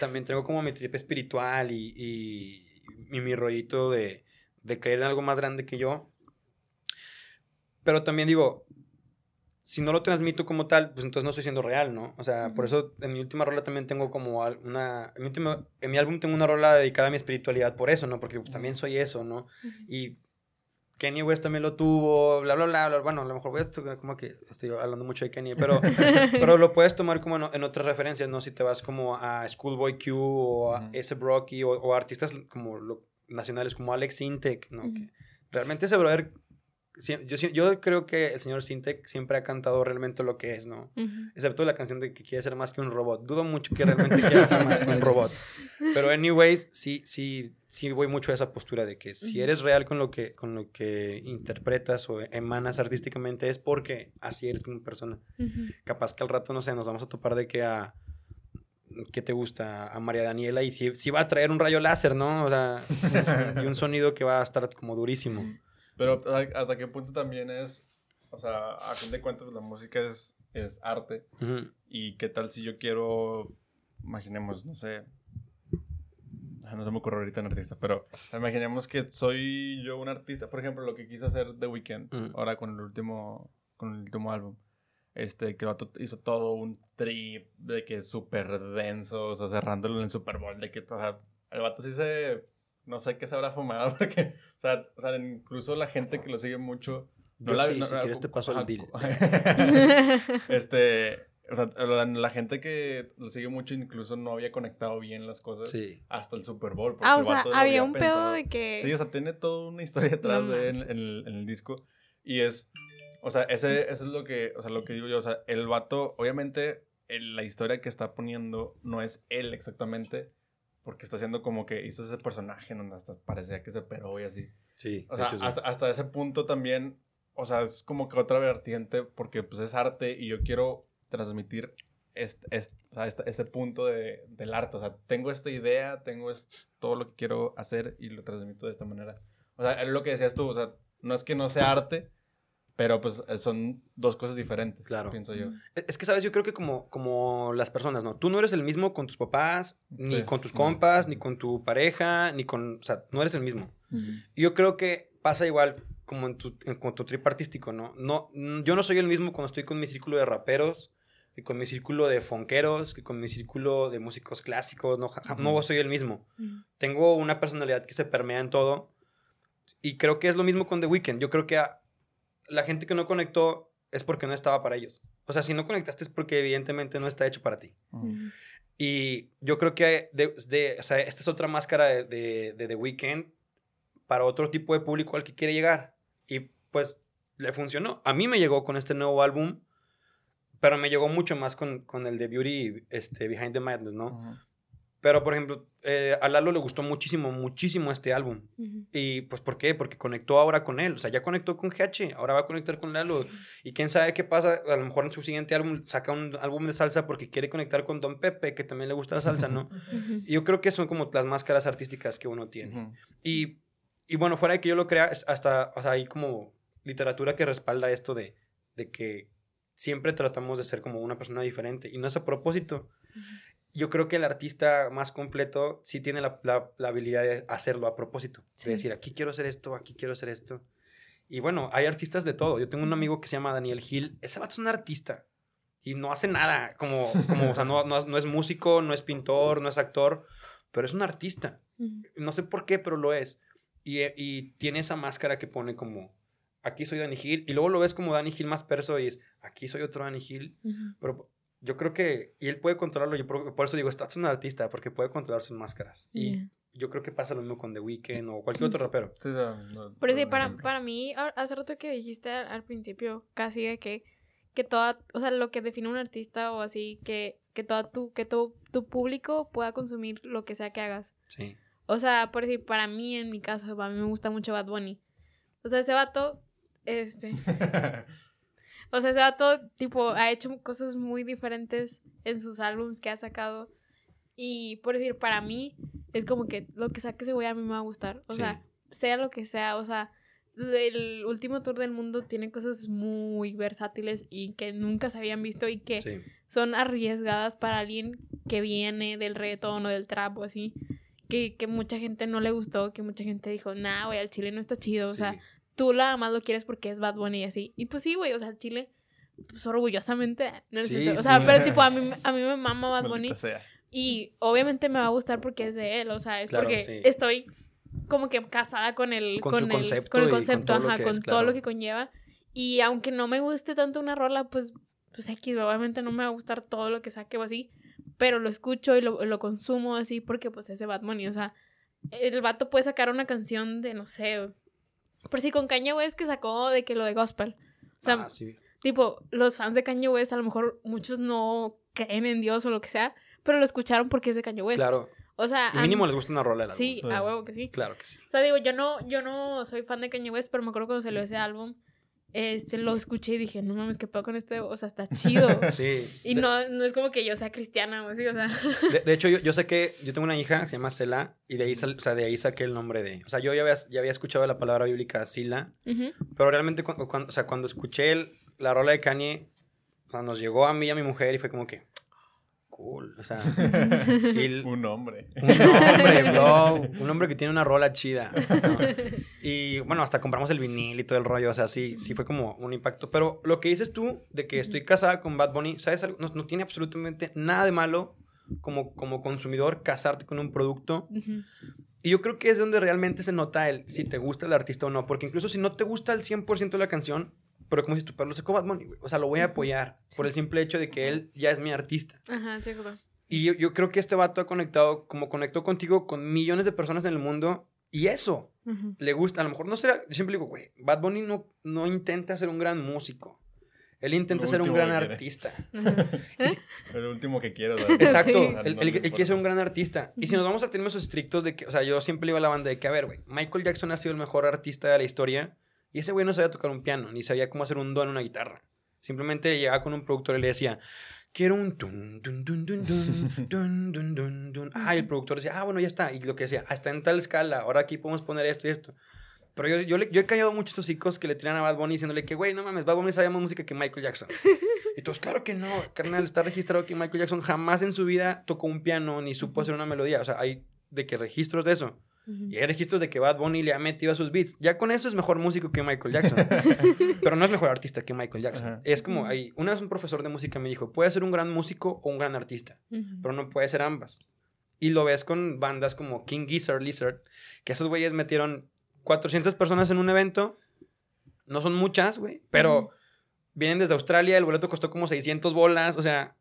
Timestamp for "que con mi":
161.34-161.66, 162.94-163.28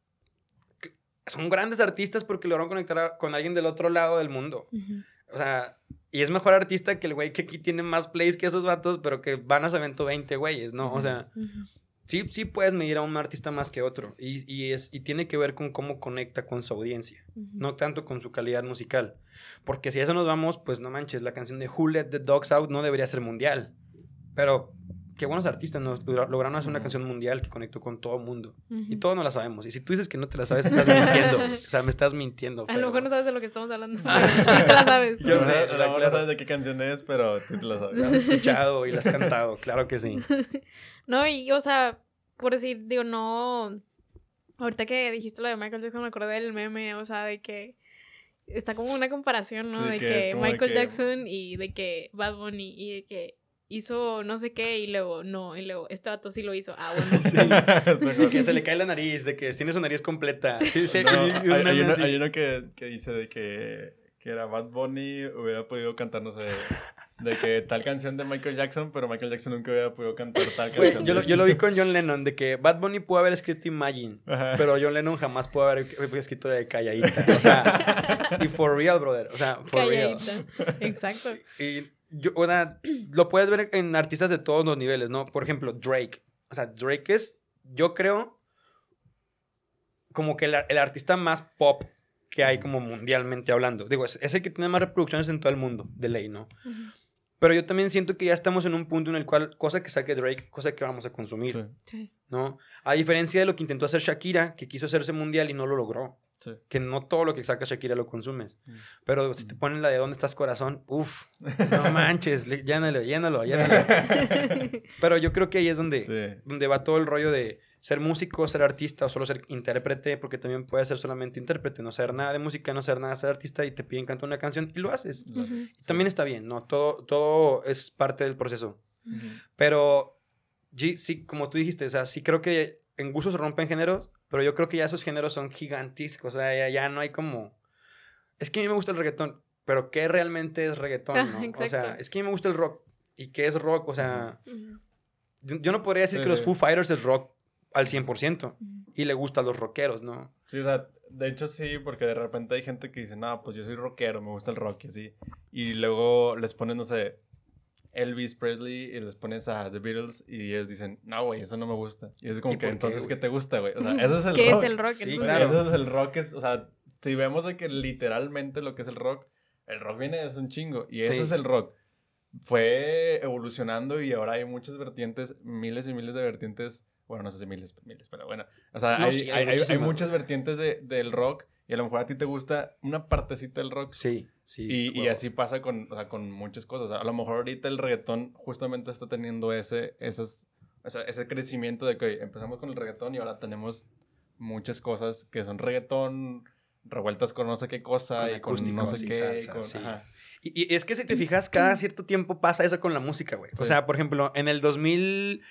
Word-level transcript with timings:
son 1.28 1.50
grandes 1.50 1.80
artistas 1.80 2.24
porque 2.24 2.48
lograron 2.48 2.70
conectar 2.70 2.98
a- 3.00 3.18
con 3.18 3.34
alguien 3.36 3.54
del 3.54 3.66
otro 3.66 3.90
lado 3.90 4.18
del 4.18 4.30
mundo. 4.30 4.68
Ujú. 4.72 5.04
O 5.34 5.38
sea, 5.38 5.78
y 6.12 6.22
es 6.22 6.30
mejor 6.30 6.54
artista 6.54 7.00
que 7.00 7.08
el 7.08 7.16
güey 7.16 7.34
que 7.34 7.42
aquí 7.42 7.58
tiene 7.58 7.82
más 7.84 8.08
plays 8.08 8.38
que 8.38 8.46
esos 8.46 8.64
vatos, 8.64 9.00
pero 9.02 9.22
que 9.22 9.36
van 9.36 9.66
a 9.66 9.70
su 9.70 9.76
evento 9.78 10.06
20 10.06 10.36
güeyes, 10.36 10.74
¿no? 10.74 10.94
O 10.94 11.02
sea, 11.02 11.30
Ujú. 11.36 11.48
sí, 12.06 12.28
sí 12.30 12.46
puedes 12.46 12.76
medir 12.76 12.98
a 12.98 13.02
un 13.02 13.18
artista 13.18 13.50
más 13.50 13.72
que 13.72 13.82
otro. 13.82 14.14
Y, 14.20 14.44
y 14.52 14.72
es, 14.74 14.90
y 14.94 15.00
tiene 15.00 15.28
que 15.28 15.38
ver 15.38 15.56
con 15.56 15.72
cómo 15.72 16.00
conecta 16.00 16.46
con 16.46 16.62
su 16.62 16.76
audiencia, 16.76 17.26
no 17.36 17.76
tanto 17.76 18.06
con 18.06 18.22
su 18.22 18.32
calidad 18.32 18.64
musical. 18.64 19.16
Porque 19.64 19.92
si 19.92 20.00
a 20.00 20.04
eso 20.04 20.14
nos 20.14 20.28
vamos, 20.28 20.60
pues 20.60 20.80
no 20.80 20.92
manches, 20.92 21.24
la 21.24 21.34
canción 21.34 21.58
de 21.58 21.68
Who 21.68 21.88
Let 21.88 22.06
the 22.06 22.20
Dogs 22.20 22.52
Out 22.52 22.70
no 22.70 22.84
debería 22.84 23.08
ser 23.08 23.22
mundial. 23.22 23.74
Pero 24.36 24.72
qué 25.18 25.26
buenos 25.26 25.46
artistas 25.46 25.82
nos 25.82 26.06
logra- 26.06 26.28
lograron 26.28 26.56
hacer 26.56 26.70
una 26.70 26.80
canción 26.80 27.04
mundial 27.04 27.42
que 27.42 27.50
conectó 27.50 27.80
con 27.82 28.00
todo 28.02 28.18
el 28.18 28.24
mundo. 28.24 28.56
Y 28.70 28.74
Ujú. 28.94 29.00
todos 29.00 29.16
no 29.16 29.24
la 29.24 29.32
sabemos. 29.32 29.66
Y 29.66 29.72
si 29.72 29.80
tú 29.82 29.94
dices 29.94 30.08
que 30.08 30.18
no 30.18 30.28
te 30.28 30.38
la 30.38 30.46
sabes, 30.46 30.66
estás 30.66 30.88
mintiendo. 30.88 31.38
O 31.38 31.70
sea, 31.70 31.84
me 31.84 31.90
estás 31.90 32.14
mintiendo. 32.14 32.66
A 32.68 32.78
lo 32.78 32.88
mejor 32.88 33.04
no 33.04 33.10
sabes 33.10 33.26
de 33.26 33.32
lo 33.32 33.40
que 33.40 33.46
estamos 33.48 33.70
hablando. 33.72 33.98
sí 34.00 34.04
te 34.66 34.74
la 34.74 34.84
sabes. 34.86 35.20
Yo 35.20 35.40
sé, 35.40 35.46
sea, 35.46 35.54
la- 35.54 35.62
a 35.62 35.66
lo 35.66 35.78
mejor 35.78 35.96
claro. 35.98 36.00
no 36.06 36.12
sabes 36.12 36.28
de 36.28 36.38
qué 36.38 36.46
canción 36.46 36.82
es, 36.82 37.04
pero 37.04 37.42
tú 37.44 37.58
te 37.58 37.66
la 37.66 37.76
La 37.76 37.86
has 37.88 37.92
sabes. 37.92 38.14
escuchado 38.14 38.86
y 38.86 38.92
la 38.92 39.00
has 39.00 39.06
cantado, 39.10 39.58
claro 39.58 39.88
que 39.88 40.00
sí. 40.00 40.18
No, 41.08 41.28
y 41.28 41.52
o 41.52 41.60
sea, 41.60 42.00
por 42.38 42.54
decir, 42.54 42.84
digo, 42.88 43.04
no. 43.04 43.80
Ahorita 44.58 44.86
que 44.86 45.12
dijiste 45.12 45.42
lo 45.42 45.48
de 45.50 45.58
Michael 45.58 45.82
Jackson, 45.82 46.02
me 46.02 46.08
acordé 46.08 46.34
del 46.40 46.54
meme, 46.54 46.94
o 46.96 47.04
sea, 47.06 47.26
de 47.26 47.42
que 47.42 47.76
está 48.48 48.76
como 48.76 48.94
una 48.94 49.10
comparación, 49.10 49.72
¿no? 49.72 49.84
Sí, 49.84 49.90
de 49.92 50.00
que 50.00 50.06
de 50.06 50.36
Michael 50.36 50.72
que- 50.72 50.76
Jackson 50.76 51.28
y 51.28 51.58
de 51.58 51.74
que 51.74 52.10
Bad 52.14 52.36
Bunny 52.38 52.74
y 52.78 52.94
de 52.96 53.06
que 53.06 53.36
hizo 53.70 54.24
no 54.24 54.40
sé 54.40 54.54
qué 54.54 54.80
y 54.80 54.88
luego 54.88 55.24
no, 55.24 55.56
y 55.58 55.66
luego 55.66 55.88
este 55.90 56.10
vato 56.10 56.32
sí 56.32 56.42
lo 56.44 56.54
hizo. 56.54 56.76
Ah, 56.78 56.94
bueno. 56.96 57.24
Es 57.86 58.02
mejor. 58.02 58.30
que 58.30 58.44
se 58.44 58.54
le 58.54 58.64
cae 58.64 58.76
la 58.76 58.86
nariz, 58.86 59.26
de 59.26 59.36
que 59.36 59.52
tiene 59.54 59.74
su 59.74 59.80
nariz 59.80 60.02
completa. 60.02 60.60
Sí, 60.62 60.88
sí, 60.88 61.04
No, 61.04 61.10
hay, 61.12 61.32
un 61.32 61.68
hay 61.68 61.82
uno, 61.82 61.94
hay 61.98 62.16
uno 62.16 62.32
que, 62.32 62.66
que 62.76 62.86
dice 62.86 63.12
de 63.12 63.28
que, 63.28 63.94
que 64.20 64.30
era 64.30 64.46
Bad 64.46 64.66
Bunny 64.66 65.26
hubiera 65.26 65.68
podido 65.68 65.96
cantar, 65.96 66.22
no 66.22 66.32
sé, 66.32 66.48
de 67.20 67.38
que 67.38 67.62
tal 67.62 67.84
canción 67.84 68.18
de 68.18 68.24
Michael 68.26 68.56
Jackson, 68.56 68.92
pero 68.92 69.08
Michael 69.08 69.32
Jackson 69.32 69.54
nunca 69.54 69.72
hubiera 69.72 69.94
podido 69.94 70.16
cantar 70.16 70.44
tal 70.56 70.72
canción. 70.72 71.06
yo, 71.06 71.14
lo, 71.14 71.24
yo 71.24 71.36
lo 71.36 71.46
vi 71.46 71.56
con 71.56 71.76
John 71.78 71.94
Lennon, 71.94 72.24
de 72.24 72.36
que 72.36 72.56
Bad 72.58 72.80
Bunny 72.80 73.00
pudo 73.00 73.20
haber 73.20 73.34
escrito 73.34 73.68
Imagine, 73.68 74.20
Ajá. 74.26 74.56
pero 74.58 74.78
John 74.82 74.94
Lennon 74.94 75.18
jamás 75.18 75.48
pudo 75.48 75.70
haber 75.70 75.88
escrito 76.16 76.50
de 76.50 76.68
Calladita. 76.68 77.26
O 77.38 77.42
sea, 77.42 78.38
y 78.42 78.48
for 78.48 78.76
real, 78.76 79.00
brother. 79.00 79.30
O 79.34 79.38
sea, 79.38 79.58
for 79.64 79.88
real. 79.88 80.18
Calladita. 80.18 80.76
Exacto. 80.86 81.34
Y 81.60 81.84
yo, 82.14 82.32
o 82.36 82.46
sea, 82.46 82.80
lo 83.12 83.28
puedes 83.30 83.50
ver 83.50 83.70
en 83.74 83.96
artistas 83.96 84.30
de 84.30 84.38
todos 84.38 84.64
los 84.66 84.78
niveles, 84.78 85.10
¿no? 85.10 85.26
Por 85.26 85.44
ejemplo, 85.44 85.74
Drake. 85.74 86.22
O 86.50 86.56
sea, 86.56 86.68
Drake 86.68 87.14
es, 87.14 87.38
yo 87.64 87.94
creo, 87.94 88.40
como 90.14 90.38
que 90.38 90.46
el, 90.46 90.56
ar- 90.56 90.66
el 90.70 90.78
artista 90.78 91.18
más 91.18 91.42
pop 91.42 91.84
que 92.30 92.44
hay 92.44 92.60
como 92.60 92.80
mundialmente 92.80 93.52
hablando. 93.52 93.86
Digo, 93.86 94.06
es, 94.06 94.18
es 94.22 94.34
el 94.34 94.42
que 94.42 94.50
tiene 94.50 94.68
más 94.70 94.82
reproducciones 94.82 95.28
en 95.30 95.40
todo 95.40 95.50
el 95.52 95.58
mundo, 95.58 95.88
de 95.96 96.10
ley, 96.10 96.30
¿no? 96.30 96.48
Pero 97.40 97.54
yo 97.54 97.66
también 97.66 97.90
siento 97.90 98.18
que 98.18 98.26
ya 98.26 98.34
estamos 98.34 98.66
en 98.66 98.74
un 98.74 98.86
punto 98.88 99.10
en 99.12 99.18
el 99.18 99.26
cual, 99.26 99.56
cosa 99.58 99.84
que 99.84 99.90
saque 99.90 100.16
Drake, 100.16 100.50
cosa 100.50 100.74
que 100.74 100.84
vamos 100.86 101.06
a 101.06 101.12
consumir, 101.12 101.70
Sí, 101.86 101.98
Sí. 101.98 102.12
¿no? 102.30 102.58
A 102.84 102.94
diferencia 102.94 103.40
de 103.40 103.46
lo 103.46 103.56
que 103.56 103.64
intentó 103.64 103.86
hacer 103.86 104.02
Shakira, 104.02 104.56
que 104.56 104.68
quiso 104.68 104.86
hacerse 104.88 105.12
mundial 105.14 105.50
y 105.50 105.54
no 105.54 105.68
lo 105.68 105.76
logró. 105.76 106.18
Sí. 106.44 106.52
Que 106.70 106.80
no 106.80 107.06
todo 107.08 107.26
lo 107.26 107.34
que 107.36 107.44
saca 107.44 107.66
Shakira 107.66 107.96
lo 107.96 108.06
consumes. 108.08 108.58
Mm. 108.66 108.72
Pero 109.06 109.34
si 109.34 109.46
te 109.46 109.56
ponen 109.56 109.82
la 109.82 109.90
de 109.90 109.98
¿Dónde 109.98 110.14
estás 110.14 110.36
corazón? 110.36 110.84
Uf, 110.88 111.28
no 111.40 111.50
manches, 111.92 112.48
le- 112.48 112.64
llénalo, 112.64 113.02
llénalo, 113.02 113.44
llénalo. 113.46 113.86
Pero 115.02 115.18
yo 115.18 115.32
creo 115.34 115.50
que 115.50 115.60
ahí 115.60 115.68
es 115.68 115.78
donde, 115.78 116.00
Sí. 116.02 116.42
donde 116.46 116.68
va 116.68 116.84
todo 116.84 116.98
el 116.98 117.06
rollo 117.06 117.32
de 117.32 117.60
ser 117.80 118.00
músico, 118.00 118.48
ser 118.48 118.62
artista 118.62 119.06
o 119.06 119.10
solo 119.10 119.26
ser 119.26 119.42
intérprete, 119.50 120.18
porque 120.18 120.38
también 120.38 120.66
puedes 120.66 120.88
ser 120.88 120.98
solamente 120.98 121.40
intérprete, 121.40 121.84
no 121.84 121.92
saber 121.92 122.14
nada 122.14 122.32
de 122.32 122.40
música, 122.40 122.74
no 122.74 122.82
saber 122.82 123.02
nada 123.02 123.14
de 123.14 123.20
ser 123.20 123.30
artista 123.32 123.66
y 123.66 123.72
te 123.72 123.84
piden 123.84 124.06
cantar 124.06 124.28
una 124.28 124.38
canción 124.40 124.72
y 124.74 124.80
lo 124.80 124.92
haces. 124.92 125.26
Y 125.28 125.84
También 125.86 126.08
está 126.08 126.24
bien, 126.24 126.48
¿no? 126.48 126.64
Todo, 126.64 127.04
todo 127.04 127.64
es 127.66 127.92
parte 127.92 128.24
del 128.24 128.38
proceso. 128.38 128.80
Ujú. 129.06 129.18
Pero 129.58 130.18
sí, 130.76 130.98
sí, 130.98 131.26
como 131.26 131.50
tú 131.50 131.58
dijiste, 131.58 131.86
o 131.86 131.90
sea, 131.90 132.06
sí 132.06 132.24
creo 132.24 132.42
que 132.42 132.83
en 132.98 133.12
gusto 133.12 133.32
se 133.32 133.38
rompen 133.38 133.68
géneros, 133.68 134.12
pero 134.30 134.44
yo 134.44 134.54
creo 134.56 134.70
que 134.70 134.78
ya 134.78 134.86
esos 134.86 135.04
géneros 135.04 135.34
son 135.34 135.52
gigantescos, 135.52 136.36
o 136.36 136.40
sea, 136.40 136.56
ya, 136.58 136.70
ya 136.70 136.90
no 136.90 137.00
hay 137.00 137.10
como... 137.10 137.58
Es 138.40 138.50
que 138.50 138.60
a 138.60 138.64
mí 138.64 138.70
me 138.70 138.76
gusta 138.76 138.92
el 138.92 138.98
reggaetón, 138.98 139.42
pero 139.66 139.90
¿qué 139.92 140.08
realmente 140.08 140.66
es 140.66 140.78
reggaetón? 140.78 141.18
Ah, 141.18 141.24
no? 141.26 141.52
O 141.64 141.68
sea, 141.68 141.96
es 141.96 142.10
que 142.10 142.20
a 142.20 142.22
mí 142.22 142.26
me 142.26 142.32
gusta 142.32 142.50
el 142.50 142.56
rock. 142.56 142.82
¿Y 143.16 143.32
qué 143.32 143.46
es 143.46 143.56
rock? 143.62 143.88
O 143.90 143.94
sea, 143.94 144.40
yo 145.42 145.58
yo 145.58 145.72
no 145.72 145.84
podría 145.84 146.02
decir 146.02 146.20
Sí, 146.20 146.24
que 146.24 146.30
los. 146.30 146.42
Foo 146.42 146.56
Fighters 146.56 146.90
es 146.90 147.04
rock 147.04 147.32
al 147.74 147.88
100% 147.88 148.54
Ujú. 148.54 148.92
y 148.96 149.06
le 149.06 149.14
gusta 149.14 149.42
a 149.42 149.44
los 149.44 149.58
rockeros, 149.58 150.02
¿no? 150.02 150.34
Sí, 150.48 150.60
o 150.60 150.64
sea, 150.64 150.88
de 151.10 151.28
hecho 151.28 151.48
sí, 151.48 151.78
porque 151.80 152.06
de 152.06 152.14
repente 152.16 152.56
hay 152.56 152.64
gente 152.64 152.92
que 152.92 153.02
dice, 153.02 153.16
no, 153.16 153.42
pues 153.44 153.56
yo 153.56 153.64
soy 153.66 153.76
rockero, 153.76 154.22
me 154.22 154.30
gusta 154.32 154.52
el 154.52 154.58
rock 154.58 154.86
y 154.86 154.88
así. 154.88 155.16
Y 155.52 155.74
luego 155.74 156.36
les 156.36 156.54
ponen, 156.54 156.78
no 156.78 156.86
sé, 156.86 157.20
Elvis 157.94 158.36
Presley 158.36 158.96
y 158.96 159.00
les 159.00 159.16
pones 159.16 159.48
a 159.48 159.70
The 159.72 159.80
Beatles 159.80 160.24
y 160.28 160.54
ellos 160.54 160.68
dicen, 160.68 161.00
no, 161.04 161.26
güey, 161.26 161.42
eso 161.42 161.56
no 161.58 161.68
me 161.68 161.74
gusta. 161.76 162.10
Y 162.22 162.30
es 162.30 162.42
como 162.42 162.56
¿Y 162.56 162.58
que 162.58 162.66
qué, 162.66 162.72
entonces, 162.72 163.06
¿qué 163.08 163.16
te 163.16 163.28
gusta, 163.28 163.60
güey? 163.60 163.74
O 163.76 163.82
sea, 163.82 163.92
eso 164.04 164.18
es 164.20 164.26
el 164.26 164.34
¿Qué 164.36 164.52
rock. 164.52 164.64
es 164.64 164.70
el 164.70 164.78
rock? 164.78 164.94
Sí, 164.94 165.18
claro. 165.18 165.46
Eso 165.46 165.68
es 165.68 165.74
el 165.74 165.86
rock, 165.86 166.18
es, 166.18 166.34
o 166.34 166.42
sea, 166.42 166.70
si 167.02 167.16
vemos 167.16 167.46
de 167.46 167.56
que 167.58 167.70
literalmente 167.70 168.62
lo 168.62 168.76
que 168.76 168.82
es 168.82 168.88
el 168.88 168.96
rock, 168.96 169.28
el 169.68 169.80
rock 169.80 170.00
viene 170.00 170.18
desde 170.18 170.40
un 170.40 170.50
chingo 170.50 170.88
y 170.90 171.04
eso 171.04 171.14
Sí. 171.14 171.20
es 171.20 171.32
el 171.32 171.44
rock. 171.44 171.74
Fue 172.42 173.20
evolucionando 173.24 174.02
y 174.02 174.12
ahora 174.14 174.34
hay 174.34 174.46
muchas 174.46 174.78
vertientes, 174.78 175.36
miles 175.44 175.88
y 175.88 175.94
miles 175.94 176.16
de 176.16 176.24
vertientes, 176.24 176.88
bueno, 177.08 177.24
no 177.24 177.32
sé 177.32 177.38
si 177.38 177.46
miles, 177.46 177.76
miles, 177.86 178.10
pero 178.10 178.26
bueno, 178.26 178.46
o 178.74 178.80
sea, 178.80 178.98
No, 178.98 179.06
hay, 179.06 179.12
sí, 179.14 179.30
hay 179.30 179.48
hay- 179.48 179.60
hay- 179.70 179.78
muchas 179.78 180.10
vertientes 180.10 180.58
de- 180.58 180.80
del 180.82 181.12
rock 181.12 181.46
y 181.68 181.74
a 181.74 181.78
lo 181.78 181.84
mejor 181.86 182.00
a 182.02 182.06
ti 182.06 182.16
te 182.16 182.26
gusta 182.26 182.76
una 182.82 183.08
partecita 183.08 183.62
del 183.62 183.72
rock 183.72 183.94
Sí, 183.94 184.28
sí. 184.44 184.68
y, 184.70 185.02
y 185.02 185.08
así 185.08 185.30
pasa 185.30 185.62
con, 185.62 185.88
o 185.92 185.96
sea, 185.96 186.10
con 186.10 186.30
muchas 186.32 186.66
cosas. 186.66 187.00
A 187.00 187.04
lo 187.04 187.14
mejor 187.14 187.38
ahorita 187.38 187.68
el 187.68 187.78
reggaetón 187.78 188.34
justamente 188.34 188.92
está 188.92 189.08
teniendo 189.08 189.54
ese, 189.54 189.96
esas, 190.00 190.46
o 190.84 190.90
sea, 190.90 191.02
ese 191.04 191.28
crecimiento 191.28 191.86
de 191.86 191.98
que 191.98 192.06
oye, 192.06 192.22
empezamos 192.24 192.60
con 192.60 192.70
el 192.70 192.76
reggaetón 192.76 193.16
y 193.16 193.20
ahora 193.20 193.40
tenemos 193.40 193.86
muchas 194.38 194.82
cosas 194.82 195.26
que 195.26 195.44
son 195.46 195.58
reggaetón 195.58 196.44
revueltas 196.86 197.32
con 197.32 197.48
no 197.48 197.56
sé 197.56 197.70
qué 197.70 197.82
cosa 197.82 198.18
Con 198.18 198.28
y 198.28 198.32
con 198.32 198.36
acústico, 198.54 198.76
no 198.76 198.86
sé 198.86 198.96
sí, 198.98 199.08
qué. 199.08 199.14
y 199.16 199.18
salsa, 199.40 199.54
con- 199.54 199.64
sí. 199.64 199.78
ajá. 199.78 200.04
Y, 200.42 200.74
y 200.74 200.76
es 200.76 200.84
que 200.84 200.96
si 200.96 201.06
te 201.06 201.16
fijas, 201.16 201.50
cada 201.50 201.78
cierto 201.78 202.06
tiempo 202.06 202.42
pasa 202.42 202.66
eso 202.66 202.82
con 202.82 202.94
la 202.94 203.00
música, 203.00 203.38
güey. 203.38 203.52
O 203.58 203.66
sea, 203.66 203.86
por 203.86 203.96
ejemplo, 203.96 204.34
en 204.36 204.50
el 204.50 204.60
2000... 204.60 205.42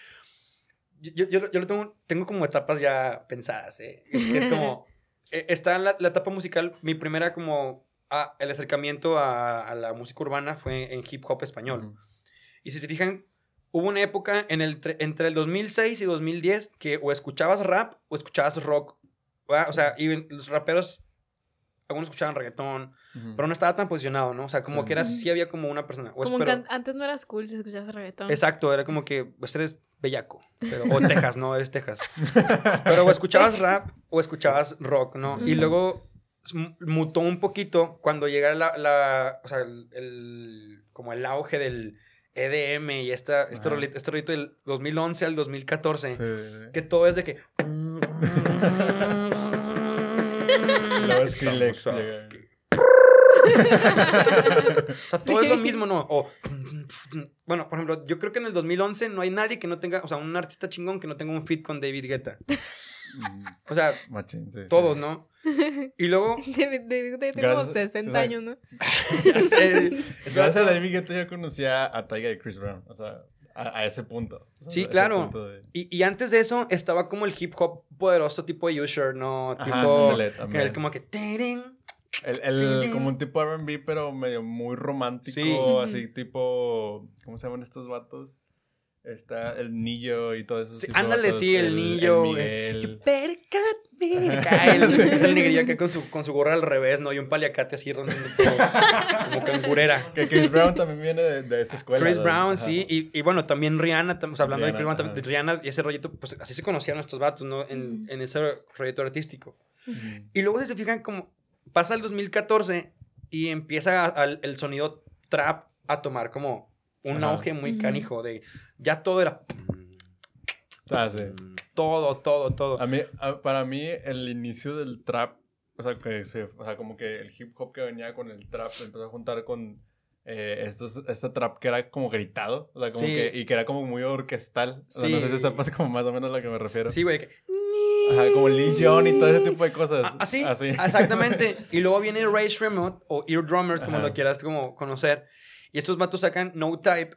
Yo, 1.01 1.11
yo, 1.15 1.25
yo- 1.29 1.51
yo 1.51 1.61
lo 1.61 1.67
tengo, 1.67 1.97
tengo 2.07 2.27
como 2.27 2.45
etapas 2.45 2.79
ya 2.81 3.25
pensadas, 3.27 3.81
¿eh? 3.81 4.05
Es 4.13 4.27
que 4.27 4.37
es 4.39 4.47
como... 4.47 4.85
eh, 5.33 5.47
está 5.49 5.79
la, 5.79 5.97
la 5.99 6.09
etapa 6.09 6.31
musical, 6.31 6.75
mi 6.83 6.95
primera 6.95 7.33
como 7.33 7.87
a- 8.11 8.37
el 8.39 8.51
acercamiento 8.51 9.19
a, 9.19 9.67
a 9.67 9.75
la 9.75 9.93
música 9.95 10.23
urbana 10.23 10.55
fue 10.55 10.93
en 10.95 11.03
hip 11.11 11.25
hop 11.29 11.43
español. 11.43 11.95
Y 12.63 12.71
si 12.71 12.79
se 12.79 12.87
fijan, 12.89 13.25
hubo 13.73 13.89
una 13.89 14.03
época 14.03 14.45
en 14.49 14.61
el, 14.61 14.81
tre- 14.81 14.97
entre 15.01 15.29
el 15.29 15.35
2006 15.35 16.01
y 16.01 16.05
2010 16.05 16.71
que 16.79 16.99
o 17.03 17.11
escuchabas 17.11 17.61
rap 17.65 17.95
o 18.09 18.17
escuchabas 18.17 18.63
rock. 18.63 18.97
¿verdad? 19.49 19.69
O 19.69 19.73
sea, 19.73 19.95
y 19.99 20.07
los 20.29 20.49
raperos, 20.49 21.01
algunos 21.93 22.09
escuchaban 22.09 22.35
reggaetón, 22.35 22.93
pero 23.37 23.47
no 23.47 23.53
estaba 23.53 23.77
tan 23.77 23.89
posicionado, 23.89 24.35
¿no? 24.35 24.45
O 24.45 24.49
sea, 24.49 24.63
como 24.63 24.85
que 24.85 24.93
era, 24.95 25.05
sí 25.05 25.29
había 25.31 25.49
como 25.49 25.69
una 25.71 25.87
persona. 25.87 26.11
O 26.11 26.25
Como 26.25 26.39
espero- 26.39 26.45
que 26.45 26.51
an- 26.53 26.67
antes 26.69 26.95
no 26.95 27.05
eras 27.05 27.25
cool 27.27 27.47
si 27.49 27.57
escuchabas 27.57 27.95
reggaetón. 27.95 28.31
Exacto, 28.31 28.73
era 28.75 28.85
como 28.85 29.05
que 29.05 29.25
pues 29.25 29.55
eres 29.55 29.79
bellaco. 30.01 30.41
Pero, 30.59 30.85
o 30.91 31.01
Texas, 31.09 31.37
¿no? 31.37 31.55
Eres 31.55 31.71
Texas. 31.71 32.01
Pero 32.85 33.05
o 33.05 33.11
escuchabas 33.11 33.59
rap 33.61 33.91
o 34.09 34.21
escuchabas 34.21 34.77
rock, 34.81 35.17
¿no? 35.17 35.39
Y 35.47 35.55
luego 35.55 36.11
mutó 36.81 37.21
un 37.21 37.39
poquito 37.39 37.99
cuando 38.03 38.27
llega 38.29 38.55
la, 38.55 38.77
la- 38.77 39.41
o 39.45 39.49
sea, 39.49 39.59
el, 39.61 39.89
el- 39.93 40.85
como 40.93 41.13
el 41.13 41.25
auge 41.25 41.59
del 41.59 41.99
EDM 42.35 42.91
y 43.03 43.11
esta, 43.13 43.43
este, 43.45 43.69
rolito, 43.69 43.97
este 43.99 44.11
rolito 44.11 44.33
del 44.33 44.57
2011 44.65 45.25
al 45.27 45.35
2014, 45.37 46.17
Sí. 46.17 46.71
que 46.73 46.81
todo 46.83 47.07
es 47.07 47.15
de 47.15 47.25
que... 47.25 47.37
Luego 51.25 51.75
Skrillex. 51.75 51.87
O 51.87 51.93
sea, 55.11 55.19
todo 55.25 55.43
es 55.43 55.49
lo 55.49 55.57
mismo, 55.57 55.87
¿no? 55.87 56.07
O, 56.09 56.31
bueno, 57.47 57.69
por 57.69 57.79
ejemplo, 57.79 58.07
yo 58.07 58.19
creo 58.19 58.33
que 58.33 58.39
en 58.39 58.47
el 58.47 58.53
2011 58.53 59.09
no 59.09 59.21
hay 59.23 59.31
nadie 59.31 59.59
que 59.59 59.67
no 59.67 59.79
tenga, 59.79 60.01
o 60.03 60.09
sea, 60.09 60.17
un 60.19 60.35
artista 60.37 60.69
chingón 60.69 61.01
que 61.01 61.07
no 61.07 61.17
tenga 61.17 61.33
un 61.33 61.47
fit 61.47 61.63
con 61.63 61.81
David 61.81 62.07
Guetta. 62.07 62.39
Ujú. 62.49 62.59
O 63.69 63.75
sea, 63.75 63.93
Machín, 64.09 64.51
sí, 64.53 64.61
sí. 64.63 64.69
todos, 64.69 64.97
¿no? 64.97 65.29
Y 65.99 66.07
luego, 66.07 66.37
David, 66.57 66.83
Guetta 66.89 67.19
tiene 67.19 67.33
como 67.43 67.65
Gracias- 67.65 67.73
60 67.93 68.11
o 68.11 68.13
sea, 68.15 68.23
años, 68.23 68.43
¿no? 68.43 68.57
ya 69.25 69.41
sé, 69.41 69.91
Gracias 70.25 70.57
a 70.57 70.63
David 70.63 70.93
Guetta 70.93 71.15
yo 71.15 71.27
conocía 71.27 71.97
a 71.97 72.07
Taiga 72.07 72.31
y 72.31 72.39
Chris 72.39 72.59
Brown. 72.59 72.85
O 72.87 72.95
sea, 72.95 73.23
a, 73.55 73.79
a 73.79 73.85
ese 73.87 74.03
punto. 74.03 74.47
O 74.61 74.65
sea, 74.65 74.73
Sí, 74.73 74.87
claro. 74.87 75.23
punto 75.23 75.49
de- 75.49 75.63
Y, 75.73 75.95
y 75.97 76.03
antes 76.03 76.31
de 76.31 76.41
eso 76.41 76.67
estaba 76.71 77.09
como 77.09 77.25
el 77.27 77.35
hip 77.39 77.55
hop 77.59 77.85
poderoso 77.99 78.45
tipo 78.45 78.67
Usher, 78.69 79.15
¿no? 79.15 79.53
Ajá, 79.53 79.65
tipo, 79.65 79.77
ándale, 80.11 80.31
que 80.33 80.39
también. 80.39 80.63
era 80.63 80.73
como 80.73 80.91
que... 80.91 81.01
"Tirin". 81.01 81.63
El, 82.25 82.61
el- 82.61 82.91
como 82.93 83.09
un 83.09 83.19
tipo 83.19 83.43
R&B, 83.43 83.79
pero 83.81 84.13
medio 84.13 84.43
muy 84.43 84.77
romántico, 84.77 85.33
Sí. 85.35 85.57
así 85.83 86.09
tipo... 86.13 87.09
¿Cómo 87.25 87.39
se 87.39 87.47
llaman 87.47 87.63
estos 87.63 87.89
vatos? 87.89 88.37
Está 89.05 89.59
el 89.59 89.83
Nillo 89.83 90.35
y 90.37 90.45
todo 90.45 90.63
eso. 90.63 90.75
Sí, 90.75 90.87
ándale, 90.95 91.33
sí, 91.33 91.57
el 91.57 91.75
Nillo, 91.75 92.23
El 92.25 92.31
güey. 92.31 92.73
You 92.75 92.89
Miguel. 92.89 93.03
better 93.05 93.39
cut 93.51 93.51
me. 93.51 93.51
Acá, 93.51 93.69
el- 93.69 93.82
Es 95.13 95.23
el 95.23 95.35
negrillo 95.35 95.63
acá 95.63 95.77
con 95.77 95.89
su, 95.89 96.09
con 96.11 96.25
su 96.25 96.33
gorra 96.33 96.53
al 96.55 96.63
revés, 96.63 97.01
¿no? 97.01 97.13
Y 97.13 97.19
un 97.19 97.29
paliacate 97.29 97.77
así 97.77 97.93
rondando 97.93 98.23
todo. 98.37 98.47
como 99.33 99.45
cangurera. 99.45 100.11
Que 100.15 100.29
Chris 100.29 100.51
Brown 100.51 100.75
también 100.75 101.01
viene 101.03 101.23
de, 101.23 101.43
de 101.43 101.63
esa 101.63 101.77
escuela. 101.77 102.05
Chris 102.05 102.19
¿no? 102.19 102.25
Brown, 102.25 102.53
Ajá. 102.55 102.57
sí. 102.57 102.85
Y, 102.89 103.11
y 103.17 103.23
bueno, 103.23 103.45
también 103.45 103.79
Rihanna, 103.79 104.15
estamos 104.15 104.41
hablando 104.41 104.67
de 104.67 104.73
Rihanna, 104.73 104.79
Chris 104.79 104.85
Brown, 104.85 104.97
también, 105.15 105.25
ajá. 105.25 105.29
Rihanna 105.55 105.61
y 105.65 105.69
ese 105.69 105.83
rollito, 105.83 106.11
pues 106.13 106.37
así 106.41 106.55
se 106.55 106.63
conocían 106.63 106.97
nuestros 106.97 107.21
vatos, 107.21 107.47
¿no? 107.47 107.63
En, 107.69 108.07
en 108.09 108.21
ese 108.23 108.41
rollito 108.77 109.03
artístico. 109.03 109.57
Y 110.33 110.43
luego 110.43 110.61
si 110.61 110.67
se 110.67 110.75
fijan 110.77 111.01
como 111.01 111.33
pasa 111.73 111.95
el 111.95 112.03
2014 112.03 112.93
y 113.31 113.49
empieza 113.49 114.07
a- 114.07 114.25
el 114.25 114.59
sonido 114.59 115.03
trap 115.29 115.67
a 115.89 116.03
tomar 116.03 116.31
como 116.31 116.71
un 117.03 117.17
Ajá. 117.25 117.33
auge 117.33 117.53
muy 117.53 117.79
canijo 117.79 118.23
de 118.23 118.43
ya 118.79 119.03
todo 119.03 119.21
era 119.23 119.43
Ah, 120.91 121.09
sí. 121.11 121.25
todo, 121.75 122.17
todo, 122.17 122.55
todo. 122.55 122.81
A 122.83 122.87
mí, 122.87 123.01
a- 123.21 123.41
para 123.41 123.65
mí, 123.65 123.87
el 124.05 124.29
inicio 124.29 124.77
del 124.77 125.05
trap, 125.05 125.37
o 125.79 125.83
sea, 125.83 125.97
que 125.99 126.25
se, 126.25 126.45
o 126.45 126.65
sea, 126.65 126.77
como 126.77 126.97
que 126.97 127.21
el 127.21 127.33
hip 127.39 127.53
hop 127.59 127.73
que 127.73 127.81
venía 127.81 128.15
con 128.15 128.31
el 128.31 128.49
trap 128.51 128.71
se 128.73 128.85
empezó 128.85 129.05
a 129.05 129.09
juntar 129.09 129.45
con 129.45 129.81
eh, 130.25 130.67
estos, 130.69 131.03
este 131.09 131.31
trap 131.31 131.59
que 131.59 131.67
era 131.67 131.91
como 131.91 132.09
gritado, 132.09 132.71
o 132.75 132.81
sea, 132.81 132.93
como 132.93 133.05
Sí. 133.07 133.13
que, 133.13 133.33
y 133.35 133.45
que 133.45 133.55
era 133.55 133.65
como 133.65 133.85
muy 133.85 134.03
orquestal. 134.05 134.85
O 134.87 134.91
sea, 134.91 135.09
no 135.09 135.19
sé 135.19 135.27
si 135.29 135.33
Sí. 135.35 135.39
sepas 135.41 135.69
como 135.73 135.89
más 135.89 136.05
o 136.05 136.13
menos 136.13 136.31
a 136.31 136.33
la 136.35 136.41
que 136.41 136.49
me 136.49 136.59
refiero. 136.59 136.91
Sí, 136.91 137.03
güey. 137.03 137.19
que- 137.19 137.31
Ajá, 138.13 138.25
como 138.35 138.49
Lil 138.49 138.75
Jon 138.81 139.07
y 139.07 139.13
todo 139.19 139.29
ese 139.29 139.49
tipo 139.51 139.65
de 139.65 139.73
cosas. 139.73 140.03
Ah, 140.05 140.17
Así, 140.21 140.43
Así. 140.45 140.67
exactamente. 140.69 141.57
Y 141.71 141.81
luego 141.81 141.99
viene 142.01 142.25
Ray 142.27 142.49
Remote 142.49 143.05
o 143.09 143.25
Ear 143.29 143.45
Drummers, 143.47 143.83
como 143.85 143.97
Ajá. 143.99 144.07
lo 144.09 144.13
quieras 144.15 144.43
como 144.43 144.75
conocer. 144.77 145.27
Y 145.73 145.79
estos 145.79 145.97
vatos 145.99 146.21
sacan 146.21 146.53
No 146.55 146.79
Type 146.81 147.17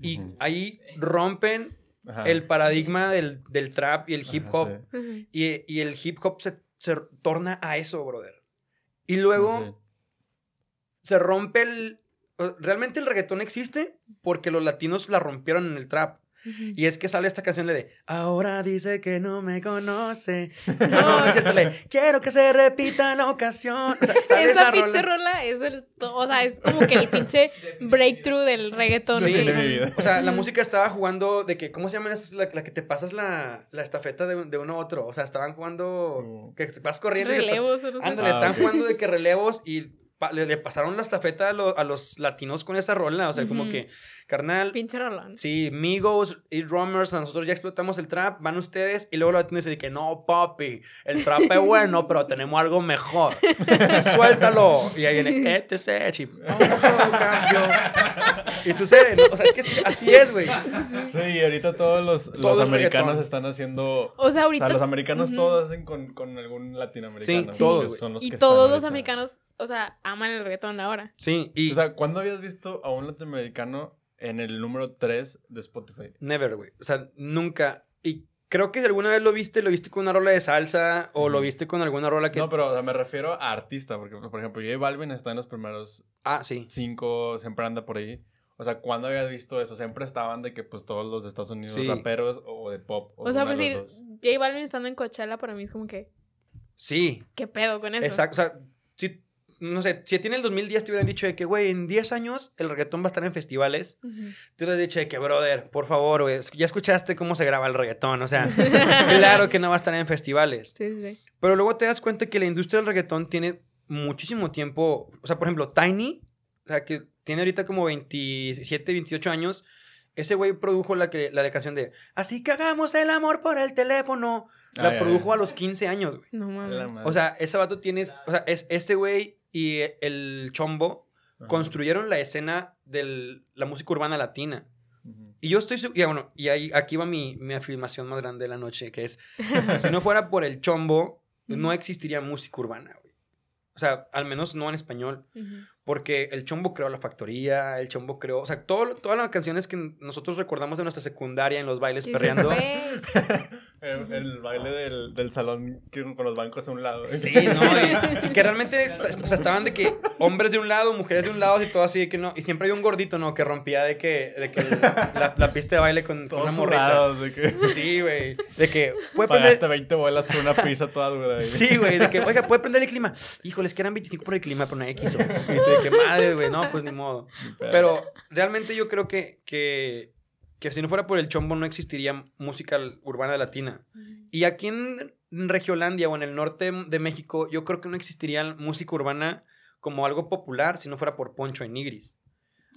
y 0.00 0.18
Ujú. 0.20 0.36
ahí 0.40 0.80
rompen 0.96 1.76
Ajá. 2.06 2.22
el 2.24 2.46
paradigma 2.46 3.10
del, 3.10 3.42
del 3.50 3.72
trap 3.72 4.08
y 4.10 4.14
el 4.14 4.26
hip 4.30 4.46
Ajá, 4.48 4.58
hop. 4.58 4.68
sí. 4.92 5.28
Y, 5.32 5.64
y 5.72 5.80
el 5.80 5.96
hip 6.02 6.18
hop 6.24 6.40
se, 6.42 6.60
se 6.78 6.96
torna 7.22 7.58
a 7.62 7.76
eso, 7.78 8.04
brother. 8.04 8.42
Y 9.06 9.16
luego 9.16 9.60
Sí. 9.64 9.74
se 11.02 11.18
rompe 11.18 11.62
el... 11.62 12.00
Realmente 12.58 12.98
el 13.00 13.06
reggaetón 13.06 13.40
existe 13.40 14.00
porque 14.20 14.50
los 14.50 14.62
latinos 14.62 15.08
la 15.08 15.20
rompieron 15.20 15.66
en 15.66 15.76
el 15.76 15.86
trap. 15.88 16.20
Y 16.76 16.86
es 16.86 16.98
que 16.98 17.08
sale 17.08 17.26
esta 17.28 17.42
canción 17.42 17.66
de 17.66 17.90
Ahora 18.06 18.62
dice 18.62 19.00
que 19.00 19.20
no 19.20 19.42
me 19.42 19.60
conoce. 19.60 20.50
No, 20.90 21.24
es 21.26 21.32
cierto, 21.32 21.52
le 21.52 21.84
Quiero 21.88 22.20
que 22.20 22.30
se 22.30 22.52
repita 22.52 23.14
la 23.14 23.30
ocasión. 23.30 23.96
O 24.00 24.04
sea, 24.04 24.14
sale 24.22 24.50
Esa 24.50 24.62
esa 24.62 24.72
pinche 24.72 25.02
rola. 25.02 25.16
rola 25.16 25.44
es 25.44 25.60
el, 25.62 25.86
o 26.00 26.26
sea, 26.26 26.44
es 26.44 26.60
como 26.60 26.80
que 26.86 26.94
el 26.94 27.08
pinche 27.08 27.50
breakthrough 27.80 28.44
del 28.44 28.72
reggaetón. 28.72 29.22
Sí. 29.22 29.32
De 29.32 29.52
mi 29.52 29.66
vida. 29.68 29.92
O 29.96 30.02
sea, 30.02 30.20
la 30.22 30.32
música 30.32 30.60
estaba 30.62 30.88
jugando 30.90 31.44
de 31.44 31.56
que, 31.56 31.70
¿cómo 31.72 31.88
se 31.88 31.96
llama? 31.96 32.12
esa? 32.12 32.34
La, 32.36 32.48
la 32.52 32.64
que 32.64 32.70
te 32.70 32.82
pasas 32.82 33.12
la, 33.12 33.66
la 33.70 33.82
estafeta 33.82 34.26
de, 34.26 34.44
de 34.44 34.58
uno 34.58 34.74
a 34.74 34.78
otro. 34.78 35.06
O 35.06 35.12
sea, 35.12 35.24
estaban 35.24 35.52
jugando, 35.54 36.20
Mm. 36.24 36.54
que 36.54 36.68
vas 36.82 37.00
corriendo 37.00 37.32
y 37.34 37.38
Relevos, 37.38 37.82
o 37.84 37.90
no 37.90 38.00
sé. 38.00 38.06
Ándale, 38.06 38.28
Ah, 38.28 38.32
estaban 38.32 38.54
jugando 38.54 38.84
de 38.86 38.96
que 38.96 39.06
relevos 39.06 39.62
y 39.64 39.82
pa- 40.18 40.32
le, 40.32 40.46
le 40.46 40.56
pasaron 40.56 40.96
la 40.96 41.02
estafeta 41.02 41.48
a, 41.50 41.52
lo- 41.52 41.76
a 41.76 41.84
los 41.84 42.18
latinos 42.18 42.64
con 42.64 42.76
esa 42.76 42.94
rola. 42.94 43.28
O 43.28 43.32
sea, 43.32 43.46
como 43.46 43.62
Ujú. 43.62 43.72
que, 43.72 43.86
carnal, 44.36 44.72
Pinche 44.72 44.98
rolón. 44.98 45.36
sí, 45.36 45.70
Migos 45.72 46.38
y 46.50 46.62
Drummers, 46.62 47.12
nosotros 47.12 47.46
ya 47.46 47.52
explotamos 47.52 47.98
el 47.98 48.08
trap, 48.08 48.40
van 48.40 48.56
ustedes. 48.56 49.08
Y 49.10 49.16
luego 49.16 49.32
los 49.32 49.42
latinos 49.42 49.64
dicen 49.64 49.78
que 49.78 49.90
no, 49.90 50.24
papi, 50.26 50.82
el 51.04 51.22
trap 51.24 51.42
es 51.50 51.60
bueno, 51.64 52.06
pero 52.08 52.26
tenemos 52.26 52.60
algo 52.60 52.80
mejor. 52.82 53.34
Suéltalo. 54.14 54.90
Y 54.96 55.04
ahí 55.06 55.22
viene, 55.22 55.56
etc. 55.56 56.10
chip. 56.12 56.30
Oh, 56.48 56.58
cambio. 57.18 57.60
Y 58.64 58.72
sucede, 58.74 59.14
¿no? 59.16 59.24
O 59.30 59.36
sea, 59.36 59.46
es 59.46 59.52
que 59.52 59.62
sí, 59.62 59.76
así 59.84 60.14
es, 60.14 60.32
güey. 60.32 60.46
Sí, 61.12 61.18
y 61.18 61.40
ahorita 61.42 61.74
todos 61.74 62.04
los, 62.04 62.26
los 62.28 62.40
Todo 62.40 62.62
es 62.62 62.68
americanos 62.68 63.08
reggaetón. 63.08 63.24
están 63.24 63.46
haciendo... 63.46 64.14
O 64.16 64.30
sea, 64.30 64.42
O 64.42 64.44
ahorita. 64.46 64.66
sea, 64.66 64.72
los 64.74 64.82
americanos 64.82 65.28
Ujú. 65.28 65.36
todos 65.36 65.66
hacen 65.66 65.84
con, 65.84 66.14
con 66.14 66.38
algún 66.38 66.78
latinoamericano. 66.78 67.52
Sí, 67.52 67.58
todos, 67.58 67.98
son 67.98 68.14
los 68.14 68.22
Y 68.22 68.30
que 68.30 68.36
están 68.36 68.48
todos 68.48 68.70
los 68.70 68.82
ahorita. 68.84 68.88
americanos, 68.88 69.40
o 69.58 69.66
sea, 69.66 69.98
aman 70.02 70.30
el 70.30 70.44
reggaetón 70.44 70.80
ahora. 70.80 71.12
Sí, 71.18 71.52
y 71.54 71.72
O 71.72 71.74
sea, 71.74 71.92
¿cuándo 71.94 72.20
habías 72.20 72.40
visto 72.40 72.80
a 72.84 72.90
un 72.90 73.06
latinoamericano 73.06 73.96
en 74.28 74.40
el 74.40 74.60
número 74.60 74.92
3 74.92 75.40
de 75.48 75.60
Spotify? 75.60 76.12
never, 76.20 76.56
güey. 76.56 76.70
O 76.80 76.84
sea, 76.84 77.10
nunca. 77.16 77.86
Y 78.02 78.26
creo 78.48 78.70
que 78.72 78.80
si 78.80 78.86
alguna 78.86 79.10
vez 79.10 79.22
lo 79.22 79.32
viste, 79.32 79.62
lo 79.62 79.70
viste 79.70 79.90
con 79.90 80.02
una 80.02 80.12
rola 80.12 80.30
de 80.30 80.40
salsa 80.40 81.10
o 81.14 81.28
lo 81.28 81.40
viste 81.40 81.66
con 81.66 81.82
alguna 81.82 82.08
rola 82.10 82.30
que... 82.30 82.38
No, 82.38 82.48
pero 82.48 82.68
o 82.68 82.72
sea, 82.72 82.82
me 82.82 82.92
refiero 82.92 83.32
a 83.34 83.50
artista, 83.52 83.96
porque 83.98 84.16
por 84.16 84.38
ejemplo, 84.40 84.62
J 84.62 84.76
Balvin 84.78 85.10
está 85.10 85.30
en 85.30 85.36
los 85.36 85.46
primeros 85.46 86.04
Ah, 86.24 86.42
sí. 86.44 86.66
5, 86.70 87.38
siempre 87.38 87.66
anda 87.66 87.84
por 87.84 87.96
ahí. 87.98 88.22
O 88.56 88.62
sea, 88.62 88.78
¿cuándo 88.80 89.08
habías 89.08 89.28
visto 89.28 89.60
eso? 89.60 89.74
Siempre 89.74 90.04
estaban 90.04 90.40
de 90.42 90.54
que 90.54 90.62
pues 90.62 90.84
todos 90.86 91.04
los 91.04 91.24
de 91.24 91.28
Estados 91.28 91.50
Unidos 91.50 91.72
Sí. 91.74 91.86
raperos 91.88 92.40
o 92.46 92.70
de 92.70 92.78
pop. 92.78 93.12
O, 93.16 93.28
O 93.28 93.32
sea, 93.32 93.44
los 93.44 93.58
dos. 93.58 93.98
J 94.22 94.38
Balvin 94.38 94.62
estando 94.62 94.86
en 94.88 94.94
Coachella 94.94 95.36
para 95.38 95.54
mí 95.54 95.64
es 95.64 95.72
como 95.72 95.86
que, 95.88 96.08
Sí. 96.76 97.22
¿qué 97.34 97.46
pedo 97.48 97.80
con 97.80 97.94
eso? 97.94 98.04
Exacto. 98.04 98.42
O 98.42 98.44
sea, 98.44 98.60
si, 98.96 99.22
no 99.60 99.82
sé, 99.82 100.02
si 100.04 100.16
a 100.16 100.20
ti 100.20 100.28
en 100.28 100.34
el 100.34 100.42
2010 100.42 100.84
te 100.84 100.90
hubieran 100.90 101.06
dicho 101.06 101.26
de 101.26 101.34
que, 101.34 101.44
güey, 101.44 101.70
en 101.70 101.86
10 101.86 102.12
años 102.12 102.52
el 102.56 102.68
reggaetón 102.68 103.02
va 103.02 103.06
a 103.06 103.08
estar 103.08 103.24
en 103.24 103.32
festivales, 103.32 103.98
te 104.56 104.64
hubieras 104.64 104.78
dicho 104.78 104.98
de 104.98 105.08
que, 105.08 105.18
brother, 105.18 105.70
por 105.70 105.86
favor, 105.86 106.22
güey, 106.22 106.40
ya 106.54 106.64
escuchaste 106.64 107.16
cómo 107.16 107.34
se 107.34 107.44
graba 107.44 107.66
el 107.66 107.74
reggaetón. 107.74 108.22
O 108.22 108.28
sea, 108.28 108.46
claro 109.08 109.48
que 109.48 109.58
no 109.58 109.68
va 109.68 109.74
a 109.74 109.78
estar 109.78 109.94
en 109.94 110.06
festivales. 110.06 110.74
Sí, 110.76 110.90
sí, 110.90 111.02
sí. 111.02 111.18
Pero 111.40 111.56
luego 111.56 111.76
te 111.76 111.84
das 111.84 112.00
cuenta 112.00 112.26
que 112.26 112.38
la 112.38 112.46
industria 112.46 112.78
del 112.78 112.86
reggaetón 112.86 113.28
tiene 113.28 113.60
muchísimo 113.88 114.50
tiempo. 114.50 115.10
O 115.20 115.26
sea, 115.26 115.38
por 115.38 115.48
ejemplo, 115.48 115.68
Tiny, 115.68 116.22
o 116.64 116.68
sea, 116.68 116.84
que 116.84 117.08
tiene 117.24 117.42
ahorita 117.42 117.64
como 117.66 117.84
27, 117.84 118.92
28 118.92 119.30
años. 119.30 119.64
Ese 120.16 120.36
güey 120.36 120.52
produjo 120.52 120.94
la, 120.94 121.10
que, 121.10 121.30
la 121.32 121.42
de 121.42 121.50
canción 121.50 121.74
de 121.74 121.92
Así 122.14 122.42
que 122.42 122.52
hagamos 122.52 122.94
el 122.94 123.10
amor 123.10 123.42
por 123.42 123.58
el 123.58 123.74
teléfono. 123.74 124.48
La 124.74 124.98
produjo 124.98 125.32
a 125.32 125.36
los 125.36 125.52
15 125.52 125.88
años, 125.88 126.16
güey. 126.16 126.28
No 126.32 126.48
mames. 126.48 127.00
O 127.04 127.12
sea, 127.12 127.36
ese 127.38 127.56
vato 127.58 127.78
tiene. 127.80 128.06
O 128.26 128.30
sea, 128.30 128.44
es 128.46 128.66
este 128.70 128.94
güey 128.94 129.38
y 129.54 129.82
el 130.00 130.50
chombo 130.52 131.08
Ajá. 131.38 131.46
construyeron 131.46 132.10
la 132.10 132.18
escena 132.18 132.74
de 132.84 133.40
la 133.54 133.66
música 133.66 133.92
urbana 133.92 134.18
latina. 134.18 134.66
Y 135.40 135.48
yo 135.50 135.58
estoy. 135.58 135.78
Y 135.94 136.02
bueno, 136.04 136.30
y 136.34 136.48
ahí, 136.48 136.70
aquí 136.74 136.96
va 136.96 137.06
mi, 137.06 137.36
mi 137.36 137.54
afirmación 137.54 138.08
más 138.08 138.20
grande 138.20 138.44
de 138.44 138.48
la 138.48 138.56
noche, 138.58 138.90
que 138.90 139.04
es: 139.04 139.18
si 139.76 139.90
no 139.90 140.00
fuera 140.00 140.28
por 140.28 140.44
el 140.44 140.60
chombo, 140.60 141.22
no 141.46 141.72
existiría 141.72 142.20
música 142.20 142.60
urbana, 142.60 142.96
güey. 143.00 143.14
O 143.76 143.78
sea, 143.78 144.08
al 144.12 144.24
menos 144.24 144.54
no 144.54 144.68
en 144.68 144.74
español. 144.74 145.24
Porque 145.84 146.30
el 146.32 146.44
chombo 146.44 146.72
creó 146.74 146.88
la 146.88 146.98
factoría, 146.98 147.78
el 147.78 147.88
chombo 147.88 148.18
creó. 148.18 148.40
O 148.40 148.46
sea, 148.46 148.64
todo, 148.64 148.96
todas 148.96 149.18
las 149.18 149.28
canciones 149.28 149.68
que 149.68 149.76
nosotros 150.00 150.36
recordamos 150.38 150.78
de 150.78 150.84
nuestra 150.84 151.02
secundaria 151.02 151.60
en 151.60 151.66
los 151.66 151.78
bailes 151.78 152.04
Sí, 152.04 152.10
sí, 152.10 152.12
perreando. 152.12 152.50
güey. 153.84 154.20
El, 154.20 154.26
el 154.26 154.38
baile 154.40 154.70
del, 154.70 155.14
del 155.14 155.30
salón 155.30 155.80
que- 155.90 156.02
con 156.14 156.24
los 156.24 156.34
bancos 156.34 156.66
a 156.68 156.70
un 156.70 156.82
lado. 156.82 157.08
Sí, 157.10 157.32
no, 157.34 157.62
y 158.28 158.32
que 158.32 158.42
realmente, 158.42 158.92
o 158.92 159.26
sea, 159.26 159.36
estaban 159.36 159.64
de 159.64 159.72
que 159.74 159.94
hombres 160.18 160.52
de 160.52 160.58
un 160.58 160.68
lado, 160.68 160.92
mujeres 160.94 161.24
de 161.24 161.30
un 161.30 161.40
lado 161.40 161.60
y 161.62 161.66
todo 161.66 161.82
así 161.82 161.98
de 162.00 162.08
que 162.08 162.18
no. 162.18 162.32
Y 162.36 162.42
siempre 162.42 162.66
había 162.66 162.74
un 162.76 162.82
gordito, 162.82 163.18
¿no? 163.18 163.34
Que 163.34 163.44
rompía 163.44 163.84
de 163.84 163.96
que, 163.96 164.34
de 164.38 164.50
que 164.50 164.62
la, 164.62 165.34
la 165.36 165.52
pista 165.52 165.76
de 165.76 165.80
baile 165.80 166.04
con, 166.04 166.28
una 166.32 166.52
morrita. 166.52 166.88
sudados, 166.90 167.20
de 167.20 167.32
que 167.32 167.54
Sí, 167.72 168.00
güey. 168.00 168.36
De 168.56 168.68
que, 168.68 168.94
¿puede 169.14 169.28
prender? 169.28 169.50
pagaste 169.58 169.66
20 169.68 169.94
bolas 169.94 170.24
por 170.26 170.36
una 170.36 170.54
pizza 170.54 170.88
toda 170.88 171.08
dura. 171.10 171.38
ahí. 171.38 171.44
Sí, 171.44 171.76
güey, 171.76 171.98
de 171.98 172.10
que, 172.10 172.20
oiga, 172.20 172.46
¿puede 172.46 172.60
prender 172.60 172.82
el 172.82 172.88
clima? 172.88 173.12
Híjoles, 173.42 173.74
que 173.74 173.82
eran 173.82 173.94
25 173.94 174.24
por 174.24 174.34
el 174.34 174.40
clima, 174.40 174.64
pero 174.66 174.76
nadie 174.76 174.94
quiso. 174.94 175.18
Y 175.20 175.24
tú 175.64 175.70
de 175.70 175.78
que, 175.82 175.90
madre, 175.90 176.34
güey, 176.34 176.50
no, 176.50 176.70
pues 176.70 176.84
ni 176.84 176.92
modo. 176.92 177.26
Pero 177.58 178.02
realmente 178.30 178.74
yo 178.76 178.88
creo 178.88 179.08
que, 179.08 179.40
que, 179.44 180.12
que 180.68 180.74
si 180.74 180.80
no 180.82 180.88
fuera 180.88 181.06
por 181.06 181.18
el 181.18 181.28
chombo 181.28 181.54
no 181.56 181.66
existiría 181.66 182.24
música 182.38 182.78
urbana 183.02 183.36
latina. 183.36 183.84
Y 184.30 184.44
aquí 184.44 184.68
en 184.68 185.12
Regiolandia 185.30 186.08
o 186.08 186.16
en 186.16 186.22
el 186.22 186.34
norte 186.34 186.72
de 186.72 186.98
México, 186.98 187.48
yo 187.50 187.64
creo 187.64 187.80
que 187.80 187.88
no 187.88 187.96
existiría 187.96 188.42
música 188.54 188.94
urbana 188.94 189.44
como 189.80 190.06
algo 190.06 190.28
popular 190.30 190.78
si 190.78 190.88
no 190.88 190.96
fuera 190.96 191.16
por 191.16 191.34
Poncho 191.34 191.64
en 191.64 191.74
Nigris. 191.74 192.16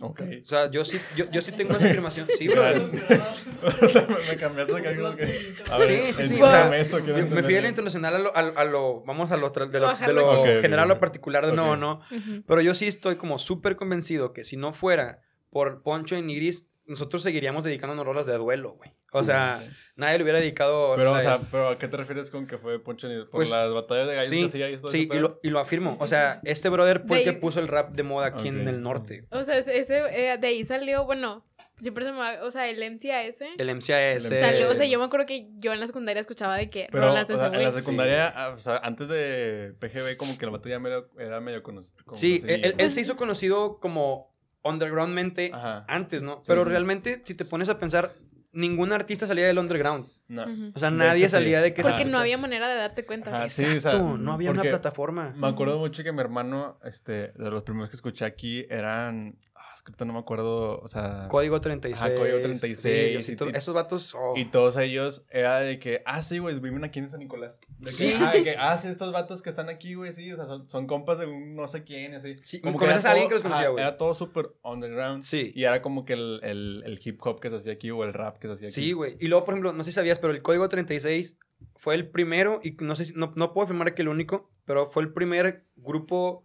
Ok. 0.01 0.21
O 0.41 0.45
sea, 0.45 0.69
yo 0.69 0.83
sí, 0.85 0.99
yo, 1.15 1.31
yo 1.31 1.41
sí 1.41 1.51
tengo 1.53 1.71
esa 1.75 1.85
afirmación. 1.89 2.27
Sí, 2.38 2.47
bro. 2.49 2.61
O 2.61 3.88
sea, 3.88 4.05
me, 4.07 4.27
me 4.27 4.38
cambiaste 4.38 4.81
que... 4.81 5.71
A 5.71 5.77
ver, 5.77 5.88
Sí, 6.13 6.23
sí, 6.25 6.39
eso, 6.73 6.99
Yo 6.99 7.25
me 7.25 7.41
fui 7.41 7.55
a 7.55 7.61
lo 7.61 7.69
internacional 7.69 8.15
a 8.15 8.19
lo, 8.19 8.35
a, 8.35 8.39
a 8.41 8.65
lo- 8.65 9.01
vamos 9.05 9.31
a 9.31 9.38
lo, 9.38 9.51
tra- 9.53 9.69
de 9.69 9.79
lo, 9.79 9.88
de 9.95 10.13
lo 10.13 10.29
Ok, 10.29 10.38
ok, 10.39 10.61
general 10.61 10.79
a 10.85 10.88
lo 10.88 10.99
particular 10.99 11.45
de 11.47 11.53
no, 11.53 11.71
Ok. 11.71 11.77
no. 11.79 12.01
Ujú. 12.11 12.43
Pero 12.45 12.61
yo 12.61 12.73
sí 12.75 12.85
estoy 12.85 13.15
como 13.15 13.38
súper 13.38 13.75
convencido 13.77 14.33
que 14.33 14.43
si 14.43 14.57
no 14.57 14.73
fuera 14.73 15.21
por 15.49 15.81
Poncho 15.81 16.15
en 16.17 16.27
Nigris, 16.27 16.67
nosotros 16.88 17.21
seguiríamos 17.21 17.63
dedicándonos 17.63 18.05
rolas 18.05 18.25
de 18.25 18.38
duelo, 18.38 18.73
güey. 18.73 18.91
O 19.13 19.23
sea, 19.23 19.61
nadie 19.95 20.17
le 20.17 20.23
hubiera 20.23 20.39
dedicado... 20.39 20.93
Pero, 20.95 21.13
la- 21.13 21.19
o 21.19 21.21
sea, 21.21 21.41
pero 21.51 21.69
¿a 21.69 21.77
qué 21.77 21.88
te 21.88 21.97
refieres 21.97 22.29
con 22.31 22.47
que 22.47 22.57
fue 22.57 22.79
Poncho? 22.83 23.07
¿Por 23.07 23.29
Pues, 23.29 23.51
las 23.51 23.73
batallas 23.73 24.07
de 24.07 24.15
gallos 24.15 24.29
sí, 24.29 24.39
que 24.41 24.45
hacía 24.45 24.69
y 24.69 24.77
sí, 24.89 25.09
y 25.11 25.19
lo, 25.19 25.39
y 25.43 25.49
lo 25.49 25.59
afirmo. 25.59 25.97
O 25.99 26.07
sea, 26.07 26.39
este 26.43 26.69
brother 26.69 27.03
fue 27.05 27.19
el 27.19 27.23
que 27.23 27.29
ahí- 27.31 27.35
puso 27.38 27.59
el 27.59 27.67
rap 27.67 27.91
de 27.93 28.03
moda 28.03 28.27
aquí 28.27 28.47
en 28.47 28.67
el 28.67 28.81
norte. 28.81 29.25
O 29.31 29.43
sea, 29.43 29.57
ese, 29.57 29.97
eh, 29.97 30.38
de 30.38 30.47
ahí 30.47 30.63
salió, 30.65 31.05
bueno, 31.05 31.45
siempre 31.81 32.05
se 32.05 32.11
me 32.11 32.17
va, 32.17 32.43
o 32.43 32.51
sea, 32.51 32.67
el 32.69 32.77
MCAS. 32.83 33.41
El 33.57 33.69
MCAS. 33.75 34.23
Salió, 34.23 34.69
o 34.69 34.75
sea, 34.75 34.85
yo 34.85 34.99
me 34.99 35.05
acuerdo 35.05 35.25
que 35.25 35.47
yo 35.57 35.73
en 35.73 35.79
la 35.79 35.88
secundaria 35.88 36.19
escuchaba 36.21 36.55
de 36.57 36.69
que 36.69 36.88
Pero, 36.91 37.07
rolas 37.07 37.27
de 37.27 37.33
o 37.33 37.38
sea, 37.38 37.47
ese 37.47 37.55
en 37.57 37.63
la 37.63 37.71
secundaria, 37.71 38.27
ah, 38.29 38.49
o 38.49 38.57
sea, 38.57 38.77
antes 38.77 39.07
de 39.07 39.73
PGB, 39.79 40.17
como 40.17 40.38
que 40.38 40.45
la 40.45 40.51
batalla 40.51 40.79
medio- 40.79 41.09
era 41.17 41.39
medio 41.39 41.63
conocida. 41.63 41.95
Sí, 42.13 42.41
él, 42.47 42.65
él- 42.65 42.75
él 42.77 42.91
se 42.91 43.01
hizo 43.01 43.15
conocido 43.15 43.79
como 43.79 44.35
undergroundmente 44.68 45.51
Ajá. 45.53 45.86
antes, 45.88 46.24
¿no? 46.24 46.38
Sí, 46.38 46.43
Pero 46.47 46.63
sí. 46.63 46.70
realmente, 46.70 47.22
si 47.24 47.36
te 47.36 47.45
pones 47.45 47.70
a 47.70 47.80
pensar, 47.80 48.13
ningún 48.51 48.91
artista 48.91 49.28
salía 49.28 49.45
del 49.47 49.59
underground. 49.59 50.07
No. 50.28 50.45
O 50.74 50.80
sea, 50.80 50.89
nadie 50.89 51.22
hecho, 51.22 51.30
sí. 51.30 51.32
salía 51.32 51.61
de 51.61 51.74
que... 51.74 51.82
Porque 51.82 52.03
no 52.03 52.18
había 52.18 52.38
manera 52.38 52.68
de 52.68 52.76
darte 52.76 53.05
cuenta. 53.05 53.36
Ajá, 53.36 53.49
sí, 53.49 53.65
Exacto, 53.65 54.03
o 54.03 54.07
sea, 54.09 54.18
no 54.18 54.34
había 54.34 54.51
una 54.51 54.63
plataforma. 54.63 55.34
Me 55.38 55.47
acuerdo 55.47 55.80
mucho 55.80 56.03
que 56.03 56.11
mi 56.11 56.20
hermano, 56.20 56.80
este, 56.84 57.32
de 57.32 57.49
los 57.51 57.63
primeros 57.63 57.89
que 57.89 57.95
escuché 57.95 58.26
aquí 58.26 58.65
eran. 58.70 59.38
Ah, 59.86 59.89
es 59.91 59.95
que 59.95 60.05
no 60.05 60.13
me 60.13 60.19
acuerdo, 60.19 60.80
o 60.80 60.88
sea. 60.88 61.28
Código 61.30 61.61
36. 61.61 62.01
Ajá, 62.03 62.15
Código 62.19 62.39
36, 62.41 62.80
sí, 62.80 62.89
así 63.15 63.36
y- 63.39 63.45
y- 63.49 63.55
esos 63.55 63.73
vatos... 63.75 64.15
oh. 64.15 64.34
Y 64.36 64.45
todos 64.45 64.75
ellos 64.78 65.25
era 65.30 65.59
de 65.59 65.78
que, 65.80 66.01
ah, 66.05 66.21
sí, 66.21 66.39
güey, 66.39 66.59
viven 66.59 66.84
aquí 66.84 66.99
en 66.99 67.09
San 67.11 67.19
Nicolás. 67.19 67.59
De 67.80 67.86
que, 67.91 67.91
Sí. 67.91 68.13
ah, 68.19 68.32
de 68.34 68.43
que, 68.43 68.55
ah, 68.57 68.78
sí, 68.78 68.88
estos 68.88 69.11
vatos 69.11 69.41
que 69.41 69.49
están 69.49 69.69
aquí, 69.69 69.93
güey, 69.93 70.11
sí, 70.13 70.32
o 70.32 70.36
sea, 70.36 70.45
son, 70.45 70.69
son 70.69 70.88
compas 70.88 71.19
de 71.19 71.25
un 71.28 71.55
no 71.55 71.67
sé 71.67 71.84
quién, 71.84 72.13
así. 72.15 72.36
Sí, 72.43 72.59
Como 72.61 72.78
conoces 72.78 73.03
era 73.03 73.09
a 73.09 73.11
alguien 73.13 73.30
que 73.30 73.36
los 73.36 73.43
conocía, 73.43 73.69
güey. 73.69 73.84
Era 73.84 73.97
todo 73.97 74.13
súper 74.13 74.49
underground. 74.63 75.23
Sí. 75.23 75.51
Y 75.55 75.63
era 75.63 75.82
como 75.82 76.05
que 76.05 76.13
el, 76.13 76.39
el, 76.43 76.84
el 76.86 76.99
hip 77.03 77.19
hop 77.25 77.39
que 77.39 77.49
se 77.49 77.57
hacía 77.57 77.73
aquí 77.73 77.91
o 77.91 78.03
el 78.03 78.13
rap 78.13 78.38
que 78.39 78.47
se 78.47 78.53
hacía 78.53 78.67
aquí. 78.67 78.73
Sí, 78.73 78.91
güey. 78.93 79.15
Y 79.19 79.28
luego, 79.28 79.45
por 79.45 79.53
ejemplo, 79.53 79.73
no 79.73 79.84
sé 79.84 79.91
si 79.91 79.95
sabías, 79.95 80.19
pero 80.19 80.34
el 80.34 80.41
Código 80.41 80.67
36 80.69 81.38
fue 81.75 81.95
el 81.95 82.07
primero, 82.09 82.59
y 82.63 82.71
no 82.82 82.95
sé 82.95 83.05
si, 83.05 83.13
no, 83.13 83.34
no 83.36 83.53
puedo 83.53 83.65
afirmar 83.65 83.93
que 83.93 84.01
el 84.01 84.07
único, 84.09 84.49
pero 84.65 84.86
fue 84.86 85.03
el 85.03 85.13
primer 85.13 85.65
grupo 85.75 86.43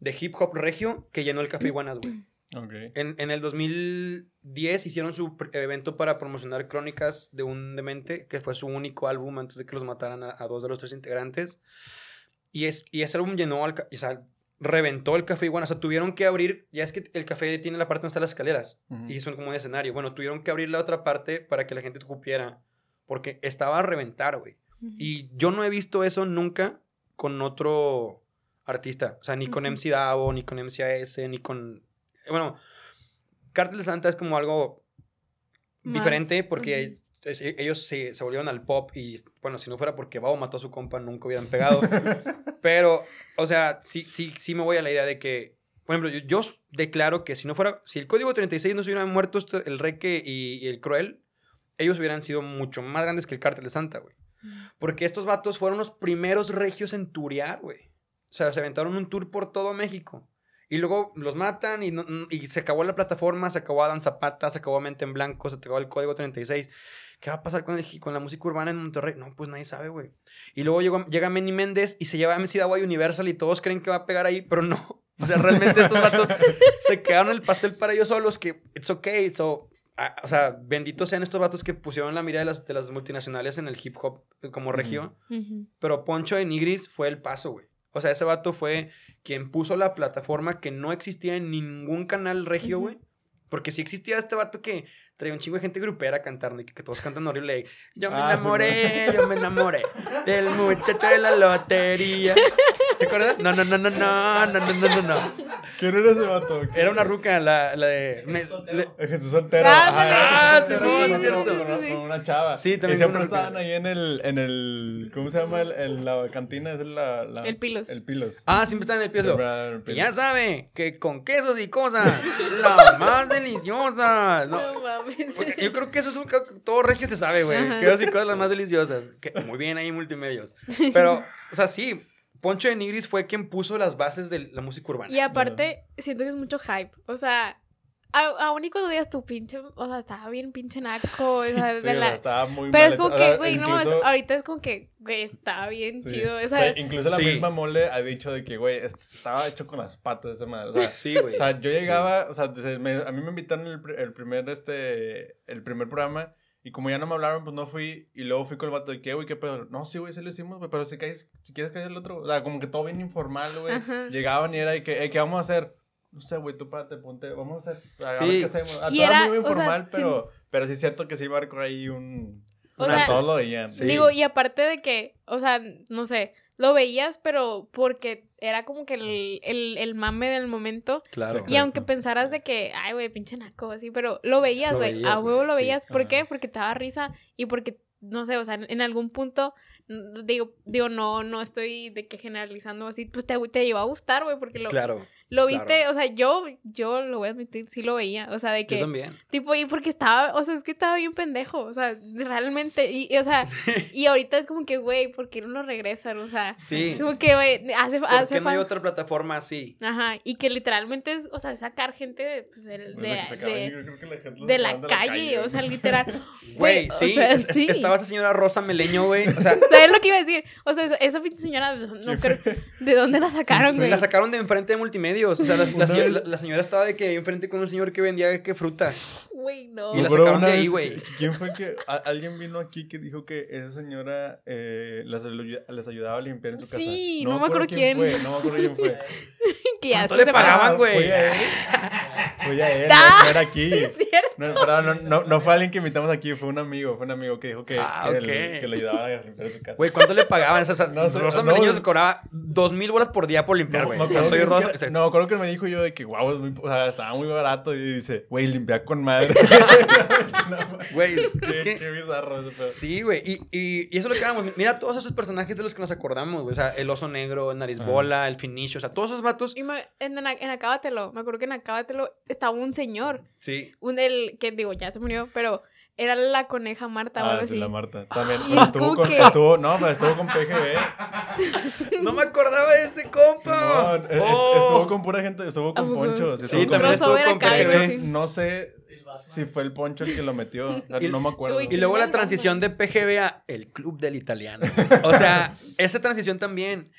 de 0.00 0.14
hip 0.18 0.34
hop 0.38 0.54
regio 0.54 1.08
que 1.12 1.24
llenó 1.24 1.40
el 1.40 1.48
Café 1.48 1.66
Iguanas, 1.68 1.98
güey. 1.98 2.22
Ok. 2.56 2.72
En, 2.94 3.14
en 3.18 3.30
el 3.30 3.40
2010 3.40 4.86
hicieron 4.86 5.12
su 5.12 5.36
evento 5.52 5.96
para 5.96 6.18
promocionar 6.18 6.68
Crónicas 6.68 7.28
de 7.32 7.42
un 7.42 7.76
Demente, 7.76 8.26
que 8.26 8.40
fue 8.40 8.54
su 8.54 8.66
único 8.66 9.08
álbum 9.08 9.38
antes 9.38 9.56
de 9.56 9.66
que 9.66 9.74
los 9.76 9.84
mataran 9.84 10.22
a, 10.22 10.34
a 10.38 10.48
dos 10.48 10.62
de 10.62 10.68
los 10.68 10.78
tres 10.78 10.92
integrantes. 10.92 11.60
Y, 12.52 12.64
es, 12.64 12.84
y 12.90 13.02
ese 13.02 13.18
álbum 13.18 13.36
llenó, 13.36 13.64
al, 13.64 13.74
o 13.92 13.96
sea, 13.96 14.22
reventó 14.60 15.16
el 15.16 15.24
Café 15.26 15.46
Iguana. 15.46 15.64
O 15.64 15.66
sea, 15.68 15.78
tuvieron 15.80 16.14
que 16.14 16.24
abrir, 16.24 16.66
ya 16.72 16.84
es 16.84 16.92
que 16.92 17.10
el 17.12 17.24
café 17.26 17.58
tiene 17.58 17.76
la 17.78 17.86
parte 17.86 18.02
donde 18.02 18.08
están 18.08 18.22
las 18.22 18.30
escaleras 18.30 18.80
Ujú. 18.88 19.04
y 19.12 19.20
son 19.20 19.36
como 19.36 19.48
un 19.48 19.54
escenario. 19.54 19.92
Bueno, 19.92 20.14
tuvieron 20.14 20.42
que 20.42 20.50
abrir 20.50 20.70
la 20.70 20.78
otra 20.80 21.04
parte 21.04 21.40
para 21.40 21.66
que 21.66 21.74
la 21.74 21.82
gente 21.82 22.00
cupiera, 22.00 22.60
porque 23.06 23.38
estaba 23.42 23.78
a 23.78 23.82
reventar, 23.82 24.38
güey. 24.38 24.56
Ujú. 24.80 24.94
Y 24.98 25.28
yo 25.36 25.50
no 25.50 25.62
he 25.64 25.68
visto 25.70 26.02
eso 26.02 26.24
nunca 26.24 26.80
con 27.14 27.40
otro 27.42 28.22
artista. 28.64 29.18
O 29.20 29.24
sea, 29.24 29.36
ni 29.36 29.48
con 29.48 29.64
Ujú. 29.64 29.72
MC 29.74 29.90
Davo, 29.90 30.32
ni 30.32 30.42
con 30.44 30.58
MCAS, 30.58 31.18
ni 31.28 31.38
con... 31.38 31.82
Bueno, 32.30 32.56
Cártel 33.52 33.78
de 33.78 33.84
Santa 33.84 34.08
es 34.08 34.16
como 34.16 34.36
algo 34.36 34.84
Más, 35.82 35.94
diferente 35.94 36.44
porque 36.44 36.94
es- 37.24 37.40
ellos 37.40 37.86
se, 37.86 38.14
se 38.14 38.24
volvieron 38.24 38.48
al 38.48 38.62
pop 38.64 38.90
y, 38.94 39.16
bueno, 39.42 39.58
si 39.58 39.68
no 39.70 39.76
fuera 39.76 39.94
porque 39.96 40.18
Babo 40.18 40.36
mató 40.36 40.56
a 40.56 40.60
su 40.60 40.70
compa, 40.70 40.98
nunca 41.00 41.26
hubieran 41.26 41.46
pegado. 41.46 41.80
Pero, 42.62 43.04
o 43.36 43.46
sea, 43.46 43.80
sí, 43.82 44.04
sí, 44.08 44.32
sí 44.38 44.54
me 44.54 44.62
voy 44.62 44.76
a 44.76 44.82
la 44.82 44.90
idea 44.90 45.04
de 45.04 45.18
que, 45.18 45.56
por 45.84 45.94
ejemplo, 45.96 46.10
yo, 46.10 46.20
yo 46.26 46.40
declaro 46.70 47.24
que 47.24 47.36
si 47.36 47.46
no 47.48 47.54
fuera, 47.54 47.76
si 47.84 47.98
el 47.98 48.06
código 48.06 48.32
36 48.34 48.74
no 48.74 48.82
se 48.82 48.90
hubieran 48.90 49.12
muerto 49.12 49.38
este- 49.38 49.68
el 49.68 49.78
Reque 49.78 50.22
y, 50.24 50.54
y 50.64 50.68
el 50.68 50.80
Cruel, 50.80 51.22
ellos 51.76 51.98
hubieran 51.98 52.22
sido 52.22 52.42
mucho 52.42 52.82
más 52.82 53.02
grandes 53.02 53.26
que 53.26 53.34
el 53.34 53.40
Cártel 53.40 53.64
de 53.64 53.70
Santa, 53.70 53.98
güey. 53.98 54.14
Porque 54.78 55.04
estos 55.04 55.24
vatos 55.24 55.58
fueron 55.58 55.78
los 55.78 55.90
primeros 55.90 56.50
regios 56.50 56.92
en 56.92 57.10
turear, 57.10 57.60
güey. 57.60 57.88
O 58.30 58.32
sea, 58.32 58.52
se 58.52 58.60
aventaron 58.60 58.94
un 58.96 59.08
tour 59.08 59.30
por 59.30 59.50
todo 59.52 59.72
México. 59.74 60.28
Y 60.68 60.76
luego 60.78 61.10
los 61.16 61.34
matan 61.34 61.82
y, 61.82 61.90
no- 61.90 62.04
y 62.30 62.46
se 62.46 62.60
acabó 62.60 62.84
la 62.84 62.94
plataforma, 62.94 63.48
se 63.50 63.58
acabó 63.58 63.84
Adán 63.84 64.02
Zapata, 64.02 64.50
se 64.50 64.58
acabó 64.58 64.80
Mente 64.80 65.04
en 65.04 65.12
Blanco, 65.14 65.48
se 65.48 65.56
acabó 65.56 65.78
el 65.78 65.88
Código 65.88 66.14
36. 66.14 66.68
¿Qué 67.20 67.30
va 67.30 67.36
a 67.36 67.42
pasar 67.42 67.64
con, 67.64 67.78
el- 67.78 68.00
con 68.00 68.12
la 68.14 68.20
música 68.20 68.46
urbana 68.46 68.70
en 68.70 68.76
Monterrey? 68.76 69.14
No, 69.16 69.34
pues 69.34 69.48
nadie 69.48 69.64
sabe, 69.64 69.88
güey. 69.88 70.12
Y 70.54 70.62
luego 70.64 70.82
llegó, 70.82 71.04
llega 71.06 71.30
Manny 71.30 71.52
Méndez 71.52 71.96
y 71.98 72.04
se 72.04 72.18
lleva 72.18 72.34
a 72.34 72.38
MC 72.38 72.60
a 72.60 72.66
Universal 72.66 73.26
y 73.28 73.34
todos 73.34 73.60
creen 73.60 73.80
que 73.80 73.90
va 73.90 73.96
a 73.96 74.06
pegar 74.06 74.26
ahí, 74.26 74.42
pero 74.42 74.62
no. 74.62 75.02
O 75.20 75.26
sea, 75.26 75.36
realmente 75.38 75.80
estos 75.80 76.00
vatos 76.00 76.28
se 76.86 77.02
quedaron 77.02 77.32
el 77.32 77.42
pastel 77.42 77.74
para 77.74 77.92
ellos 77.92 78.06
solos, 78.08 78.38
que 78.38 78.62
it's 78.76 78.88
okay. 78.90 79.30
So, 79.30 79.68
o 80.22 80.28
sea, 80.28 80.56
benditos 80.62 81.08
sean 81.10 81.24
estos 81.24 81.40
vatos 81.40 81.64
que 81.64 81.74
pusieron 81.74 82.14
la 82.14 82.22
mira 82.22 82.38
de 82.38 82.44
las, 82.44 82.64
de 82.66 82.72
las 82.74 82.90
multinacionales 82.92 83.58
en 83.58 83.66
el 83.66 83.76
hip 83.82 83.96
hop 84.00 84.22
como 84.52 84.70
regio. 84.70 85.16
Ujú. 85.28 85.66
Pero 85.80 86.04
Poncho 86.04 86.36
de 86.36 86.44
Nigris 86.44 86.88
fue 86.88 87.08
el 87.08 87.20
paso, 87.20 87.50
güey. 87.50 87.66
O 87.92 88.00
sea, 88.00 88.10
ese 88.10 88.24
vato 88.24 88.52
fue 88.52 88.90
quien 89.22 89.50
puso 89.50 89.76
la 89.76 89.94
plataforma 89.94 90.60
que 90.60 90.70
no 90.70 90.92
existía 90.92 91.36
en 91.36 91.50
ningún 91.50 92.06
canal 92.06 92.46
regio, 92.46 92.78
güey. 92.80 92.98
Porque 93.48 93.72
si 93.72 93.80
existía 93.80 94.18
este 94.18 94.34
vato 94.34 94.60
que 94.60 94.86
traía 95.18 95.34
un 95.34 95.40
chingo 95.40 95.56
de 95.56 95.60
gente 95.62 95.80
grupera 95.80 96.22
cantando 96.22 96.62
y 96.62 96.64
que, 96.64 96.72
que 96.72 96.82
todos 96.82 97.00
cantan 97.02 97.26
horrible. 97.26 97.66
Yo 97.96 98.10
me 98.10 98.16
Ah, 98.16 98.28
sí, 98.28 98.34
enamoré, 98.40 99.06
yo 99.14 99.26
me 99.28 99.34
enamoré 99.34 99.82
del 100.24 100.48
muchacho 100.50 101.06
de 101.08 101.18
la 101.18 101.32
lotería. 101.36 102.34
¿Se 102.98 103.04
acuerdan? 103.06 103.36
No, 103.40 103.52
no, 103.52 103.64
no, 103.64 103.78
no, 103.78 103.90
no, 103.90 104.46
no, 104.46 104.46
no, 104.46 104.72
no, 104.72 104.88
no, 104.88 105.02
no. 105.02 105.32
¿Quién 105.78 105.96
era 105.96 106.10
ese 106.12 106.20
vato? 106.20 106.62
Era 106.74 106.90
una 106.90 107.04
ruca, 107.04 107.38
la, 107.40 107.76
la 107.76 107.86
de... 107.86 108.22
me- 108.26 108.44
le- 108.72 108.88
Eh, 108.98 109.06
Jesús 109.08 109.30
Soltero. 109.32 109.68
Ah, 109.68 109.92
ah, 110.58 110.64
Jesús 110.66 110.82
sí, 110.82 110.88
Soltero, 110.88 111.06
sí, 111.06 111.10
con- 111.12 111.20
cierto. 111.20 111.44
con 111.58 111.60
una- 111.72 111.78
Sí. 111.78 111.88
Con 111.92 112.00
una 112.02 112.22
chava. 112.24 112.56
Sí, 112.56 112.78
también 112.78 112.92
Y 112.94 112.96
siempre 112.96 113.22
estaban 113.22 113.56
ahí 113.56 113.72
en 113.72 113.86
el, 113.86 114.20
en 114.24 114.38
el, 114.38 115.10
¿cómo 115.14 115.30
se 115.30 115.38
llama? 115.38 115.60
El, 115.62 115.72
en 115.72 116.04
la 116.04 116.28
cantina, 116.32 116.72
es 116.72 116.80
la, 116.86 117.24
la- 117.24 117.42
El 117.44 117.56
Pilos. 117.56 117.88
El 117.88 118.02
Pilos. 118.02 118.42
Ah, 118.46 118.66
siempre 118.66 118.84
está 118.84 118.94
en 118.96 119.02
el 119.02 119.08
Y 119.08 119.10
Pilos. 119.10 119.96
ya 119.96 120.12
sabe 120.12 120.70
que 120.74 120.98
con 120.98 121.24
quesos 121.24 121.58
y 121.60 121.68
cosas, 121.68 122.12
la 122.60 122.96
más 122.98 123.28
deliciosa. 123.28 124.46
No, 124.46 124.72
No 124.74 124.80
mames. 124.80 125.07
Porque 125.36 125.62
Yo 125.62 125.72
creo 125.72 125.90
que 125.90 125.98
eso 125.98 126.10
es 126.10 126.16
un... 126.16 126.26
Todo 126.64 126.82
regio 126.82 127.06
se 127.06 127.16
sabe, 127.16 127.44
güey. 127.44 127.68
Quesos 127.80 128.02
y 128.02 128.06
cosas 128.06 128.26
las 128.26 128.38
más 128.38 128.50
deliciosas. 128.50 129.12
Que, 129.20 129.32
muy 129.42 129.58
bien 129.58 129.76
ahí 129.78 129.92
multimedios. 129.92 130.54
Pero, 130.92 131.24
o 131.52 131.56
sea, 131.56 131.68
sí. 131.68 132.06
Poncho 132.40 132.68
de 132.68 132.76
Nigris 132.76 133.08
fue 133.08 133.26
quien 133.26 133.48
puso 133.48 133.78
las 133.78 133.96
bases 133.96 134.30
de 134.30 134.50
la 134.52 134.62
música 134.62 134.92
urbana. 134.92 135.12
Y 135.12 135.18
aparte, 135.18 135.84
siento 135.98 136.22
que 136.22 136.30
es 136.30 136.36
mucho 136.36 136.58
hype. 136.58 136.92
O 137.06 137.16
sea, 137.16 137.60
aún 138.12 138.64
y 138.64 138.70
cuando 138.70 138.88
digas 138.90 139.10
tu 139.10 139.24
pinche, 139.24 139.58
o 139.58 139.86
sea, 139.86 139.98
estaba 139.98 140.30
bien 140.30 140.52
pinche 140.52 140.80
naco. 140.80 141.36
o 141.38 141.44
sea, 141.44 141.78
Sí, 141.78 141.86
de 141.86 141.94
la- 141.94 142.14
estaba 142.14 142.46
muy 142.46 142.70
Pero 142.70 142.84
mal 142.84 142.92
es 142.92 142.98
como 142.98 143.14
hecho. 143.14 143.24
Que, 143.24 143.36
güey, 143.36 143.56
no, 143.56 143.62
es- 143.76 143.84
incluso- 143.84 144.04
ahorita 144.04 144.34
es 144.34 144.42
como 144.42 144.60
que, 144.62 144.90
güey, 144.98 145.22
está 145.22 145.68
bien 145.68 146.02
sí. 146.02 146.10
chido. 146.10 146.36
O 146.36 146.44
O 146.44 146.48
sea, 146.48 146.78
incluso 146.78 147.10
la 147.10 147.16
Sí. 147.16 147.24
misma 147.24 147.50
mole 147.50 147.86
ha 147.90 148.00
dicho 148.02 148.32
de 148.32 148.44
que, 148.44 148.56
güey, 148.56 148.78
est- 148.78 149.00
estaba 149.14 149.46
hecho 149.46 149.66
con 149.66 149.78
las 149.78 149.96
patas 149.96 150.32
esa 150.36 150.46
madre. 150.46 150.70
O 150.70 150.72
sea, 150.72 150.88
Sí, 150.90 151.14
güey. 151.16 151.34
O 151.34 151.36
sea, 151.36 151.60
yo 151.60 151.70
llegaba, 151.70 152.26
o 152.30 152.34
sea, 152.34 152.48
desde- 152.48 152.78
me- 152.78 152.94
a 153.06 153.12
mí 153.12 153.20
me 153.20 153.28
invitaron 153.28 153.66
el, 153.66 153.80
el 153.98 154.12
primer, 154.12 154.48
este, 154.48 155.36
el 155.46 155.62
primer 155.62 155.88
programa 155.88 156.34
y 156.64 156.70
como 156.72 156.90
ya 156.90 156.98
no 156.98 157.06
me 157.06 157.14
hablaron, 157.14 157.44
pues 157.44 157.54
no 157.54 157.66
fui 157.66 158.08
y 158.14 158.24
luego 158.24 158.44
fui 158.44 158.56
con 158.56 158.68
el 158.68 158.72
vato 158.72 158.90
de 158.92 159.00
que, 159.00 159.14
güey, 159.14 159.26
qué 159.26 159.36
pedo. 159.36 159.66
No, 159.66 159.84
sí, 159.84 159.98
güey, 159.98 160.12
sí 160.12 160.20
lo 160.22 160.28
hicimos, 160.30 160.58
güey, 160.58 160.70
pero 160.70 160.84
si, 160.84 160.98
caes, 160.98 161.30
si 161.42 161.52
quieres 161.52 161.72
caer 161.72 161.86
el 161.90 161.96
otro, 161.96 162.18
o 162.18 162.26
sea, 162.26 162.42
como 162.42 162.58
que 162.58 162.66
todo 162.66 162.84
bien 162.84 163.00
informal, 163.00 163.52
güey. 163.60 163.74
Llegaban 164.10 164.54
y 164.54 164.58
era 164.58 164.72
de 164.72 164.82
que, 164.82 165.02
"Ey, 165.02 165.10
¿qué 165.10 165.18
vamos 165.18 165.38
a 165.38 165.40
hacer? 165.40 165.74
No 166.10 166.20
sé, 166.20 166.36
güey, 166.38 166.56
tú 166.56 166.68
párate, 166.70 166.96
ponte, 166.96 167.28
vamos 167.30 167.66
a 167.66 167.70
hacer, 167.72 167.82
a 168.00 168.10
ver 168.10 168.14
Sí. 168.18 168.38
qué 168.40 168.44
hacemos. 168.46 168.80
Ah, 168.82 168.88
Y 168.90 168.96
todo 168.96 169.06
era, 169.06 169.18
muy 169.28 169.38
o 169.38 169.42
sea, 169.42 169.50
informal, 169.50 169.82
sí. 169.82 169.88
pero, 169.92 170.28
pero 170.50 170.66
sí 170.66 170.72
es 170.72 170.80
cierto 170.80 171.06
que 171.08 171.16
sí 171.16 171.28
marcó 171.28 171.60
ahí 171.60 171.88
un... 171.88 172.44
O 172.76 172.84
O 172.84 172.86
sea, 172.86 172.96
sea, 172.96 173.06
todos 173.06 173.26
lo 173.26 173.34
veían. 173.36 173.70
Sí. 173.70 173.84
Digo, 173.86 174.10
y 174.10 174.22
aparte 174.22 174.62
de 174.62 174.80
que, 174.80 175.16
o 175.26 175.38
sea, 175.40 175.60
no 175.88 176.04
sé, 176.06 176.32
lo 176.56 176.72
veías, 176.74 177.18
pero 177.18 177.68
porque 177.72 178.28
era 178.38 178.64
como 178.64 178.86
que 178.86 178.94
el, 178.94 179.40
el, 179.42 179.76
el 179.78 179.94
mame 179.96 180.30
del 180.30 180.46
momento. 180.46 181.02
Claro. 181.10 181.44
Y 181.48 181.56
aunque 181.56 181.82
pensaras 181.82 182.30
de 182.30 182.40
que, 182.42 182.72
ay, 182.76 182.92
güey, 182.92 183.08
pinche 183.08 183.36
naco, 183.36 183.72
así, 183.72 183.90
pero 183.90 184.20
lo 184.22 184.40
veías, 184.40 184.76
güey. 184.76 185.04
A 185.04 185.18
huevo 185.18 185.42
lo 185.44 185.54
sí. 185.54 185.62
veías. 185.62 185.86
¿Por 185.86 186.02
Ajá. 186.02 186.08
qué? 186.08 186.24
Porque 186.24 186.46
te 186.48 186.60
daba 186.60 186.74
risa 186.74 187.12
y 187.36 187.46
porque, 187.46 187.80
no 188.00 188.24
sé, 188.24 188.36
o 188.36 188.44
sea, 188.44 188.54
en, 188.54 188.66
en 188.70 188.80
algún 188.80 189.10
punto, 189.10 189.54
digo, 190.24 190.52
digo, 190.64 190.88
no, 190.88 191.24
no 191.24 191.42
estoy 191.42 191.90
de 191.90 192.06
que 192.06 192.18
generalizando 192.18 192.86
así, 192.86 193.06
pues 193.06 193.26
te, 193.26 193.36
te 193.48 193.64
iba 193.64 193.80
a 193.80 193.84
gustar, 193.84 194.22
güey, 194.24 194.38
porque 194.38 194.60
lo, 194.60 194.68
Claro. 194.70 195.04
Lo 195.30 195.46
viste, 195.46 195.64
claro. 195.66 195.90
o 195.90 195.94
sea, 195.94 196.06
yo, 196.06 196.44
yo 196.64 197.02
lo 197.02 197.18
voy 197.18 197.28
a 197.28 197.32
admitir, 197.32 197.66
sí 197.68 197.82
lo 197.82 197.94
veía, 197.96 198.28
o 198.32 198.38
sea, 198.38 198.52
de 198.52 198.62
Yo 198.62 198.66
que, 198.68 198.76
también. 198.78 199.18
tipo, 199.30 199.54
y 199.54 199.66
porque 199.66 199.90
estaba, 199.90 200.32
o 200.34 200.42
sea, 200.44 200.54
es 200.54 200.62
que 200.62 200.70
estaba 200.72 200.96
bien 200.96 201.12
pendejo, 201.12 201.60
o 201.60 201.72
sea, 201.72 201.96
realmente, 202.14 202.90
y, 202.90 203.08
y, 203.10 203.16
o 203.18 203.24
sea, 203.24 203.44
y 203.92 204.06
ahorita 204.06 204.38
es 204.38 204.46
como 204.46 204.64
que, 204.64 204.76
güey, 204.78 205.12
¿por 205.12 205.28
qué 205.28 205.40
no 205.40 205.48
lo 205.48 205.62
regresan? 205.62 206.18
O 206.18 206.28
sea, 206.28 206.54
Sí. 206.58 206.96
como 206.98 207.18
que, 207.18 207.34
güey, 207.34 207.72
hace, 207.76 208.00
¿Por 208.00 208.08
hace 208.10 208.34
qué 208.34 208.40
no 208.40 208.50
hay 208.50 208.56
otra 208.58 208.80
plataforma 208.80 209.36
así? 209.36 209.76
Ajá, 209.80 210.18
y 210.24 210.36
que 210.36 210.50
literalmente 210.50 211.12
es, 211.12 211.28
o 211.32 211.38
sea, 211.38 211.54
sacar 211.56 211.92
gente 211.92 212.22
de, 212.22 212.42
pues, 212.44 212.64
Pues 212.66 212.66
de, 212.66 212.76
de, 213.46 213.70
yo 213.70 213.82
creo 213.82 213.98
que 213.98 214.06
la 214.06 214.16
gente 214.16 214.38
los 214.40 214.46
de 214.48 214.58
la 214.58 214.70
sacaban 214.70 214.88
calle, 214.90 215.38
o 215.40 215.48
sea, 215.48 215.62
literal. 215.62 216.06
Güey, 216.56 216.88
o 216.88 216.92
sí, 216.92 217.14
sea, 217.14 217.32
es- 217.32 217.46
es- 217.48 217.54
sí. 217.54 217.66
Estaba 217.68 217.94
esa 217.96 218.04
señora 218.04 218.32
Rosa 218.32 218.60
Meleño, 218.60 219.06
güey. 219.06 219.28
O 219.28 219.40
sea, 219.40 219.56
¿Sabes 219.70 219.92
lo 219.92 220.00
que 220.00 220.08
iba 220.08 220.16
a 220.16 220.24
decir? 220.24 220.44
O 220.64 220.72
sea, 220.72 220.86
esa, 221.00 221.20
pinche 221.20 221.40
señora, 221.40 221.74
no 221.76 222.16
creo, 222.18 222.38
¿de 222.80 222.94
dónde 222.94 223.20
la 223.20 223.30
sacaron, 223.30 223.76
güey? 223.76 223.90
la 223.90 223.98
sacaron 223.98 224.30
de 224.30 224.38
enfrente 224.38 224.72
de 224.72 224.78
multimedios. 225.26 225.40
O 225.40 225.44
sea, 225.44 225.56
la, 225.56 225.64
la 225.64 225.86
señora, 225.86 226.08
la- 226.08 226.22
la 226.24 226.36
señora 226.38 226.60
estaba 226.60 226.84
de 226.84 226.96
que 226.96 227.14
enfrente 227.14 227.48
con 227.48 227.60
un 227.60 227.68
señor 227.68 227.92
que 227.92 228.00
vendía 228.00 228.42
que 228.42 228.54
frutas. 228.54 229.28
Güey, 229.32 229.68
no. 229.68 229.94
Y 229.96 230.02
la 230.02 230.10
sacaron 230.10 230.40
de 230.42 230.52
ahí, 230.52 230.66
güey. 230.66 230.96
¿qui- 230.96 231.02
¿Quién 231.18 231.34
fue 231.34 231.52
que.? 231.52 231.76
a- 231.86 231.96
alguien 231.96 232.38
vino 232.38 232.58
aquí 232.58 232.88
que 232.88 232.98
dijo 232.98 233.24
que 233.24 233.46
esa 233.50 233.70
señora 233.70 234.40
eh, 234.46 235.02
les, 235.06 235.22
les 235.24 235.88
ayudaba 235.88 236.18
a 236.18 236.20
limpiar 236.20 236.54
en 236.54 236.60
su 236.60 236.66
casa. 236.68 236.78
Sí, 236.82 237.22
no 237.24 237.38
me 237.38 237.46
acuerdo 237.46 237.66
quién. 237.66 237.96
fue, 237.96 238.16
no 238.22 238.30
me 238.32 238.36
acuerdo 238.38 238.56
quién 238.58 238.76
fue. 238.76 238.98
que 239.80 239.88
ya 239.90 239.98
¿Cuánto 240.08 240.16
después 240.16 240.26
le 240.26 240.32
pagaban, 240.32 240.72
Ah, 240.72 240.74
güey? 240.74 240.94
Fue 240.94 241.12
a 241.12 241.26
él. 241.32 241.32
Fue 242.44 242.62
a 242.62 242.70
él, 242.84 242.88
no, 242.88 243.22
no 243.24 243.30
era 243.30 243.40
aquí. 243.40 243.72
Es 243.72 243.96
cierto. 243.96 244.27
No, 244.38 244.54
perdón, 244.54 244.86
no, 244.86 244.94
no, 245.20 245.24
no 245.24 245.40
fue 245.40 245.52
alguien 245.54 245.70
que 245.70 245.78
invitamos 245.78 246.10
aquí, 246.10 246.34
fue 246.34 246.48
un 246.48 246.58
amigo, 246.58 246.96
fue 246.96 247.04
un 247.06 247.10
amigo 247.12 247.38
que 247.40 247.48
dijo 247.48 247.64
que, 247.66 247.78
Ah, 247.78 248.08
que, 248.12 248.20
le 248.68 248.76
ayudaba 248.76 249.06
a 249.06 249.22
limpiar 249.22 249.50
su 249.50 249.60
casa. 249.60 249.76
Güey, 249.76 249.90
¿cuánto 249.90 250.14
le 250.14 250.24
pagaban? 250.26 250.62
O 250.62 250.64
sea, 250.64 250.86
No 250.86 251.10
sé, 251.10 251.18
Rosa 251.18 251.38
no, 251.38 251.44
Meleño 251.52 251.66
no. 251.66 251.74
se 251.74 251.82
cobraba 251.82 252.22
dos 252.30 252.72
mil 252.72 252.90
bolas 252.92 253.08
por 253.08 253.26
día 253.26 253.44
por 253.44 253.56
limpiar, 253.58 253.86
güey. 253.86 253.98
o 254.00 254.08
sea, 254.08 254.22
soy 254.24 254.38
que- 254.38 254.44
Rosa. 254.44 254.72
que- 254.72 254.90
No, 254.90 255.00
me 255.02 255.06
acuerdo 255.08 255.26
que 255.28 255.36
me 255.36 255.48
dijo 255.48 255.66
yo 255.66 255.82
de 255.82 255.92
que, 255.92 256.04
wow, 256.04 256.32
es 256.32 256.38
muy, 256.38 256.54
o 256.62 256.68
sea, 256.68 256.86
estaba 256.86 257.14
muy 257.14 257.26
barato. 257.28 257.74
Y 257.74 257.94
dice, 257.94 258.26
güey, 258.30 258.46
limpia 258.46 258.84
con 258.84 259.02
madre. 259.02 259.34
No, 260.48 260.56
Güey, 260.92 261.14
es, 261.18 261.28
que. 261.62 261.76
qué 261.76 261.90
bizarro 261.90 262.40
ese 262.40 262.56
pedo. 262.56 262.70
Sí, 262.70 263.02
güey. 263.02 263.22
Y, 263.24 263.32
y, 263.50 263.88
y 263.94 263.98
eso 263.98 264.08
es 264.08 264.14
lo 264.14 264.20
que 264.20 264.20
vamos. 264.24 264.56
Mira 264.56 264.78
todos 264.78 264.96
esos 264.96 265.12
personajes 265.12 265.56
de 265.56 265.62
los 265.62 265.74
que 265.74 265.80
nos 265.82 265.90
acordamos, 265.90 266.42
güey. 266.42 266.52
O 266.52 266.54
sea, 266.56 266.70
el 266.70 266.88
oso 266.90 267.08
negro, 267.08 267.52
el 267.52 267.58
nariz 267.58 267.80
Ajá. 267.80 267.90
bola, 267.90 268.28
el 268.28 268.36
finicho. 268.36 268.78
O 268.78 268.80
sea, 268.80 268.94
todos 268.94 269.10
esos 269.10 269.22
vatos. 269.22 269.56
Y 269.56 269.62
me- 269.62 269.86
en, 269.98 270.16
en, 270.16 270.26
en 270.26 270.50
Acábatelo, 270.50 271.12
me 271.12 271.20
acuerdo 271.20 271.38
que 271.38 271.44
en 271.44 271.52
Acábatelo 271.52 272.14
estaba 272.28 272.52
un 272.52 272.72
señor, 272.74 273.20
Sí. 273.40 273.72
un 273.80 273.98
el 273.98 274.36
que 274.40 274.50
digo, 274.52 274.72
ya 274.72 274.90
se 274.92 274.98
murió, 275.00 275.28
pero 275.32 275.62
era 275.96 276.14
la 276.14 276.46
coneja 276.46 276.86
Marta 276.88 277.22
o 277.22 277.26
Ah, 277.26 277.30
algo 277.34 277.40
sí, 277.46 277.52
así. 277.54 277.56
la 277.58 277.68
Marta. 277.68 278.06
También. 278.06 278.40
Pero 278.48 278.62
estuvo 278.62 278.84
¿cómo 278.84 278.96
con, 278.96 279.08
que? 279.08 279.18
estuvo, 279.18 279.58
no, 279.58 279.74
pero 279.78 279.90
estuvo 279.90 280.16
con 280.16 280.26
PGB. 280.26 281.98
No 282.02 282.12
me 282.12 282.22
acordaba 282.22 282.72
de 282.74 282.84
ese 282.84 283.10
compa. 283.10 283.96
Es- 284.08 284.16
es- 284.16 284.22
Oh. 284.24 284.52
Estuvo 284.56 284.86
con 284.86 285.02
pura 285.02 285.20
gente, 285.22 285.46
estuvo 285.46 285.70
¿A 285.70 285.74
con? 285.74 285.94
Poncho. 285.94 286.36
Sí, 286.36 286.44
estuvo 286.44 286.60
con- 286.60 286.70
también 286.70 286.94
estuvo 286.94 287.16
con 287.24 287.38
PGB. 287.38 287.98
no 288.02 288.26
sé 288.28 288.74
si 289.16 289.46
fue 289.46 289.62
el 289.64 289.72
Poncho 289.72 290.04
el 290.04 290.14
que 290.14 290.22
lo 290.22 290.32
metió. 290.34 290.68
O 290.90 291.00
Y- 291.00 291.08
no 291.08 291.20
me 291.20 291.28
acuerdo. 291.30 291.60
Y 291.60 291.76
luego 291.76 291.98
la 291.98 292.10
transición 292.10 292.60
de 292.60 292.70
PGB 292.70 293.18
a 293.20 293.42
el 293.48 293.68
club 293.72 293.98
del 293.98 294.14
italiano. 294.16 294.66
O 295.02 295.12
sea, 295.14 295.54
esa 295.78 296.00
transición 296.00 296.38
también. 296.38 296.92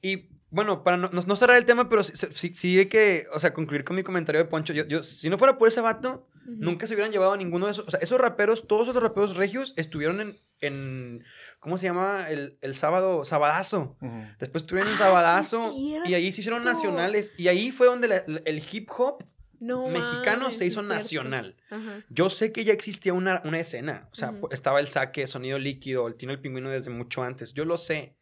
Y 0.00 0.28
bueno, 0.56 0.82
para 0.82 0.96
no, 0.96 1.10
no- 1.10 1.36
cerrar 1.36 1.58
el 1.58 1.66
tema, 1.66 1.88
pero 1.88 2.02
sí, 2.02 2.14
sí, 2.32 2.52
sí 2.54 2.78
hay 2.78 2.86
que, 2.86 3.26
o 3.34 3.38
sea, 3.38 3.52
concluir 3.52 3.84
con 3.84 3.94
mi 3.94 4.02
comentario 4.02 4.42
de 4.42 4.48
Poncho. 4.48 4.72
Yo, 4.72 4.86
yo, 4.86 5.02
si 5.02 5.28
no 5.30 5.36
fuera 5.38 5.58
por 5.58 5.68
ese 5.68 5.80
vato, 5.82 6.26
nunca 6.46 6.86
se 6.86 6.94
hubieran 6.94 7.12
llevado 7.12 7.32
a 7.32 7.36
ninguno 7.36 7.66
de 7.66 7.72
esos. 7.72 7.86
O 7.86 7.90
sea, 7.90 8.00
esos 8.00 8.18
raperos, 8.18 8.66
todos 8.66 8.88
esos 8.88 9.02
raperos 9.02 9.36
regios 9.36 9.74
estuvieron 9.76 10.20
en, 10.20 10.40
en 10.60 11.24
¿cómo 11.60 11.76
se 11.76 11.84
llama? 11.86 12.30
El, 12.30 12.56
el 12.62 12.74
sábado, 12.74 13.24
sabadazo. 13.24 13.96
Después 14.38 14.62
estuvieron 14.64 14.88
en 14.90 14.94
Ah, 14.96 14.98
Sabadazo 14.98 15.72
y 15.76 16.14
ahí 16.14 16.32
se 16.32 16.40
hicieron 16.40 16.64
nacionales. 16.64 17.32
Y 17.36 17.48
ahí 17.48 17.70
fue 17.70 17.86
donde 17.86 18.08
la- 18.08 18.24
la- 18.26 18.40
el 18.46 18.62
hip 18.72 18.88
hop 18.96 19.24
No 19.60 19.88
mexicano 19.88 20.50
se 20.52 20.64
hizo 20.66 20.82
nacional. 20.82 21.56
Ajá. 21.70 22.02
Yo 22.08 22.30
sé 22.30 22.50
que 22.52 22.64
ya 22.64 22.72
existía 22.72 23.12
una, 23.12 23.42
una 23.44 23.58
escena. 23.58 24.08
O 24.12 24.14
sea, 24.14 24.32
estaba 24.50 24.80
el 24.80 24.88
saque, 24.88 25.26
sonido 25.26 25.58
líquido, 25.58 26.06
el 26.08 26.14
Tino 26.14 26.32
el 26.32 26.40
Pingüino 26.40 26.70
desde 26.70 26.90
mucho 26.90 27.22
antes. 27.22 27.52
Yo 27.52 27.64
lo 27.66 27.76
sé. 27.76 28.16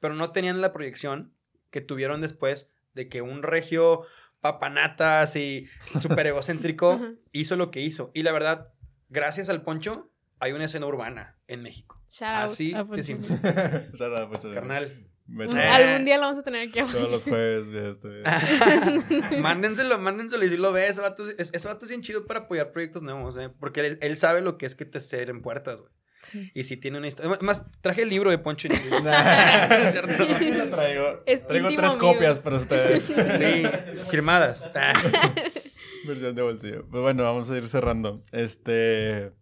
Pero 0.00 0.14
no 0.14 0.30
tenían 0.32 0.60
la 0.60 0.72
proyección 0.72 1.32
que 1.74 1.80
tuvieron 1.80 2.20
después 2.20 2.72
de 2.94 3.08
que 3.08 3.20
un 3.20 3.42
regio 3.42 4.02
papanatas 4.40 5.34
y 5.34 5.66
súper 6.00 6.28
egocéntrico 6.28 7.00
hizo 7.32 7.56
lo 7.56 7.72
que 7.72 7.80
hizo. 7.80 8.12
Y 8.14 8.22
la 8.22 8.30
verdad, 8.30 8.68
gracias 9.08 9.48
al 9.48 9.62
Poncho, 9.62 10.08
hay 10.38 10.52
una 10.52 10.66
escena 10.66 10.86
urbana 10.86 11.36
en 11.48 11.62
México. 11.62 12.00
Shout 12.08 12.30
out 12.30 12.44
Así 12.44 12.72
de 12.72 13.02
simple. 13.02 13.36
Carnal. 14.54 15.08
Mm. 15.26 15.40
Algún 15.56 16.04
día 16.04 16.16
lo 16.16 16.22
vamos 16.22 16.38
a 16.38 16.42
tener 16.44 16.68
aquí 16.68 16.78
a 16.78 16.86
Todos 16.86 17.10
los 17.10 17.24
jueves, 17.24 17.72
ya 17.72 17.88
estoy. 17.88 18.22
mándenselo, 19.40 19.98
mándenselo 19.98 20.44
y 20.44 20.50
si 20.50 20.56
lo 20.56 20.70
ve, 20.70 20.86
ese 20.86 21.00
vato, 21.00 21.28
es- 21.28 21.50
ese 21.52 21.66
vato 21.66 21.86
es 21.86 21.88
bien 21.88 22.02
chido 22.02 22.26
para 22.26 22.40
apoyar 22.40 22.70
proyectos 22.70 23.02
nuevos, 23.02 23.36
¿eh? 23.38 23.50
Porque 23.58 23.80
él, 23.80 23.98
él 24.02 24.16
sabe 24.16 24.42
lo 24.42 24.58
que 24.58 24.66
es 24.66 24.76
que 24.76 24.84
te 24.84 25.00
cierren 25.00 25.42
puertas, 25.42 25.80
güey. 25.80 25.92
Sí. 26.24 26.50
Y 26.54 26.62
si 26.64 26.76
tiene 26.76 26.98
una 26.98 27.06
historia. 27.08 27.38
Más, 27.40 27.62
traje 27.80 28.02
el 28.02 28.08
libro 28.08 28.30
de 28.30 28.38
Poncho. 28.38 28.68
y- 28.68 29.02
Nah, 29.04 29.66
Es 29.86 29.92
cierto. 29.92 30.24
lo 30.24 30.68
traigo. 30.70 31.22
Es 31.26 31.46
traigo 31.46 31.70
íntimo 31.70 31.82
tres 31.88 31.92
amigo. 31.96 32.12
copias 32.14 32.40
para 32.40 32.56
ustedes. 32.56 33.04
Sí, 33.04 33.62
firmadas. 34.10 34.70
Versión 36.06 36.34
de 36.34 36.42
bolsillo. 36.42 36.86
Pues 36.90 37.02
bueno, 37.02 37.22
vamos 37.22 37.48
a 37.50 37.56
ir 37.56 37.68
cerrando. 37.68 38.22
Este. 38.32 39.32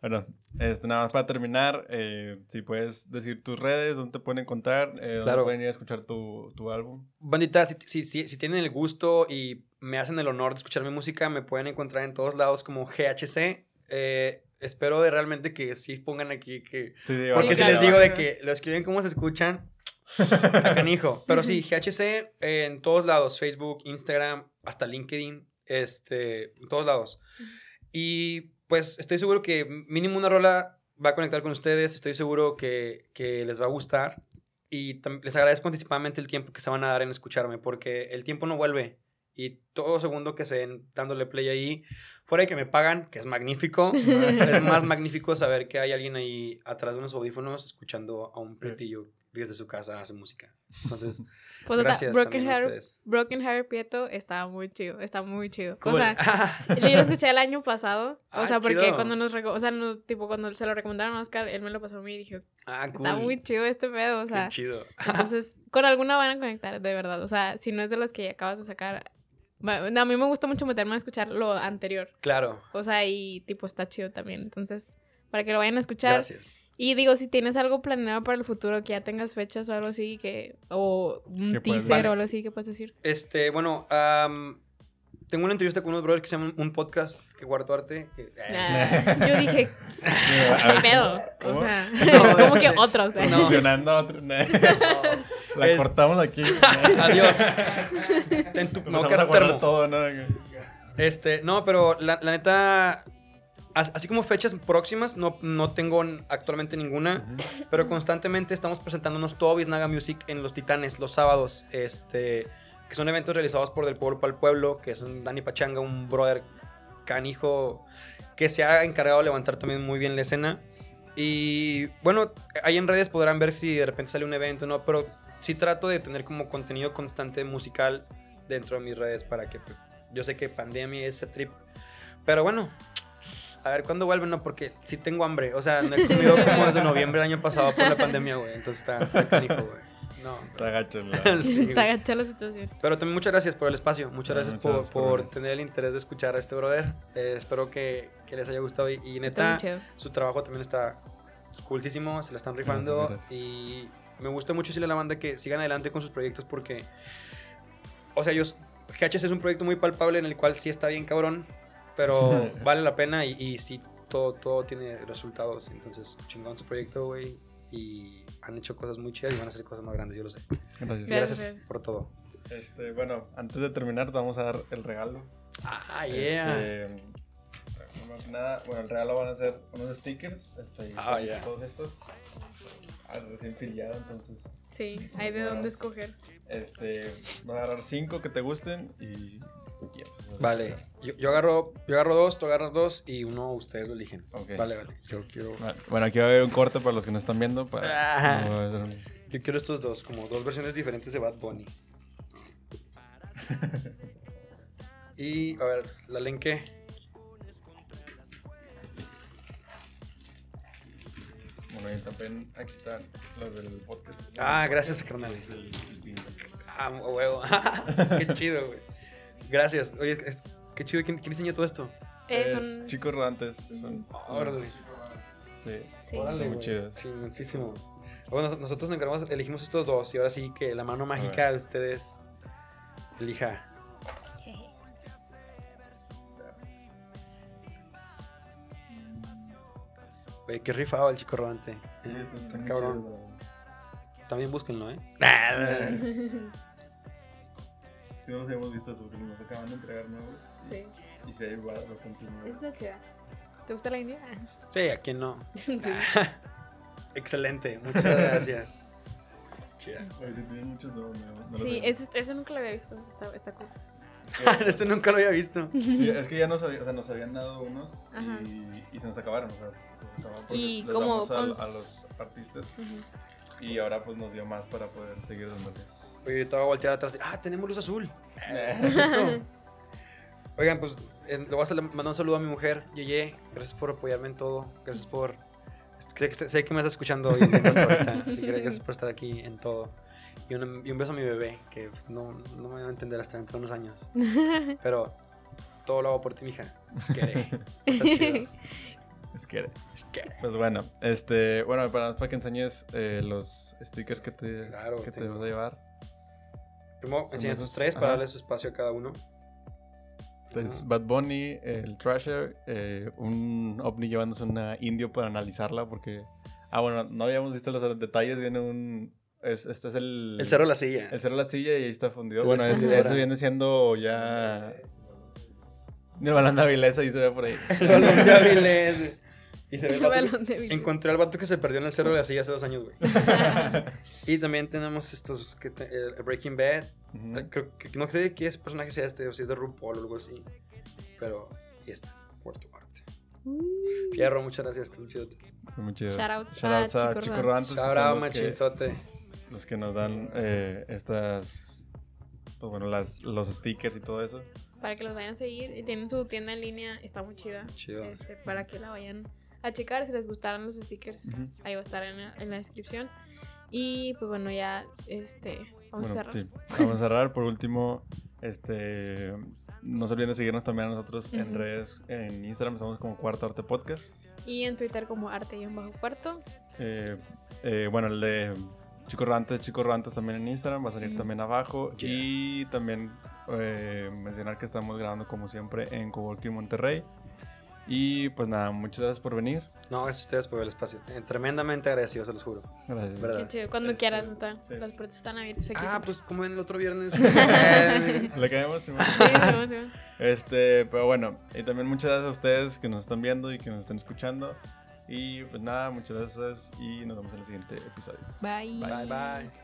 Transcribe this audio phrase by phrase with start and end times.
[0.00, 0.26] Bueno,
[0.58, 4.88] este, nada más para terminar, eh, si puedes decir tus redes, dónde te pueden encontrar,
[5.00, 5.44] eh, dónde Claro.
[5.44, 7.06] pueden ir a escuchar tu, tu álbum.
[7.20, 10.82] Bandita, si, si, si, si tienen el gusto y me hacen el honor de escuchar
[10.82, 13.64] mi música, me pueden encontrar en todos lados como GHC.
[13.90, 16.94] Eh, espero de realmente que sí pongan aquí que...
[17.06, 19.70] Sí, sí, Porque si les digo de que lo escriben como se escuchan,
[20.18, 21.24] a canijo.
[21.26, 27.20] Pero sí, GHC eh, en todos lados, Facebook, Instagram, hasta LinkedIn, este, en todos lados.
[27.92, 32.56] Y pues estoy seguro que mínimo una rola va a conectar con ustedes, estoy seguro
[32.56, 34.22] que, que les va a gustar.
[34.70, 38.24] Y les agradezco anticipadamente el tiempo que se van a dar en escucharme, porque el
[38.24, 38.98] tiempo no vuelve.
[39.34, 41.84] Y todo segundo que se den dándole play ahí,
[42.24, 46.16] fuera de que me pagan, que es magnífico, es más magnífico saber que hay alguien
[46.16, 50.54] ahí atrás de unos audífonos escuchando a un pretillo desde su casa hace música.
[50.84, 51.22] Entonces,
[51.66, 52.96] Pues, gracias Broken también a Heart, ustedes.
[53.04, 55.78] Broken Heart Prieto está muy chido, está muy chido.
[55.78, 55.94] Cool.
[55.94, 56.16] O sea,
[56.68, 58.94] yo lo escuché el año pasado, o Ah, sea, porque chido.
[58.96, 61.80] cuando nos, o sea, no, tipo, cuando se lo recomendaron a Oscar, él me lo
[61.80, 63.06] pasó a mí y dije, ah, cool.
[63.06, 64.84] está muy chido este pedo, o Qué sea, chido.
[65.06, 68.12] entonces, con alguna van a conectar, de verdad, o sea, si no es de las
[68.12, 69.10] que acabas de sacar,
[69.66, 72.60] a mí me gusta mucho meterme a escuchar lo anterior, Claro.
[72.72, 74.94] o sea, y tipo, está chido también, entonces,
[75.30, 76.14] para que lo vayan a escuchar.
[76.14, 76.56] Gracias.
[76.78, 79.88] Y digo, si tienes algo planeado para el futuro, que ya tengas fechas o algo
[79.88, 82.08] así, que o un teaser Vale.
[82.08, 82.94] o algo así, que puedes decir?
[83.02, 84.58] Este, bueno, am,
[85.32, 88.10] tengo una entrevista con unos brothers que se llaman Un Podcast que guardo arte.
[88.14, 89.70] que- Ah, yo dije,
[90.02, 91.22] ¿qué pedo?
[91.40, 91.58] ¿cómo?
[91.58, 93.16] O sea, No, como que otros.
[93.16, 93.26] ¿eh?
[93.30, 93.38] no.
[93.38, 94.20] Funcionando otro.
[94.20, 96.42] La Es- cortamos aquí.
[97.00, 97.34] Adiós.
[98.52, 99.56] Ten tu, voy a termo.
[99.56, 99.96] todo, ¿no?
[100.98, 103.02] Este, no, pero la, la neta,
[103.72, 107.24] as- así como fechas próximas, no, no tengo actualmente ninguna,
[107.70, 112.48] pero constantemente estamos presentándonos todo Biznaga Music en Los Titanes los sábados, este,
[112.92, 115.80] que son eventos realizados por Del Pueblo para el Pueblo, que es un Dani Pachanga,
[115.80, 116.42] un brother
[117.06, 117.86] canijo
[118.36, 120.60] que se ha encargado de levantar también muy bien la escena.
[121.16, 122.32] Y bueno,
[122.62, 125.06] ahí en redes podrán ver si de repente sale un evento o no, pero
[125.40, 128.04] sí trato de tener como contenido constante musical
[128.46, 129.82] dentro de mis redes para que pues
[130.12, 131.50] yo sé que pandemia es ese trip.
[132.26, 132.68] Pero bueno,
[133.64, 135.54] a ver cuándo vuelven, no, porque sí tengo hambre.
[135.54, 138.52] O sea, no he comido como desde noviembre del año pasado por la pandemia, güey.
[138.52, 139.91] Entonces está, está canijo, güey.
[140.22, 140.38] No.
[140.42, 141.02] Está gacho.
[141.02, 142.70] la- Sí, agacha la situación.
[142.80, 144.10] Pero también muchas gracias por el espacio.
[144.10, 146.92] Muchas Ah, gracias muchas por, gracias por tener el interés de escuchar a este brother.
[147.14, 148.88] Eh, espero que, que les haya gustado.
[148.90, 151.00] Y, y Está neta, su trabajo también está
[151.68, 152.22] coolísimo.
[152.22, 152.96] Se la están rifando.
[153.08, 153.32] Gracias, gracias.
[153.32, 153.88] Y
[154.20, 156.84] me gusta mucho decirle a la banda que sigan adelante con sus proyectos porque.
[158.14, 158.54] O sea, ellos.
[159.00, 161.46] GHS es un proyecto muy palpable en el cual sí está bien cabrón.
[161.96, 165.68] Pero vale la pena y, y sí, todo, todo tiene resultados.
[165.68, 167.36] Entonces, chingón su proyecto, güey.
[167.72, 170.30] Y han hecho cosas muy chidas y van a hacer cosas más grandes, yo lo
[170.30, 170.40] sé.
[170.78, 171.08] Gracias.
[171.08, 171.40] Gracias.
[171.42, 172.08] Gracias por todo.
[172.50, 175.22] Este, bueno, antes de terminar, te vamos a dar el regalo.
[175.64, 176.58] Ah, yeah.
[176.60, 177.02] Este,
[178.00, 180.50] no más que nada, bueno, el regalo van a ser unos stickers.
[180.58, 181.40] Este, y Ah, ya.
[181.40, 181.98] Todos estos.
[183.08, 184.42] Ah, recién filiado, entonces.
[184.70, 186.12] Sí, hay de dónde escoger.
[186.48, 189.40] Este, vas a agarrar cinco que te gusten y.
[189.88, 193.94] pues, Vale, yo, yo agarro, yo agarro dos, tú agarras dos y uno ustedes lo
[193.94, 194.24] eligen.
[194.32, 194.90] Vale, vale.
[195.08, 195.54] Yo quiero,
[195.88, 197.66] Bueno, aquí va a haber un corte para los que no están viendo.
[197.66, 198.48] Para, Ajá.
[198.48, 201.36] no va a ser un- yo quiero estos dos, como dos versiones diferentes de Bad
[201.36, 201.64] Bunny.
[205.16, 206.62] y, a ver, la lenque.
[211.74, 213.02] Bueno, y también aquí están
[213.40, 214.20] los del podcast.
[214.38, 215.34] Ah, gracias, carnal.
[216.78, 217.42] Ah, huevo.
[218.18, 218.78] qué chido, güey.
[219.52, 219.92] Gracias.
[220.00, 220.42] Oye, es-
[220.74, 221.04] qué chido.
[221.04, 221.88] ¿Quién, quién diseñó todo esto?
[222.28, 223.56] Es chicos rodantes.
[223.80, 224.04] Son.
[224.28, 224.60] Órale.
[224.60, 225.82] Sí.
[226.08, 226.16] Sí.
[226.18, 226.62] Órale, muy.
[226.94, 227.74] Sí, muchísimo.
[228.30, 231.50] Bueno, nos- nosotros nos encargamos, elegimos estos dos y ahora sí que la mano mágica
[231.50, 232.16] de ustedes
[233.20, 233.62] elija.
[240.46, 241.76] Güey, qué rifado el chico rodante.
[241.96, 243.02] Sí, está, cabrón.
[243.04, 243.32] chido.
[244.28, 244.96] También búsquenlo, ¿eh?
[248.26, 250.34] Sí, no los hemos visto porque nos acaban de entregar nuevos.
[250.70, 250.84] Y, Sí,
[251.40, 252.62] y hay ba- bastante nuevos.
[252.62, 252.98] está chida.
[253.66, 254.18] ¿Te gusta la India?
[254.70, 255.36] Sí, ¿a quién no?
[257.14, 258.84] Excelente, muchas gracias.
[259.78, 260.00] Chida.
[260.20, 261.18] Oye, sí, tienen muchos nuevos.
[261.18, 262.96] No, no los Sí, había- ese, ese nunca lo había visto.
[263.10, 263.66] Está, está cool.
[264.66, 265.68] este nunca lo había visto.
[265.72, 268.02] Sí, es que ya nos, había- o sea, nos habían dado unos
[268.44, 269.50] y, y se nos acabaron.
[269.50, 272.96] O sea, se nos acabaron porque Y como cons- a, los artistas Ujú.
[273.62, 276.16] Y ahora pues nos dio más para poder seguir dándoles.
[276.26, 277.16] Oye, ahorita voy a voltear atrás.
[277.22, 278.10] Ah, tenemos luz azul.
[278.34, 279.38] ¿Qué es esto?
[280.58, 280.98] Oigan, pues
[281.28, 283.34] eh, le voy a mandar un saludo a mi mujer, Yeye.
[283.54, 284.66] Gracias por apoyarme en todo.
[284.84, 285.36] Gracias por.
[285.98, 288.24] Sé que, sé que me estás escuchando y viendo hasta ahorita.
[288.26, 289.88] Así que gracias por estar aquí en todo.
[290.48, 292.90] Y un, y un beso a mi bebé, que pues, no, no me va a
[292.90, 294.10] entender hasta dentro de unos años.
[294.82, 295.14] Pero
[295.86, 296.74] todo lo hago por ti, mija.
[296.98, 297.60] Es que.
[297.86, 298.48] Está chido.
[299.34, 300.22] Es que, Es que.
[300.40, 305.10] pues bueno, este, bueno, para, para que enseñes eh, los stickers que te, Claro, que
[305.10, 305.78] te vas a llevar.
[307.00, 308.00] Primero Son enseñan esos, tres ajá.
[308.00, 309.12] para darle su espacio a cada uno.
[310.54, 310.84] Es Ajá.
[310.86, 316.22] Bad Bunny, el Trasher, eh, un ovni llevándose una indio para analizarla porque...
[316.70, 319.14] Ah, bueno, no habíamos visto los detalles, viene un...
[319.42, 320.36] Es, este es el...
[320.40, 321.08] El cerro de la silla.
[321.10, 322.42] El cerro de la silla y ahí está fundido.
[322.42, 324.74] El Bueno, es- eso viene siendo ya...
[326.20, 327.56] De Avilés ahí se ve por ahí.
[327.80, 329.16] El balón de Avilés.
[329.72, 330.66] Y se ve el El vato que- de.
[330.74, 332.94] Encontré al vato que se perdió en el cerro de silla hace dos años, güey.
[334.26, 336.84] y también tenemos estos, que te- el Breaking Bad.
[337.14, 337.38] Ujú.
[337.38, 339.96] Eh, Creo que no sé qué es personaje sea este, o si es de RuPaul
[339.96, 340.42] o algo así.
[341.18, 341.48] Pero,
[341.86, 342.08] y este,
[342.42, 343.02] Puerto Arte.
[344.12, 345.26] Fierro, muchas gracias, muy chido.
[345.76, 346.10] Muy chido.
[346.16, 348.94] Shoutouts Shoutouts a a Chico los que- machinzote.
[349.50, 351.82] los que nos dan eh, estas,
[352.60, 354.42] pues bueno, las, los stickers y todo eso.
[354.80, 355.76] Para que los vayan a seguir.
[355.76, 356.96] Y tienen su tienda en línea.
[357.02, 357.66] Está muy chida.
[357.74, 358.04] Chido.
[358.04, 359.24] Este, para que la vayan
[359.62, 361.24] a checar si les gustaron los stickers.
[361.26, 361.46] Ujú.
[361.64, 363.08] Ahí va a estar en la, en la descripción.
[363.70, 365.58] Y pues bueno, ya este
[365.90, 366.32] vamos Bueno, a cerrar.
[366.32, 366.48] sí,
[366.78, 367.32] vamos a cerrar.
[367.32, 368.02] Por último,
[368.42, 369.32] este,
[369.82, 371.58] no se olviden de seguirnos también a nosotros en Ujú.
[371.58, 374.12] redes, en Instagram estamos como Cuarto Arte Podcast.
[374.46, 376.42] Y en Twitter como arte y un bajo cuarto.
[376.78, 377.16] Eh,
[377.62, 378.54] eh, bueno, el de
[379.06, 381.18] Chico Rantes, Chico Rantes también en Instagram, va a salir Ujú.
[381.18, 381.90] también abajo.
[381.96, 382.10] Yeah.
[382.10, 383.10] Y también
[383.48, 387.02] eh, mencionar que estamos grabando como siempre en Coworking Monterrey.
[387.86, 389.62] Y pues nada, muchas gracias por venir.
[389.90, 391.00] No, gracias a ustedes por el espacio.
[391.08, 392.62] Eh, tremendamente agradecido, se los juro.
[392.88, 393.20] Gracias.
[393.20, 393.38] ¿Verdad?
[393.40, 393.70] Qué chido.
[393.70, 394.26] Cuando Este, quieras,
[394.62, 394.76] sí.
[394.76, 395.74] Las puertas están abiertas aquí.
[395.78, 396.06] Ah, siempre.
[396.06, 397.18] pues como en el otro viernes.
[398.36, 398.82] Le caemos.
[398.84, 399.92] Sí, Simón.
[400.18, 403.68] Este, pero bueno, y también muchas gracias a ustedes que nos están viendo y que
[403.70, 404.56] nos están escuchando.
[405.08, 408.20] Y pues nada, muchas gracias y nos vemos en el siguiente episodio.
[408.40, 408.80] Bye.
[408.80, 409.61] bye, bye.